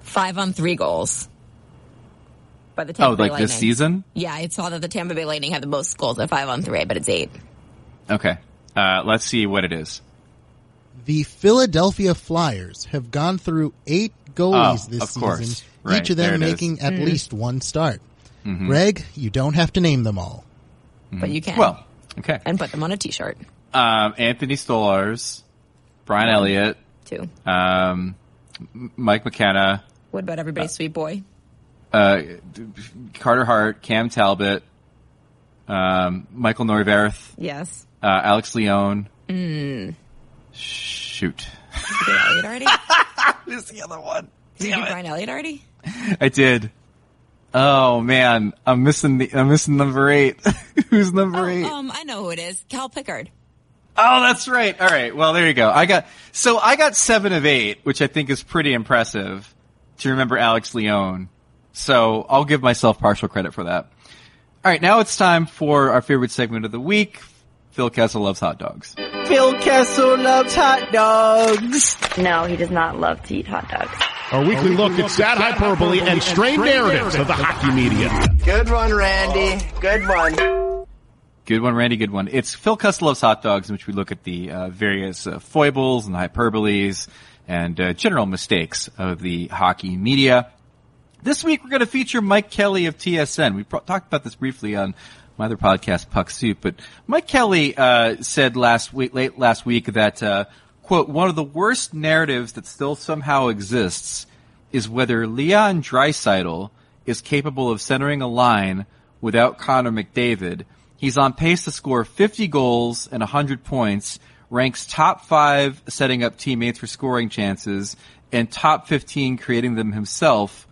Five 0.00 0.38
on 0.38 0.52
three 0.52 0.76
goals. 0.76 1.28
By 2.74 2.84
the 2.84 2.92
Oh, 2.92 2.96
Tampa 2.96 3.16
Bay 3.16 3.30
like 3.30 3.40
this 3.40 3.54
season? 3.54 4.04
Yeah, 4.14 4.32
I 4.32 4.48
saw 4.48 4.68
that 4.70 4.80
the 4.80 4.88
Tampa 4.88 5.14
Bay 5.14 5.24
Lightning 5.24 5.52
had 5.52 5.62
the 5.62 5.66
most 5.68 5.96
goals 5.96 6.18
at 6.18 6.28
five 6.30 6.48
on 6.48 6.62
three, 6.62 6.84
but 6.84 6.96
it's 6.96 7.08
eight. 7.08 7.30
Okay. 8.10 8.36
Uh, 8.76 9.02
let's 9.04 9.24
see 9.24 9.46
what 9.46 9.64
it 9.64 9.72
is. 9.72 10.00
The 11.04 11.22
Philadelphia 11.22 12.14
Flyers 12.14 12.86
have 12.86 13.10
gone 13.10 13.38
through 13.38 13.72
eight 13.86 14.12
goalies 14.34 14.86
Oh, 14.86 14.90
this 14.90 15.14
of 15.16 15.20
course. 15.22 15.38
season, 15.38 15.66
Right, 15.82 16.00
each 16.02 16.10
of 16.10 16.16
them 16.16 16.34
it 16.34 16.44
is. 16.44 16.50
making 16.52 16.80
at 16.80 16.94
Mm-hmm. 16.94 17.04
least 17.04 17.32
one 17.32 17.60
start. 17.60 18.00
Greg, 18.44 19.04
you 19.14 19.30
don't 19.30 19.54
have 19.54 19.72
to 19.74 19.80
name 19.80 20.02
them 20.02 20.18
all. 20.18 20.44
But 21.12 21.30
you 21.30 21.40
can. 21.40 21.52
Mm-hmm. 21.52 21.60
Well, 21.60 21.84
okay. 22.18 22.40
and 22.44 22.58
put 22.58 22.70
them 22.72 22.82
on 22.82 22.90
a 22.92 22.96
t-shirt 22.96 23.38
Um, 23.72 24.14
Anthony 24.18 24.56
Stolarz, 24.56 25.42
Brian 26.04 26.28
Elliott, 26.28 26.76
too. 27.06 27.28
um, 27.46 28.16
Mike 28.96 29.24
McKenna, 29.24 29.82
What 30.10 30.24
about 30.24 30.38
everybody's 30.38 30.72
sweet 30.72 30.92
boy? 30.92 31.22
Uh, 31.94 32.22
Carter 33.20 33.44
Hart, 33.44 33.82
Cam 33.82 34.08
Talbot, 34.08 34.62
um, 35.68 36.26
Michael 36.32 36.64
Neuvirth, 36.64 37.32
Yes. 37.38 37.86
uh, 38.02 38.20
Alex 38.24 38.54
Lyon. 38.54 39.08
Mm. 39.28 39.94
Shoot. 40.52 41.36
Did 41.72 42.08
you 42.08 42.14
Elliott 42.18 42.44
already? 42.44 42.66
Who's 43.44 43.64
the 43.66 43.82
other 43.82 44.00
one? 44.00 44.28
Did 44.58 44.68
you 44.70 44.74
get 44.76 44.88
Brian 44.88 45.06
Elliott 45.06 45.28
already? 45.28 45.62
I 46.20 46.28
did. 46.30 46.70
Oh 47.52 48.00
man, 48.00 48.52
I'm 48.66 48.82
missing 48.82 49.18
the, 49.18 49.30
I'm 49.32 49.48
missing 49.48 49.76
number 49.76 50.10
eight. 50.10 50.40
Who's 50.90 51.12
number 51.12 51.48
eight? 51.48 51.64
Um, 51.64 51.92
I 51.94 52.02
know 52.04 52.24
who 52.24 52.30
it 52.30 52.38
is. 52.40 52.64
Cal 52.68 52.88
Pickard. 52.88 53.30
Oh, 53.96 54.20
that's 54.22 54.48
right. 54.48 54.78
All 54.80 54.88
right. 54.88 55.14
Well, 55.14 55.32
there 55.32 55.46
you 55.46 55.54
go. 55.54 55.70
I 55.70 55.86
got 55.86 56.06
so 56.32 56.58
I 56.58 56.74
got 56.74 56.96
seven 56.96 57.32
of 57.32 57.46
eight, 57.46 57.78
which 57.84 58.02
I 58.02 58.08
think 58.08 58.30
is 58.30 58.42
pretty 58.42 58.72
impressive 58.72 59.52
to 59.98 60.10
remember 60.10 60.36
Alex 60.36 60.74
Lyon. 60.74 61.28
So 61.74 62.24
I'll 62.28 62.44
give 62.44 62.62
myself 62.62 62.98
partial 62.98 63.28
credit 63.28 63.52
for 63.52 63.64
that. 63.64 63.90
All 64.64 64.70
right, 64.70 64.80
now 64.80 65.00
it's 65.00 65.16
time 65.16 65.44
for 65.44 65.90
our 65.90 66.00
favorite 66.00 66.30
segment 66.30 66.64
of 66.64 66.72
the 66.72 66.80
week. 66.80 67.20
Phil 67.72 67.90
Kessel 67.90 68.22
loves 68.22 68.38
hot 68.38 68.58
dogs. 68.58 68.94
Phil 69.26 69.52
Kessel 69.54 70.16
loves 70.16 70.54
hot 70.54 70.92
dogs. 70.92 71.96
No, 72.16 72.44
he 72.44 72.56
does 72.56 72.70
not 72.70 72.98
love 72.98 73.20
to 73.24 73.36
eat 73.36 73.48
hot 73.48 73.68
dogs. 73.68 73.90
Our 74.30 74.44
weekly 74.44 74.70
look 74.70 74.92
at 74.92 75.10
sad 75.10 75.36
hyperbole 75.36 76.00
and 76.00 76.22
strained 76.22 76.62
narratives 76.62 77.16
of 77.16 77.26
the 77.26 77.34
hockey 77.34 77.72
media. 77.74 78.08
Good 78.44 78.70
one, 78.70 78.94
Randy. 78.94 79.66
Good 79.80 80.08
one. 80.08 80.86
Good 81.44 81.60
one, 81.60 81.74
Randy. 81.74 81.96
Good 81.96 82.12
one. 82.12 82.28
It's 82.28 82.54
Phil 82.54 82.76
Kessel 82.76 83.08
loves 83.08 83.20
hot 83.20 83.42
dogs, 83.42 83.68
in 83.68 83.74
which 83.74 83.88
we 83.88 83.92
look 83.92 84.12
at 84.12 84.22
the 84.22 84.52
uh, 84.52 84.68
various 84.68 85.26
uh, 85.26 85.40
foibles 85.40 86.06
and 86.06 86.14
hyperboles 86.14 87.08
and 87.48 87.78
uh, 87.80 87.92
general 87.92 88.24
mistakes 88.24 88.88
of 88.96 89.20
the 89.20 89.48
hockey 89.48 89.96
media. 89.96 90.50
This 91.24 91.42
week 91.42 91.64
we're 91.64 91.70
going 91.70 91.80
to 91.80 91.86
feature 91.86 92.20
Mike 92.20 92.50
Kelly 92.50 92.84
of 92.84 92.98
TSN. 92.98 93.54
We 93.54 93.64
pro- 93.64 93.80
talked 93.80 94.08
about 94.08 94.24
this 94.24 94.34
briefly 94.34 94.76
on 94.76 94.94
my 95.38 95.46
other 95.46 95.56
podcast, 95.56 96.10
Puck 96.10 96.28
Soup, 96.28 96.58
but 96.60 96.74
Mike 97.06 97.26
Kelly 97.26 97.74
uh, 97.74 98.16
said 98.20 98.58
last 98.58 98.92
week, 98.92 99.14
late 99.14 99.38
last 99.38 99.64
week, 99.64 99.86
that 99.86 100.22
uh, 100.22 100.44
quote 100.82 101.08
one 101.08 101.30
of 101.30 101.34
the 101.34 101.42
worst 101.42 101.94
narratives 101.94 102.52
that 102.52 102.66
still 102.66 102.94
somehow 102.94 103.48
exists 103.48 104.26
is 104.70 104.86
whether 104.86 105.26
Leon 105.26 105.82
Draisaitl 105.82 106.68
is 107.06 107.22
capable 107.22 107.70
of 107.70 107.80
centering 107.80 108.20
a 108.20 108.28
line 108.28 108.84
without 109.22 109.56
Connor 109.56 109.92
McDavid. 109.92 110.66
He's 110.98 111.16
on 111.16 111.32
pace 111.32 111.64
to 111.64 111.70
score 111.70 112.04
50 112.04 112.48
goals 112.48 113.08
and 113.10 113.22
100 113.22 113.64
points, 113.64 114.18
ranks 114.50 114.86
top 114.86 115.24
five 115.24 115.82
setting 115.88 116.22
up 116.22 116.36
teammates 116.36 116.80
for 116.80 116.86
scoring 116.86 117.30
chances, 117.30 117.96
and 118.30 118.52
top 118.52 118.88
15 118.88 119.38
creating 119.38 119.74
them 119.76 119.92
himself. 119.92 120.68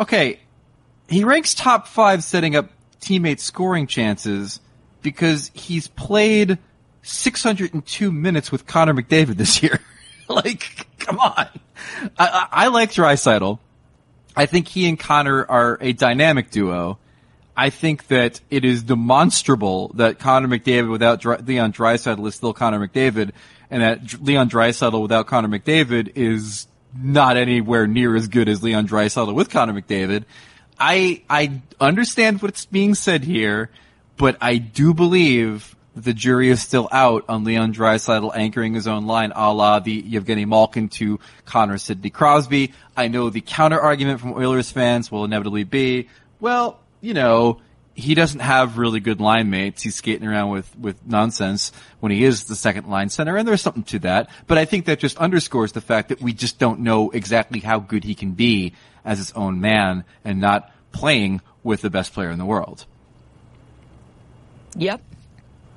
Okay, 0.00 0.40
he 1.08 1.24
ranks 1.24 1.54
top 1.54 1.86
five 1.86 2.24
setting 2.24 2.56
up 2.56 2.70
teammate 3.02 3.38
scoring 3.38 3.86
chances 3.86 4.58
because 5.02 5.50
he's 5.52 5.88
played 5.88 6.58
602 7.02 8.10
minutes 8.10 8.50
with 8.50 8.66
Connor 8.66 8.94
McDavid 8.94 9.36
this 9.36 9.62
year. 9.62 9.78
like, 10.28 10.86
come 10.98 11.18
on. 11.18 11.34
I, 11.36 11.48
I, 12.18 12.46
I 12.50 12.66
like 12.68 12.92
Draisaitl. 12.92 13.58
I 14.34 14.46
think 14.46 14.68
he 14.68 14.88
and 14.88 14.98
Connor 14.98 15.44
are 15.44 15.76
a 15.80 15.92
dynamic 15.92 16.50
duo. 16.50 16.98
I 17.56 17.68
think 17.68 18.06
that 18.08 18.40
it 18.48 18.64
is 18.64 18.82
demonstrable 18.82 19.88
that 19.94 20.18
Connor 20.18 20.48
McDavid 20.48 20.90
without 20.90 21.20
Dr- 21.20 21.46
Leon 21.46 21.72
Draisaitl 21.74 22.26
is 22.26 22.34
still 22.34 22.54
Connor 22.54 22.86
McDavid, 22.86 23.32
and 23.70 23.82
that 23.82 24.06
Dr- 24.06 24.22
Leon 24.22 24.48
Draisaitl 24.48 25.02
without 25.02 25.26
Connor 25.26 25.48
McDavid 25.48 26.12
is 26.14 26.66
not 26.94 27.36
anywhere 27.36 27.86
near 27.86 28.16
as 28.16 28.28
good 28.28 28.48
as 28.48 28.62
Leon 28.62 28.88
Draisaitl 28.88 29.34
with 29.34 29.50
Connor 29.50 29.80
McDavid. 29.80 30.24
I 30.78 31.22
I 31.28 31.60
understand 31.80 32.42
what's 32.42 32.64
being 32.64 32.94
said 32.94 33.24
here, 33.24 33.70
but 34.16 34.36
I 34.40 34.56
do 34.56 34.94
believe 34.94 35.76
the 35.96 36.14
jury 36.14 36.48
is 36.48 36.62
still 36.62 36.88
out 36.92 37.24
on 37.28 37.44
Leon 37.44 37.74
Draisaitl 37.74 38.34
anchoring 38.34 38.74
his 38.74 38.86
own 38.86 39.06
line, 39.06 39.32
a 39.34 39.52
la 39.52 39.80
the 39.80 40.02
Evgeni 40.02 40.46
Malkin 40.46 40.88
to 40.88 41.18
Connor 41.44 41.78
Sidney 41.78 42.10
Crosby. 42.10 42.72
I 42.96 43.08
know 43.08 43.30
the 43.30 43.40
counter 43.40 43.80
argument 43.80 44.20
from 44.20 44.32
Oilers 44.32 44.70
fans 44.70 45.10
will 45.10 45.24
inevitably 45.24 45.64
be, 45.64 46.08
well, 46.38 46.80
you 47.00 47.14
know, 47.14 47.60
he 48.00 48.14
doesn't 48.14 48.40
have 48.40 48.78
really 48.78 49.00
good 49.00 49.20
line 49.20 49.50
mates. 49.50 49.82
He's 49.82 49.94
skating 49.94 50.26
around 50.26 50.50
with, 50.50 50.76
with 50.76 51.06
nonsense 51.06 51.72
when 52.00 52.10
he 52.10 52.24
is 52.24 52.44
the 52.44 52.56
second 52.56 52.88
line 52.88 53.08
center, 53.08 53.36
and 53.36 53.46
there's 53.46 53.62
something 53.62 53.84
to 53.84 53.98
that. 54.00 54.30
But 54.46 54.58
I 54.58 54.64
think 54.64 54.86
that 54.86 54.98
just 54.98 55.16
underscores 55.18 55.72
the 55.72 55.80
fact 55.80 56.08
that 56.08 56.20
we 56.20 56.32
just 56.32 56.58
don't 56.58 56.80
know 56.80 57.10
exactly 57.10 57.60
how 57.60 57.78
good 57.78 58.04
he 58.04 58.14
can 58.14 58.32
be 58.32 58.74
as 59.04 59.18
his 59.18 59.32
own 59.32 59.60
man 59.60 60.04
and 60.24 60.40
not 60.40 60.72
playing 60.92 61.40
with 61.62 61.82
the 61.82 61.90
best 61.90 62.12
player 62.12 62.30
in 62.30 62.38
the 62.38 62.44
world. 62.44 62.86
Yep. 64.76 65.02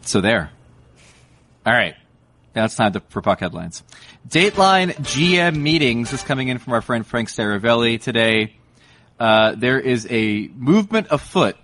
So 0.02 0.22
there. 0.22 0.50
All 1.66 1.74
right. 1.74 1.96
Now 2.56 2.66
it's 2.66 2.76
time 2.76 2.94
to, 2.94 3.00
for 3.10 3.22
puck 3.22 3.40
headlines. 3.40 3.84
Dateline 4.28 4.94
GM 4.94 5.58
meetings 5.58 6.14
is 6.14 6.22
coming 6.24 6.50
in 6.50 6.60
from 6.60 6.74
our 6.74 6.82
friend 6.82 7.06
Frank 7.06 7.30
Seravalli 7.30 8.00
today. 8.00 8.56
Uh, 9.20 9.56
there 9.56 9.80
is 9.80 10.08
a 10.10 10.50
movement 10.56 11.08
afoot 11.10 11.56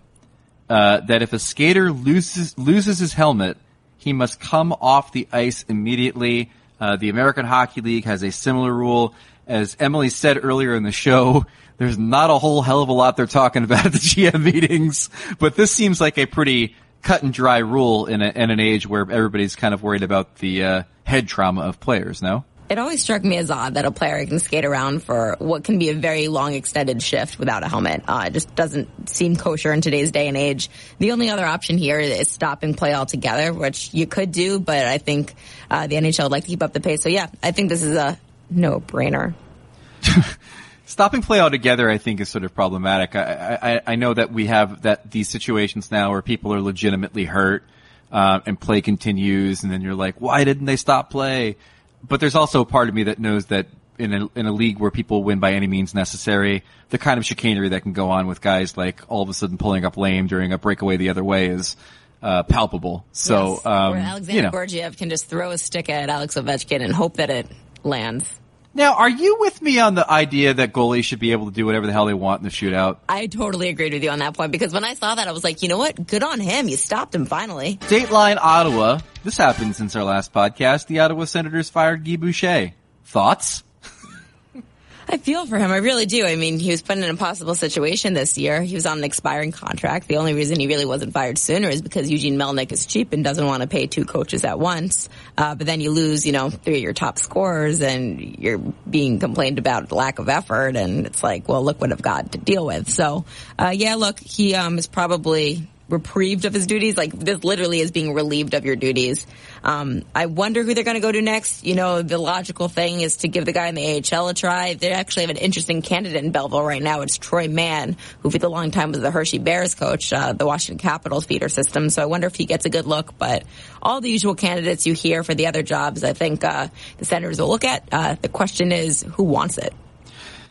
uh, 0.69 1.01
that 1.01 1.21
if 1.21 1.33
a 1.33 1.39
skater 1.39 1.91
loses 1.91 2.57
loses 2.57 2.99
his 2.99 3.13
helmet, 3.13 3.57
he 3.97 4.13
must 4.13 4.39
come 4.39 4.71
off 4.73 5.11
the 5.11 5.27
ice 5.31 5.63
immediately. 5.67 6.51
Uh, 6.79 6.95
the 6.95 7.09
American 7.09 7.45
Hockey 7.45 7.81
League 7.81 8.05
has 8.05 8.23
a 8.23 8.31
similar 8.31 8.73
rule. 8.73 9.13
As 9.47 9.75
Emily 9.79 10.09
said 10.09 10.43
earlier 10.43 10.75
in 10.75 10.83
the 10.83 10.91
show, 10.91 11.45
there's 11.77 11.97
not 11.97 12.29
a 12.29 12.37
whole 12.37 12.61
hell 12.61 12.81
of 12.81 12.89
a 12.89 12.93
lot 12.93 13.17
they're 13.17 13.25
talking 13.25 13.63
about 13.65 13.85
at 13.87 13.91
the 13.93 13.97
GM 13.97 14.43
meetings, 14.43 15.09
but 15.39 15.55
this 15.55 15.71
seems 15.71 15.99
like 15.99 16.17
a 16.17 16.25
pretty 16.25 16.75
cut 17.01 17.23
and 17.23 17.33
dry 17.33 17.59
rule 17.59 18.05
in, 18.05 18.21
a, 18.21 18.29
in 18.29 18.51
an 18.51 18.59
age 18.59 18.85
where 18.85 19.01
everybody's 19.09 19.55
kind 19.55 19.73
of 19.73 19.81
worried 19.81 20.03
about 20.03 20.35
the 20.35 20.63
uh, 20.63 20.83
head 21.03 21.27
trauma 21.27 21.61
of 21.61 21.79
players. 21.79 22.21
No. 22.21 22.45
It 22.69 22.77
always 22.77 23.01
struck 23.01 23.23
me 23.23 23.37
as 23.37 23.49
odd 23.49 23.73
that 23.73 23.85
a 23.85 23.91
player 23.91 24.23
can 24.27 24.37
skate 24.37 24.63
around 24.63 25.01
for 25.01 25.35
what 25.39 25.63
can 25.63 25.79
be 25.79 25.89
a 25.89 25.95
very 25.95 26.27
long 26.27 26.53
extended 26.53 27.01
shift 27.01 27.39
without 27.39 27.63
a 27.63 27.67
helmet. 27.67 28.03
Uh, 28.07 28.25
it 28.27 28.33
just 28.33 28.53
doesn't 28.53 29.09
seem 29.09 29.35
kosher 29.35 29.73
in 29.73 29.81
today's 29.81 30.11
day 30.11 30.27
and 30.27 30.37
age. 30.37 30.69
The 30.99 31.11
only 31.11 31.31
other 31.31 31.45
option 31.45 31.79
here 31.79 31.99
is 31.99 32.29
stopping 32.29 32.75
play 32.75 32.93
altogether, 32.93 33.51
which 33.53 33.91
you 33.95 34.05
could 34.05 34.31
do, 34.31 34.59
but 34.59 34.85
I 34.85 34.99
think 34.99 35.33
uh, 35.71 35.87
the 35.87 35.95
NHL 35.95 36.23
would 36.23 36.31
like 36.31 36.43
to 36.43 36.49
keep 36.49 36.61
up 36.61 36.73
the 36.73 36.79
pace. 36.79 37.01
So 37.01 37.09
yeah, 37.09 37.29
I 37.41 37.51
think 37.51 37.69
this 37.69 37.81
is 37.81 37.95
a 37.95 38.19
no-brainer. 38.51 39.33
Stopping 40.85 41.23
play 41.23 41.39
altogether, 41.39 41.89
I 41.89 41.97
think, 41.97 42.19
is 42.19 42.29
sort 42.29 42.43
of 42.43 42.53
problematic. 42.53 43.15
I, 43.15 43.57
I, 43.61 43.81
I 43.93 43.95
know 43.95 44.13
that 44.13 44.31
we 44.31 44.45
have 44.45 44.83
that 44.83 45.09
these 45.09 45.29
situations 45.29 45.91
now 45.91 46.11
where 46.11 46.21
people 46.21 46.53
are 46.53 46.61
legitimately 46.61 47.25
hurt, 47.25 47.63
uh, 48.11 48.39
and 48.45 48.59
play 48.59 48.81
continues, 48.81 49.63
and 49.63 49.71
then 49.71 49.81
you're 49.81 49.95
like, 49.95 50.19
why 50.19 50.43
didn't 50.43 50.65
they 50.65 50.75
stop 50.75 51.09
play? 51.11 51.57
But 52.03 52.19
there's 52.19 52.35
also 52.35 52.61
a 52.61 52.65
part 52.65 52.89
of 52.89 52.95
me 52.95 53.03
that 53.03 53.19
knows 53.19 53.47
that 53.47 53.67
in 53.97 54.13
a, 54.13 54.29
in 54.35 54.45
a 54.45 54.51
league 54.53 54.79
where 54.79 54.91
people 54.91 55.23
win 55.23 55.39
by 55.39 55.51
any 55.53 55.67
means 55.67 55.93
necessary, 55.93 56.63
the 56.89 56.97
kind 56.97 57.17
of 57.17 57.25
chicanery 57.25 57.69
that 57.69 57.81
can 57.81 57.91
go 57.93 58.09
on 58.11 58.27
with 58.27 58.39
guys 58.39 58.77
like 58.77 59.01
all 59.09 59.21
of 59.21 59.29
a 59.29 59.33
sudden 59.33 59.57
pulling 59.57 59.83
up 59.83 59.97
lame 59.97 60.27
during 60.27 60.53
a 60.53 60.57
breakaway 60.57 60.95
the 60.95 61.09
other 61.09 61.23
way 61.23 61.47
is, 61.47 61.75
uh, 62.21 62.43
palpable. 62.43 63.05
So, 63.11 63.55
Yes. 63.55 63.65
um, 63.65 63.93
Alexander 63.95 64.33
you 64.37 64.41
know. 64.43 64.51
Georgiev 64.51 64.97
can 64.97 65.09
just 65.09 65.25
throw 65.25 65.51
a 65.51 65.57
stick 65.57 65.89
at 65.89 66.09
Alex 66.09 66.35
Ovechkin 66.35 66.81
and 66.81 66.93
hope 66.93 67.17
that 67.17 67.29
it 67.29 67.47
lands. 67.83 68.38
Now, 68.73 68.95
are 68.95 69.09
you 69.09 69.37
with 69.39 69.61
me 69.61 69.79
on 69.79 69.95
the 69.95 70.09
idea 70.09 70.53
that 70.53 70.73
goalies 70.73 71.03
should 71.03 71.19
be 71.19 71.31
able 71.31 71.47
to 71.47 71.51
do 71.51 71.65
whatever 71.65 71.87
the 71.87 71.91
hell 71.91 72.05
they 72.05 72.13
want 72.13 72.41
in 72.41 72.43
the 72.43 72.51
shootout? 72.51 72.97
I 73.09 73.27
totally 73.27 73.69
agreed 73.69 73.93
with 73.93 74.03
you 74.03 74.11
on 74.11 74.19
that 74.19 74.35
point 74.35 74.51
because 74.51 74.73
when 74.73 74.83
I 74.83 74.93
saw 74.93 75.15
that, 75.15 75.27
I 75.27 75.31
was 75.31 75.43
like, 75.43 75.63
you 75.63 75.69
know 75.69 75.77
what? 75.77 76.07
Good 76.07 76.23
on 76.23 76.39
him. 76.39 76.67
You 76.67 76.77
stopped 76.77 77.15
him 77.15 77.25
finally. 77.25 77.77
Dateline 77.81 78.37
Ottawa. 78.39 78.99
This 79.23 79.37
happened 79.37 79.75
since 79.75 79.95
our 79.95 80.03
last 80.03 80.33
podcast. 80.33 80.87
The 80.87 80.99
Ottawa 80.99 81.25
Senators 81.25 81.69
fired 81.69 82.05
Guy 82.05 82.15
Boucher. 82.15 82.73
Thoughts? 83.05 83.63
I 85.11 85.17
feel 85.17 85.47
for 85.47 85.57
him. 85.57 85.71
I 85.71 85.77
really 85.77 86.05
do. 86.05 86.23
I 86.23 86.35
mean, 86.35 86.59
he 86.59 86.69
was 86.69 86.83
put 86.83 86.95
in 86.95 87.03
an 87.03 87.09
impossible 87.09 87.55
situation 87.55 88.13
this 88.13 88.37
year. 88.37 88.61
He 88.61 88.75
was 88.75 88.85
on 88.85 88.99
an 88.99 89.03
expiring 89.03 89.51
contract. 89.51 90.07
The 90.07 90.17
only 90.17 90.35
reason 90.35 90.59
he 90.59 90.67
really 90.67 90.85
wasn't 90.85 91.13
fired 91.13 91.39
sooner 91.39 91.67
is 91.67 91.81
because 91.81 92.11
Eugene 92.11 92.37
Melnyk 92.37 92.71
is 92.71 92.85
cheap 92.85 93.11
and 93.11 93.23
doesn't 93.23 93.45
want 93.45 93.63
to 93.63 93.67
pay 93.67 93.87
two 93.87 94.05
coaches 94.05 94.45
at 94.45 94.59
once. 94.59 95.09
Uh, 95.35 95.55
but 95.55 95.65
then 95.65 95.81
you 95.81 95.89
lose, 95.89 96.27
you 96.27 96.31
know, 96.31 96.51
three 96.51 96.75
of 96.75 96.83
your 96.83 96.93
top 96.93 97.17
scorers 97.17 97.81
and 97.81 98.37
you're 98.37 98.59
being 98.59 99.17
complained 99.17 99.57
about 99.57 99.91
lack 99.91 100.19
of 100.19 100.29
effort. 100.29 100.75
And 100.75 101.07
it's 101.07 101.23
like, 101.23 101.47
well, 101.47 101.63
look 101.63 101.81
what 101.81 101.91
I've 101.91 102.03
got 102.03 102.33
to 102.33 102.37
deal 102.37 102.67
with. 102.67 102.87
So, 102.87 103.25
uh, 103.57 103.71
yeah, 103.73 103.95
look, 103.95 104.19
he, 104.19 104.53
um, 104.53 104.77
is 104.77 104.85
probably 104.85 105.67
reprieved 105.89 106.45
of 106.45 106.53
his 106.53 106.67
duties. 106.67 106.97
Like 106.97 107.11
this 107.11 107.43
literally 107.43 107.79
is 107.79 107.91
being 107.91 108.13
relieved 108.13 108.53
of 108.53 108.65
your 108.65 108.75
duties. 108.75 109.25
Um, 109.63 110.03
I 110.15 110.27
wonder 110.27 110.63
who 110.63 110.73
they're 110.73 110.83
going 110.83 110.95
to 110.95 111.01
go 111.01 111.11
to 111.11 111.21
next. 111.21 111.65
You 111.65 111.75
know, 111.75 112.01
the 112.01 112.17
logical 112.17 112.69
thing 112.69 113.01
is 113.01 113.17
to 113.17 113.27
give 113.27 113.45
the 113.45 113.51
guy 113.51 113.67
in 113.67 113.75
the 113.75 114.03
AHL 114.13 114.29
a 114.29 114.33
try. 114.33 114.75
They 114.75 114.91
actually 114.91 115.23
have 115.23 115.31
an 115.31 115.37
interesting 115.37 115.81
candidate 115.81 116.23
in 116.23 116.31
Belleville 116.31 116.63
right 116.63 116.81
now. 116.81 117.01
It's 117.01 117.17
Troy 117.17 117.47
Mann, 117.47 117.97
who 118.21 118.29
for 118.29 118.37
the 118.37 118.49
long 118.49 118.71
time 118.71 118.91
was 118.91 119.01
the 119.01 119.11
Hershey 119.11 119.39
Bears 119.39 119.75
coach, 119.75 120.13
uh, 120.13 120.33
the 120.33 120.45
Washington 120.45 120.81
Capitals 120.81 121.25
feeder 121.25 121.49
system. 121.49 121.89
So 121.89 122.01
I 122.01 122.05
wonder 122.05 122.27
if 122.27 122.35
he 122.35 122.45
gets 122.45 122.65
a 122.65 122.69
good 122.69 122.85
look. 122.85 123.17
But 123.17 123.43
all 123.81 124.01
the 124.01 124.09
usual 124.09 124.35
candidates 124.35 124.85
you 124.85 124.93
hear 124.93 125.23
for 125.23 125.33
the 125.33 125.47
other 125.47 125.63
jobs, 125.63 126.03
I 126.03 126.13
think 126.13 126.43
uh, 126.43 126.67
the 126.97 127.05
Senators 127.05 127.39
will 127.39 127.49
look 127.49 127.63
at. 127.63 127.87
Uh, 127.91 128.15
the 128.21 128.29
question 128.29 128.71
is, 128.71 129.01
who 129.01 129.23
wants 129.23 129.57
it? 129.57 129.73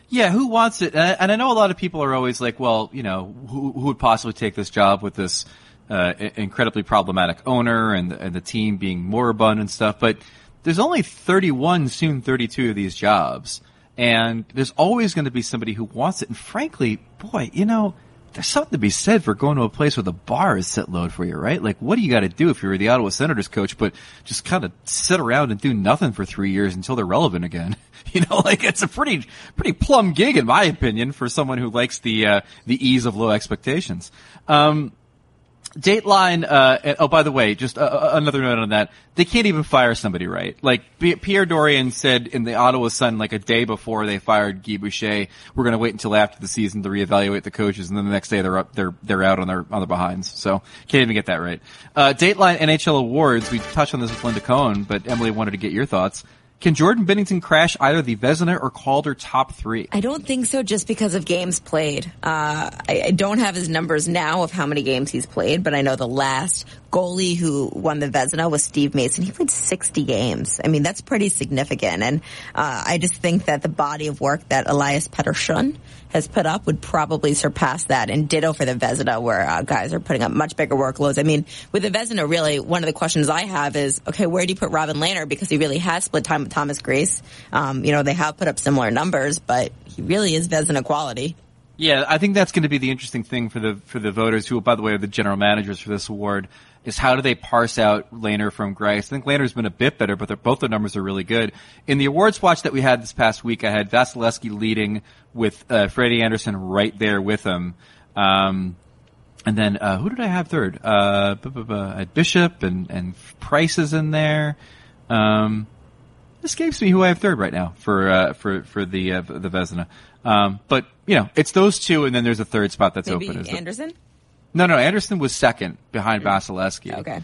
Yeah, 0.09 0.31
who 0.31 0.47
wants 0.47 0.81
it? 0.81 0.95
And 0.95 1.03
I, 1.03 1.11
and 1.11 1.31
I, 1.31 1.35
know 1.35 1.51
a 1.51 1.53
lot 1.53 1.69
of 1.69 1.77
people 1.77 2.03
are 2.03 2.13
always 2.15 2.41
like, 2.41 2.59
well, 2.59 2.89
you 2.91 3.03
know, 3.03 3.33
who, 3.47 3.71
who 3.71 3.81
would 3.81 3.99
possibly 3.99 4.33
take 4.33 4.55
this 4.55 4.71
job 4.71 5.03
with 5.03 5.13
this 5.13 5.45
uh, 5.89 6.13
incredibly 6.35 6.81
problematic 6.81 7.39
owner 7.45 7.93
and, 7.93 8.11
and 8.11 8.33
the 8.33 8.41
team 8.41 8.77
being 8.77 9.01
moribund 9.01 9.59
and 9.59 9.69
stuff? 9.69 9.99
But 9.99 10.17
there's 10.63 10.79
only 10.79 11.03
31, 11.03 11.89
soon 11.89 12.21
32 12.21 12.71
of 12.71 12.75
these 12.75 12.95
jobs. 12.95 13.61
And 13.97 14.45
there's 14.53 14.71
always 14.71 15.13
going 15.13 15.25
to 15.25 15.31
be 15.31 15.41
somebody 15.41 15.73
who 15.73 15.83
wants 15.83 16.21
it. 16.21 16.29
And 16.29 16.37
frankly, 16.37 16.99
boy, 17.19 17.51
you 17.53 17.65
know, 17.65 17.93
there's 18.33 18.47
something 18.47 18.71
to 18.71 18.77
be 18.77 18.89
said 18.89 19.23
for 19.23 19.33
going 19.33 19.57
to 19.57 19.63
a 19.63 19.69
place 19.69 19.97
where 19.97 20.03
the 20.03 20.13
bar 20.13 20.57
is 20.57 20.67
set 20.67 20.89
load 20.89 21.11
for 21.13 21.25
you, 21.25 21.35
right? 21.35 21.61
Like, 21.61 21.77
what 21.79 21.95
do 21.95 22.01
you 22.01 22.09
got 22.11 22.21
to 22.21 22.29
do 22.29 22.49
if 22.49 22.63
you're 22.63 22.77
the 22.77 22.89
Ottawa 22.89 23.09
Senators 23.09 23.47
coach, 23.47 23.77
but 23.77 23.93
just 24.23 24.45
kind 24.45 24.63
of 24.63 24.71
sit 24.85 25.19
around 25.19 25.51
and 25.51 25.59
do 25.59 25.73
nothing 25.73 26.11
for 26.11 26.25
three 26.25 26.51
years 26.51 26.75
until 26.75 26.95
they're 26.95 27.05
relevant 27.05 27.45
again? 27.45 27.75
You 28.11 28.21
know, 28.21 28.41
like 28.43 28.63
it's 28.63 28.81
a 28.81 28.87
pretty, 28.87 29.27
pretty 29.55 29.73
plum 29.73 30.13
gig 30.13 30.35
in 30.35 30.45
my 30.45 30.63
opinion 30.63 31.11
for 31.11 31.29
someone 31.29 31.59
who 31.59 31.69
likes 31.69 31.99
the, 31.99 32.25
uh, 32.25 32.41
the 32.65 32.87
ease 32.87 33.05
of 33.05 33.15
low 33.15 33.29
expectations. 33.29 34.11
Um, 34.47 34.93
Dateline. 35.77 36.45
Uh, 36.49 36.95
oh, 36.99 37.07
by 37.07 37.23
the 37.23 37.31
way, 37.31 37.55
just 37.55 37.77
uh, 37.77 37.81
uh, 37.81 38.11
another 38.13 38.41
note 38.41 38.57
on 38.59 38.69
that. 38.69 38.91
They 39.15 39.25
can't 39.25 39.45
even 39.45 39.63
fire 39.63 39.95
somebody 39.95 40.27
right. 40.27 40.57
Like 40.63 40.97
Pierre 40.99 41.45
Dorion 41.45 41.91
said 41.91 42.27
in 42.27 42.43
the 42.43 42.55
Ottawa 42.55 42.87
Sun, 42.87 43.17
like 43.17 43.33
a 43.33 43.39
day 43.39 43.65
before 43.65 44.05
they 44.05 44.17
fired 44.17 44.63
Guy 44.63 44.77
Boucher, 44.77 45.27
we're 45.55 45.63
going 45.63 45.73
to 45.73 45.77
wait 45.77 45.93
until 45.93 46.15
after 46.15 46.39
the 46.39 46.47
season 46.47 46.83
to 46.83 46.89
reevaluate 46.89 47.43
the 47.43 47.51
coaches, 47.51 47.89
and 47.89 47.97
then 47.97 48.05
the 48.05 48.11
next 48.11 48.29
day 48.29 48.41
they're 48.41 48.57
up, 48.57 48.73
they're 48.73 48.93
they're 49.03 49.23
out 49.23 49.39
on 49.39 49.47
their 49.47 49.65
on 49.71 49.81
their 49.81 49.87
behinds. 49.87 50.31
So 50.31 50.61
can't 50.87 51.03
even 51.03 51.13
get 51.13 51.27
that 51.27 51.37
right. 51.37 51.61
Uh, 51.95 52.13
Dateline 52.13 52.57
NHL 52.57 52.99
awards. 52.99 53.51
We 53.51 53.59
touched 53.59 53.93
on 53.93 53.99
this 53.99 54.09
with 54.09 54.23
Linda 54.23 54.41
Cohn, 54.41 54.83
but 54.83 55.07
Emily 55.07 55.31
wanted 55.31 55.51
to 55.51 55.57
get 55.57 55.71
your 55.71 55.85
thoughts. 55.85 56.23
Can 56.59 56.75
Jordan 56.75 57.05
Binnington 57.05 57.41
crash 57.41 57.77
either 57.79 58.01
the 58.01 58.17
Vezina 58.17 58.61
or 58.61 58.69
Calder 58.69 59.15
top 59.15 59.53
three? 59.53 59.87
I 59.93 60.01
don't 60.01 60.25
think 60.25 60.45
so 60.45 60.61
just 60.61 60.87
because 60.87 61.13
of 61.13 61.23
games 61.23 61.61
played. 61.61 62.11
Uh, 62.21 62.69
I, 62.89 63.03
I, 63.05 63.11
don't 63.11 63.37
have 63.37 63.55
his 63.55 63.69
numbers 63.69 64.09
now 64.09 64.43
of 64.43 64.51
how 64.51 64.65
many 64.65 64.83
games 64.83 65.09
he's 65.09 65.25
played, 65.25 65.63
but 65.63 65.73
I 65.73 65.81
know 65.83 65.95
the 65.95 66.07
last 66.07 66.67
goalie 66.91 67.35
who 67.35 67.69
won 67.73 67.99
the 67.99 68.07
Vezina 68.07 68.49
was 68.49 68.63
Steve 68.63 68.95
Mason. 68.95 69.23
He 69.23 69.31
played 69.31 69.51
60 69.51 70.03
games. 70.03 70.59
I 70.63 70.67
mean, 70.67 70.83
that's 70.83 71.01
pretty 71.01 71.29
significant. 71.29 72.03
And 72.03 72.21
uh, 72.55 72.83
I 72.85 72.97
just 72.97 73.15
think 73.15 73.45
that 73.45 73.61
the 73.61 73.69
body 73.69 74.07
of 74.07 74.21
work 74.21 74.47
that 74.49 74.69
Elias 74.69 75.07
Pettersson 75.07 75.77
has 76.09 76.27
put 76.27 76.45
up 76.45 76.65
would 76.65 76.81
probably 76.81 77.33
surpass 77.33 77.85
that. 77.85 78.09
And 78.09 78.27
ditto 78.27 78.53
for 78.53 78.65
the 78.65 78.73
Vezina, 78.73 79.21
where 79.21 79.47
uh, 79.47 79.61
guys 79.61 79.93
are 79.93 79.99
putting 79.99 80.23
up 80.23 80.31
much 80.31 80.55
bigger 80.55 80.75
workloads. 80.75 81.19
I 81.19 81.23
mean, 81.23 81.45
with 81.71 81.83
the 81.83 81.91
Vezina, 81.91 82.27
really, 82.27 82.59
one 82.59 82.83
of 82.83 82.87
the 82.87 82.93
questions 82.93 83.29
I 83.29 83.41
have 83.41 83.75
is, 83.75 84.01
okay, 84.07 84.25
where 84.25 84.45
do 84.45 84.51
you 84.51 84.57
put 84.57 84.71
Robin 84.71 84.97
Lehner? 84.97 85.27
Because 85.27 85.49
he 85.49 85.57
really 85.57 85.77
has 85.77 86.05
split 86.05 86.23
time 86.23 86.43
with 86.43 86.51
Thomas 86.51 86.81
Greiss. 86.81 87.21
Um, 87.51 87.85
you 87.85 87.91
know, 87.91 88.03
they 88.03 88.13
have 88.13 88.37
put 88.37 88.47
up 88.47 88.59
similar 88.59 88.89
numbers, 88.91 89.39
but 89.39 89.71
he 89.85 90.01
really 90.01 90.33
is 90.33 90.47
Vezina 90.47 90.83
quality. 90.83 91.35
Yeah, 91.79 92.03
I 92.05 92.17
think 92.17 92.33
that's 92.33 92.51
going 92.51 92.63
to 92.63 92.69
be 92.69 92.77
the 92.77 92.91
interesting 92.91 93.23
thing 93.23 93.47
for 93.47 93.61
the 93.61 93.75
for 93.85 93.99
the 93.99 94.11
voters 94.11 94.45
who, 94.45 94.59
by 94.59 94.75
the 94.75 94.81
way, 94.81 94.91
are 94.91 94.97
the 94.97 95.07
general 95.07 95.37
managers 95.37 95.79
for 95.79 95.87
this 95.87 96.09
award 96.09 96.49
is 96.83 96.97
how 96.97 97.15
do 97.15 97.21
they 97.21 97.35
parse 97.35 97.79
out 97.79 98.13
Lehner 98.13 98.51
from 98.51 98.75
Greiss? 98.75 98.97
I 98.97 99.01
think 99.01 99.23
Lehner's 99.23 99.53
been 99.53 99.65
a 99.65 99.69
bit 99.69 99.97
better, 99.97 100.17
but 100.17 100.43
both 100.43 100.59
the 100.59 100.67
numbers 100.67 100.97
are 100.97 101.01
really 101.01 101.23
good. 101.23 101.53
In 101.87 101.97
the 101.97 102.03
awards 102.03 102.41
watch 102.41 102.63
that 102.63 102.73
we 102.73 102.81
had 102.81 103.01
this 103.01 103.13
past 103.13 103.45
week, 103.45 103.63
I 103.63 103.71
had 103.71 103.89
Vasilevskiy 103.89 104.59
leading 104.59 105.03
with 105.33 105.63
uh, 105.71 105.87
Freddie 105.87 106.21
Andersen 106.21 106.57
right 106.57 106.97
there 106.99 107.21
with 107.21 107.45
him. 107.45 107.75
Um, 108.13 108.75
and 109.45 109.57
then 109.57 109.77
uh, 109.77 109.99
who 109.99 110.09
did 110.09 110.19
I 110.19 110.27
have 110.27 110.49
third? 110.49 110.79
Uh, 110.83 111.35
Bishop 112.13 112.61
and 112.61 112.91
and 112.91 113.15
Price 113.39 113.77
is 113.77 113.93
in 113.93 114.11
there. 114.11 114.57
Um, 115.09 115.65
escapes 116.43 116.81
me 116.81 116.89
who 116.89 117.03
I 117.03 117.09
have 117.09 117.19
third 117.19 117.39
right 117.39 117.53
now 117.53 117.73
for 117.77 118.09
uh, 118.09 118.33
for 118.33 118.63
for 118.63 118.85
the 118.85 119.13
uh, 119.13 119.21
the 119.21 119.49
Vezina. 119.49 119.87
Um, 120.25 120.59
but 120.67 120.85
you 121.05 121.15
know, 121.15 121.29
it's 121.35 121.51
those 121.51 121.79
two, 121.79 122.05
and 122.05 122.13
then 122.13 122.23
there's 122.23 122.39
a 122.39 122.45
third 122.45 122.71
spot 122.71 122.93
that's 122.93 123.09
open. 123.09 123.27
Maybe 123.27 123.39
open. 123.41 123.55
Andersen. 123.55 123.93
No, 124.53 124.65
no, 124.65 124.77
Andersen 124.77 125.19
was 125.19 125.33
second 125.33 125.77
behind 125.91 126.23
Vasilevskiy. 126.23 126.99
Okay. 126.99 127.21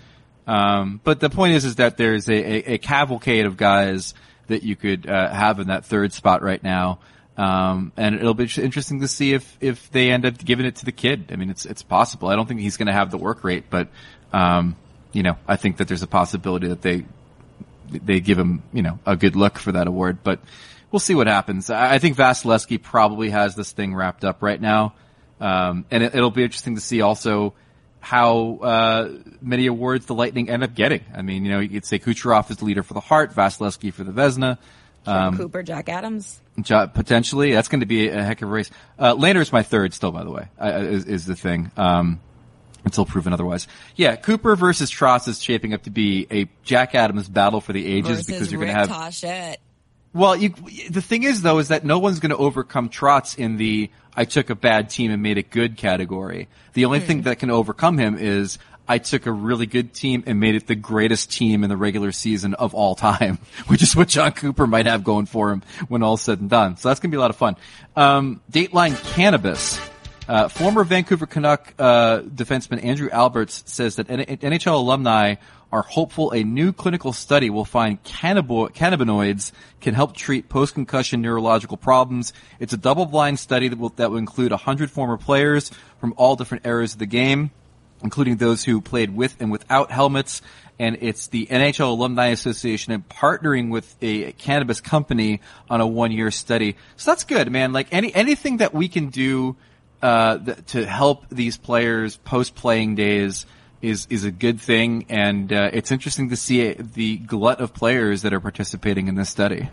Um, 0.47 1.01
but 1.03 1.19
the 1.19 1.29
point 1.29 1.55
is, 1.55 1.65
is 1.65 1.77
that 1.77 1.97
there's 1.97 2.29
a, 2.29 2.33
a, 2.33 2.73
a 2.73 2.77
cavalcade 2.77 3.45
of 3.45 3.57
guys 3.57 4.13
that 4.47 4.63
you 4.63 4.75
could 4.75 5.09
uh, 5.09 5.33
have 5.33 5.59
in 5.59 5.67
that 5.67 5.85
third 5.85 6.13
spot 6.13 6.43
right 6.43 6.61
now. 6.61 6.99
Um, 7.37 7.91
and 7.97 8.15
it'll 8.15 8.33
be 8.33 8.47
interesting 8.57 9.01
to 9.01 9.07
see 9.07 9.33
if, 9.33 9.57
if 9.59 9.91
they 9.91 10.11
end 10.11 10.25
up 10.25 10.37
giving 10.37 10.65
it 10.65 10.77
to 10.77 10.85
the 10.85 10.91
kid. 10.91 11.31
I 11.33 11.35
mean, 11.35 11.49
it's, 11.49 11.65
it's 11.65 11.81
possible. 11.81 12.29
I 12.29 12.35
don't 12.35 12.47
think 12.47 12.61
he's 12.61 12.77
going 12.77 12.87
to 12.87 12.93
have 12.93 13.11
the 13.11 13.17
work 13.17 13.43
rate, 13.43 13.65
but, 13.69 13.89
um, 14.31 14.75
you 15.11 15.23
know, 15.23 15.35
I 15.47 15.55
think 15.55 15.77
that 15.77 15.87
there's 15.87 16.03
a 16.03 16.07
possibility 16.07 16.67
that 16.67 16.81
they, 16.81 17.05
they 17.89 18.19
give 18.19 18.37
him, 18.39 18.63
you 18.71 18.83
know, 18.83 18.99
a 19.05 19.15
good 19.15 19.35
look 19.35 19.57
for 19.57 19.73
that 19.73 19.87
award, 19.87 20.19
but 20.23 20.39
we'll 20.95 21.01
see 21.01 21.13
what 21.13 21.27
happens. 21.27 21.69
I, 21.69 21.99
think 21.99 22.15
Vasilevskiy 22.15 22.81
probably 22.81 23.29
has 23.29 23.53
this 23.53 23.73
thing 23.73 23.93
wrapped 23.93 24.23
up 24.23 24.41
right 24.41 24.61
now. 24.61 24.93
Um, 25.41 25.83
and 25.91 26.01
it, 26.03 26.13
will 26.13 26.31
be 26.31 26.41
interesting 26.41 26.75
to 26.75 26.81
see 26.81 27.01
also 27.01 27.53
how 27.99 28.59
uh, 28.61 29.11
many 29.41 29.65
awards 29.65 30.05
the 30.05 30.15
Lightning 30.15 30.49
end 30.49 30.63
up 30.63 30.73
getting. 30.73 31.03
I 31.13 31.21
mean, 31.21 31.43
you 31.43 31.51
know, 31.51 31.59
you 31.59 31.67
could 31.67 31.85
say 31.85 31.99
Kucherov 31.99 32.49
is 32.49 32.57
the 32.57 32.65
leader 32.65 32.81
for 32.81 32.93
the 32.93 33.01
Hart, 33.01 33.35
Vasilevskiy 33.35 33.91
for 33.91 34.05
the 34.05 34.13
Vezina. 34.13 34.57
Um, 35.05 35.35
Cooper, 35.35 35.63
Jack 35.63 35.89
Adams. 35.89 36.39
Potentially, 36.63 37.51
that's 37.51 37.67
going 37.67 37.81
to 37.81 37.85
be 37.85 38.07
a 38.07 38.23
heck 38.23 38.41
of 38.41 38.47
a 38.47 38.51
race. 38.53 38.71
Uh, 38.97 39.17
is 39.21 39.51
my 39.51 39.63
third, 39.63 39.93
still, 39.93 40.13
by 40.13 40.23
the 40.23 40.31
way, 40.31 40.47
uh, 40.57 40.79
is, 40.79 41.03
is, 41.03 41.25
the 41.25 41.35
thing. 41.35 41.71
Um, 41.75 42.21
until 42.85 43.05
proven 43.05 43.33
otherwise. 43.33 43.67
Yeah, 43.97 44.15
Cooper 44.15 44.55
versus 44.55 44.89
Trotz 44.89 45.27
is 45.27 45.43
shaping 45.43 45.73
up 45.73 45.83
to 45.83 45.89
be 45.89 46.25
a 46.31 46.47
Jack 46.63 46.95
Adams 46.95 47.27
battle 47.27 47.59
for 47.59 47.73
the 47.73 47.85
ages 47.85 48.09
versus 48.09 48.25
because 48.27 48.49
you're 48.49 48.61
going 48.61 48.73
to 48.73 48.79
have. 48.79 48.89
Toshett. 48.89 49.57
Well, 50.15 50.37
you, 50.37 50.53
the 50.89 51.01
thing 51.01 51.23
is 51.23 51.41
though, 51.41 51.59
is 51.59 51.67
that 51.67 51.83
no 51.83 51.99
one's 51.99 52.21
going 52.21 52.29
to 52.29 52.37
overcome 52.37 52.87
Trotz 52.87 53.37
in 53.37 53.57
the 53.57 53.91
I 54.15 54.23
took 54.23 54.49
a 54.49 54.55
bad 54.55 54.89
team 54.89 55.11
and 55.11 55.21
made 55.21 55.37
it 55.37 55.49
good 55.49 55.75
category. 55.75 56.47
The 56.71 56.85
only 56.85 57.01
mm. 57.01 57.05
thing 57.05 57.21
that 57.23 57.37
can 57.39 57.51
overcome 57.51 57.97
him 57.97 58.17
is 58.17 58.57
I 58.87 58.99
took 58.99 59.25
a 59.25 59.31
really 59.33 59.65
good 59.65 59.93
team 59.93 60.23
and 60.25 60.39
made 60.39 60.55
it 60.55 60.67
the 60.67 60.75
greatest 60.75 61.33
team 61.33 61.65
in 61.65 61.69
the 61.69 61.75
regular 61.75 62.13
season 62.13 62.53
of 62.53 62.73
all 62.73 62.95
time, 62.95 63.39
which 63.67 63.83
is 63.83 63.93
what 63.93 64.07
Jon 64.07 64.31
Cooper 64.31 64.65
might 64.65 64.85
have 64.85 65.03
going 65.03 65.25
for 65.25 65.51
him 65.51 65.63
when 65.89 66.01
all's 66.01 66.21
said 66.21 66.39
and 66.39 66.49
done. 66.49 66.77
So 66.77 66.87
that's 66.87 67.01
going 67.01 67.11
to 67.11 67.15
be 67.15 67.17
a 67.17 67.21
lot 67.21 67.29
of 67.29 67.35
fun. 67.35 67.57
Um, 67.97 68.39
Dateline 68.49 68.95
Cannabis. 69.15 69.77
Uh, 70.29 70.47
former 70.47 70.83
Vancouver 70.85 71.27
Canuck 71.27 71.73
uh, 71.77 72.21
defenseman 72.21 72.83
Andrew 72.83 73.09
Alberts 73.11 73.63
says 73.67 73.97
that 73.97 74.07
NHL 74.07 74.73
alumni 74.73 75.35
are 75.71 75.81
hopeful 75.81 76.31
a 76.31 76.43
new 76.43 76.71
clinical 76.71 77.13
study 77.13 77.49
will 77.49 77.65
find 77.65 78.01
cannabinoids 78.03 79.51
can 79.81 79.93
help 79.93 80.15
treat 80.15 80.49
post-concussion 80.49 81.21
neurological 81.21 81.77
problems. 81.77 82.33
It's 82.59 82.73
a 82.73 82.77
double-blind 82.77 83.39
study 83.39 83.67
that 83.67 83.77
will, 83.77 83.89
that 83.89 84.11
will 84.11 84.17
include 84.17 84.51
100 84.51 84.91
former 84.91 85.17
players 85.17 85.71
from 85.99 86.13
all 86.17 86.35
different 86.35 86.65
eras 86.65 86.93
of 86.93 86.99
the 86.99 87.05
game, 87.05 87.51
including 88.03 88.37
those 88.37 88.63
who 88.63 88.81
played 88.81 89.15
with 89.15 89.35
and 89.39 89.51
without 89.51 89.91
helmets. 89.91 90.41
And 90.77 90.97
it's 91.01 91.27
the 91.27 91.47
NHL 91.47 91.89
Alumni 91.89 92.27
Association 92.27 92.91
and 92.91 93.07
partnering 93.07 93.69
with 93.69 93.95
a 94.01 94.33
cannabis 94.33 94.81
company 94.81 95.41
on 95.69 95.81
a 95.81 95.87
one-year 95.87 96.31
study. 96.31 96.75
So 96.97 97.11
that's 97.11 97.23
good, 97.23 97.49
man. 97.51 97.71
Like 97.71 97.87
any 97.91 98.13
anything 98.13 98.57
that 98.57 98.73
we 98.73 98.89
can 98.89 99.07
do 99.07 99.55
uh, 100.01 100.37
th- 100.37 100.65
to 100.67 100.85
help 100.85 101.29
these 101.29 101.57
players 101.57 102.17
post 102.17 102.55
playing 102.55 102.95
days 102.95 103.45
is 103.85 104.07
is 104.09 104.23
a 104.25 104.31
good 104.31 104.59
thing, 104.59 105.05
and 105.09 105.51
uh, 105.53 105.69
it's 105.73 105.91
interesting 105.91 106.29
to 106.29 106.35
see 106.35 106.73
the 106.73 107.17
glut 107.17 107.61
of 107.61 107.73
players 107.73 108.23
that 108.23 108.33
are 108.33 108.39
participating 108.39 109.07
in 109.07 109.15
this 109.15 109.29
study. 109.29 109.69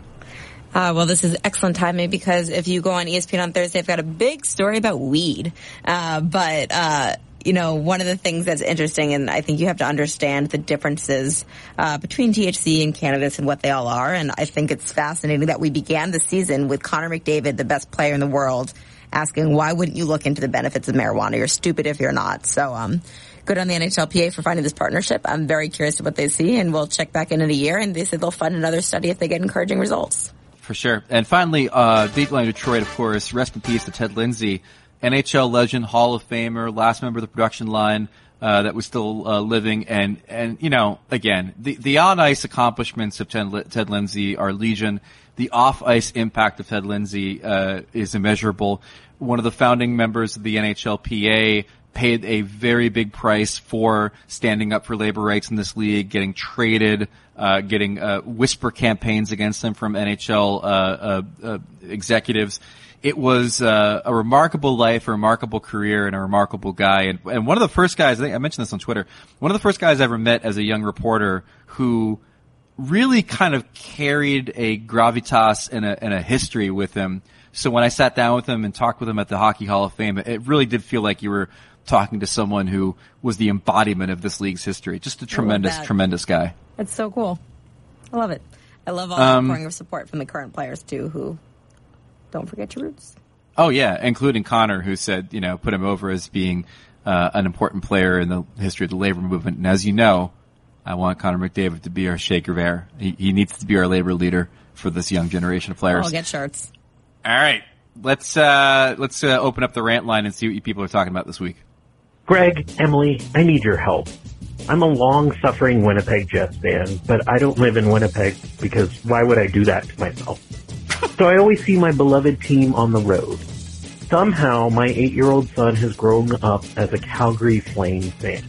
Uh, 0.73 0.91
well, 0.95 1.05
this 1.05 1.23
is 1.23 1.37
excellent 1.43 1.75
timing 1.75 2.09
because 2.09 2.49
if 2.49 2.67
you 2.67 2.81
go 2.81 2.91
on 2.91 3.05
ESPN 3.05 3.43
on 3.43 3.53
Thursday, 3.53 3.77
I've 3.77 3.87
got 3.87 3.99
a 3.99 4.03
big 4.03 4.43
story 4.43 4.77
about 4.77 4.99
weed. 4.99 5.53
Uh, 5.85 6.19
but, 6.19 6.71
uh, 6.71 7.15
you 7.45 7.53
know, 7.53 7.75
one 7.75 8.01
of 8.01 8.07
the 8.07 8.17
things 8.17 8.45
that's 8.45 8.61
interesting, 8.61 9.13
and 9.13 9.29
I 9.29 9.41
think 9.41 9.59
you 9.59 9.67
have 9.67 9.77
to 9.77 9.85
understand 9.85 10.49
the 10.49 10.57
differences 10.57 11.45
uh, 11.77 11.99
between 11.99 12.33
THC 12.33 12.81
and 12.83 12.95
cannabis 12.95 13.37
and 13.37 13.45
what 13.45 13.61
they 13.61 13.69
all 13.69 13.87
are. 13.87 14.15
And 14.15 14.31
I 14.35 14.45
think 14.45 14.71
it's 14.71 14.91
fascinating 14.91 15.47
that 15.47 15.59
we 15.59 15.69
began 15.69 16.09
the 16.09 16.19
season 16.19 16.67
with 16.67 16.81
Connor 16.81 17.09
McDavid, 17.09 17.55
the 17.55 17.65
best 17.65 17.91
player 17.91 18.15
in 18.15 18.19
the 18.19 18.25
world, 18.25 18.73
asking, 19.11 19.53
why 19.53 19.73
wouldn't 19.73 19.95
you 19.95 20.05
look 20.05 20.25
into 20.25 20.41
the 20.41 20.47
benefits 20.47 20.87
of 20.87 20.95
marijuana? 20.95 21.37
You're 21.37 21.47
stupid 21.47 21.85
if 21.85 21.99
you're 21.99 22.11
not. 22.11 22.47
So, 22.47 22.73
um, 22.73 23.03
good 23.45 23.57
on 23.57 23.67
the 23.67 23.75
NHLPA 23.75 24.33
for 24.33 24.41
finding 24.41 24.63
this 24.63 24.73
partnership. 24.73 25.21
I'm 25.25 25.47
very 25.47 25.69
curious 25.69 25.95
to 25.95 26.03
what 26.03 26.15
they 26.15 26.29
see, 26.29 26.59
and 26.59 26.73
we'll 26.73 26.87
check 26.87 27.11
back 27.11 27.31
in 27.31 27.41
in 27.41 27.49
a 27.49 27.53
year. 27.53 27.77
And 27.77 27.95
they 27.95 28.05
said 28.05 28.21
they'll 28.21 28.31
fund 28.31 28.55
another 28.55 28.81
study 28.81 29.09
if 29.09 29.19
they 29.19 29.27
get 29.27 29.41
encouraging 29.41 29.79
results. 29.79 30.33
For 30.57 30.73
sure. 30.73 31.03
And 31.09 31.27
finally, 31.27 31.67
uh, 31.69 32.07
Dateline 32.07 32.45
Detroit, 32.45 32.83
of 32.83 32.89
course, 32.95 33.33
rest 33.33 33.55
in 33.55 33.61
peace 33.61 33.83
to 33.85 33.91
Ted 33.91 34.15
Lindsay, 34.15 34.63
NHL 35.01 35.51
legend, 35.51 35.85
Hall 35.85 36.15
of 36.15 36.27
Famer, 36.29 36.73
last 36.73 37.01
member 37.01 37.19
of 37.19 37.21
the 37.21 37.27
production 37.27 37.67
line, 37.67 38.07
uh, 38.41 38.61
that 38.61 38.73
was 38.73 38.85
still 38.85 39.27
uh, 39.27 39.41
living. 39.41 39.87
And, 39.87 40.21
and, 40.29 40.57
you 40.61 40.69
know, 40.69 40.99
again, 41.11 41.53
the, 41.57 41.75
the 41.75 41.97
on 41.97 42.19
ice 42.19 42.45
accomplishments 42.45 43.19
of 43.19 43.27
Ted, 43.27 43.71
Ted 43.71 43.89
Lindsay 43.89 44.37
are 44.37 44.53
legion. 44.53 45.01
The 45.35 45.49
off 45.49 45.83
ice 45.83 46.11
impact 46.11 46.59
of 46.61 46.67
Ted 46.67 46.85
Lindsay, 46.85 47.43
uh, 47.43 47.81
is 47.91 48.15
immeasurable. 48.15 48.81
One 49.17 49.39
of 49.39 49.43
the 49.43 49.51
founding 49.51 49.95
members 49.97 50.37
of 50.37 50.43
the 50.43 50.55
NHLPA, 50.55 51.65
paid 51.93 52.25
a 52.25 52.41
very 52.41 52.89
big 52.89 53.13
price 53.13 53.57
for 53.57 54.11
standing 54.27 54.73
up 54.73 54.85
for 54.85 54.95
labor 54.95 55.21
rights 55.21 55.49
in 55.49 55.55
this 55.55 55.77
league, 55.77 56.09
getting 56.09 56.33
traded, 56.33 57.07
uh, 57.37 57.61
getting 57.61 57.99
uh, 57.99 58.21
whisper 58.21 58.71
campaigns 58.71 59.31
against 59.31 59.61
them 59.61 59.73
from 59.73 59.93
NHL 59.93 60.63
uh, 60.63 60.65
uh, 60.65 61.21
uh, 61.43 61.57
executives. 61.87 62.59
It 63.01 63.17
was 63.17 63.61
uh, 63.61 64.01
a 64.05 64.15
remarkable 64.15 64.77
life, 64.77 65.07
a 65.07 65.11
remarkable 65.11 65.59
career, 65.59 66.07
and 66.07 66.15
a 66.15 66.19
remarkable 66.19 66.71
guy. 66.71 67.03
And, 67.03 67.19
and 67.25 67.45
one 67.45 67.57
of 67.57 67.61
the 67.61 67.67
first 67.67 67.97
guys, 67.97 68.19
I 68.19 68.23
think 68.23 68.35
I 68.35 68.37
mentioned 68.37 68.65
this 68.65 68.73
on 68.73 68.79
Twitter, 68.79 69.07
one 69.39 69.51
of 69.51 69.53
the 69.53 69.61
first 69.61 69.79
guys 69.79 69.99
I 69.99 70.05
ever 70.05 70.17
met 70.17 70.45
as 70.45 70.57
a 70.57 70.63
young 70.63 70.83
reporter 70.83 71.43
who 71.65 72.19
really 72.77 73.21
kind 73.21 73.55
of 73.55 73.71
carried 73.73 74.53
a 74.55 74.77
gravitas 74.79 75.69
and 75.71 75.85
a, 75.85 76.01
and 76.03 76.13
a 76.13 76.21
history 76.21 76.69
with 76.69 76.93
him. 76.93 77.21
So 77.51 77.69
when 77.69 77.83
I 77.83 77.89
sat 77.89 78.15
down 78.15 78.35
with 78.35 78.47
him 78.47 78.65
and 78.65 78.73
talked 78.73 78.99
with 78.99 79.07
him 79.07 79.19
at 79.19 79.27
the 79.27 79.37
Hockey 79.37 79.65
Hall 79.65 79.83
of 79.83 79.93
Fame, 79.93 80.17
it 80.17 80.47
really 80.47 80.65
did 80.65 80.83
feel 80.83 81.01
like 81.01 81.21
you 81.21 81.29
were 81.29 81.49
talking 81.85 82.21
to 82.21 82.27
someone 82.27 82.67
who 82.67 82.95
was 83.21 83.37
the 83.37 83.49
embodiment 83.49 84.11
of 84.11 84.21
this 84.21 84.39
league's 84.39 84.63
history. 84.63 84.99
Just 84.99 85.21
a 85.21 85.25
tremendous, 85.25 85.79
tremendous 85.79 86.25
guy. 86.25 86.55
It's 86.77 86.93
so 86.93 87.11
cool. 87.11 87.39
I 88.11 88.17
love 88.17 88.31
it. 88.31 88.41
I 88.85 88.91
love 88.91 89.11
all 89.11 89.17
the 89.17 89.23
um, 89.23 89.47
pouring 89.47 89.65
of 89.65 89.73
support 89.73 90.09
from 90.09 90.19
the 90.19 90.25
current 90.25 90.53
players 90.53 90.83
too, 90.83 91.09
who 91.09 91.37
don't 92.31 92.47
forget 92.47 92.75
your 92.75 92.85
roots. 92.85 93.15
Oh 93.57 93.69
yeah, 93.69 93.97
including 94.01 94.43
Connor, 94.43 94.81
who 94.81 94.95
said 94.95 95.29
you 95.31 95.41
know 95.41 95.57
put 95.57 95.73
him 95.73 95.85
over 95.85 96.09
as 96.09 96.27
being 96.27 96.65
uh, 97.05 97.29
an 97.33 97.45
important 97.45 97.83
player 97.83 98.19
in 98.19 98.29
the 98.29 98.43
history 98.57 98.85
of 98.85 98.89
the 98.89 98.97
labor 98.97 99.21
movement. 99.21 99.57
And 99.57 99.67
as 99.67 99.85
you 99.85 99.93
know, 99.93 100.31
I 100.85 100.95
want 100.95 101.19
Connor 101.19 101.37
McDavid 101.37 101.83
to 101.83 101.89
be 101.89 102.07
our 102.09 102.17
shaker 102.17 102.53
Guevara. 102.53 102.87
He, 102.97 103.15
he 103.17 103.33
needs 103.33 103.59
to 103.59 103.65
be 103.65 103.77
our 103.77 103.87
labor 103.87 104.13
leader 104.13 104.49
for 104.73 104.89
this 104.89 105.11
young 105.11 105.29
generation 105.29 105.71
of 105.71 105.77
players. 105.77 106.05
I'll 106.05 106.11
get 106.11 106.25
shirts. 106.25 106.71
All 107.23 107.35
right, 107.35 107.63
let's 108.01 108.35
uh, 108.35 108.95
let's 108.97 109.23
uh, 109.23 109.39
open 109.39 109.63
up 109.63 109.73
the 109.73 109.83
rant 109.83 110.05
line 110.05 110.25
and 110.25 110.33
see 110.33 110.47
what 110.47 110.55
you 110.55 110.61
people 110.61 110.83
are 110.83 110.89
talking 110.89 111.11
about 111.11 111.25
this 111.27 111.39
week. 111.39 111.57
Greg, 112.25 112.71
Emily, 112.79 113.19
I 113.35 113.43
need 113.43 113.65
your 113.65 113.75
help. 113.75 114.07
I'm 114.69 114.81
a 114.81 114.87
long-suffering 114.87 115.83
Winnipeg 115.83 116.29
Jets 116.29 116.55
fan, 116.55 116.87
but 117.05 117.27
I 117.27 117.37
don't 117.37 117.57
live 117.57 117.75
in 117.75 117.89
Winnipeg 117.89 118.37
because 118.61 119.03
why 119.03 119.23
would 119.23 119.37
I 119.37 119.47
do 119.47 119.65
that 119.65 119.89
to 119.89 119.99
myself? 119.99 120.41
so 121.17 121.27
I 121.27 121.37
always 121.37 121.61
see 121.65 121.77
my 121.77 121.91
beloved 121.91 122.41
team 122.41 122.73
on 122.75 122.93
the 122.93 123.01
road. 123.01 123.39
Somehow, 124.09 124.69
my 124.69 124.87
eight-year-old 124.87 125.49
son 125.49 125.75
has 125.75 125.97
grown 125.97 126.41
up 126.41 126.63
as 126.77 126.93
a 126.93 126.97
Calgary 126.97 127.59
Flames 127.59 128.13
fan. 128.13 128.41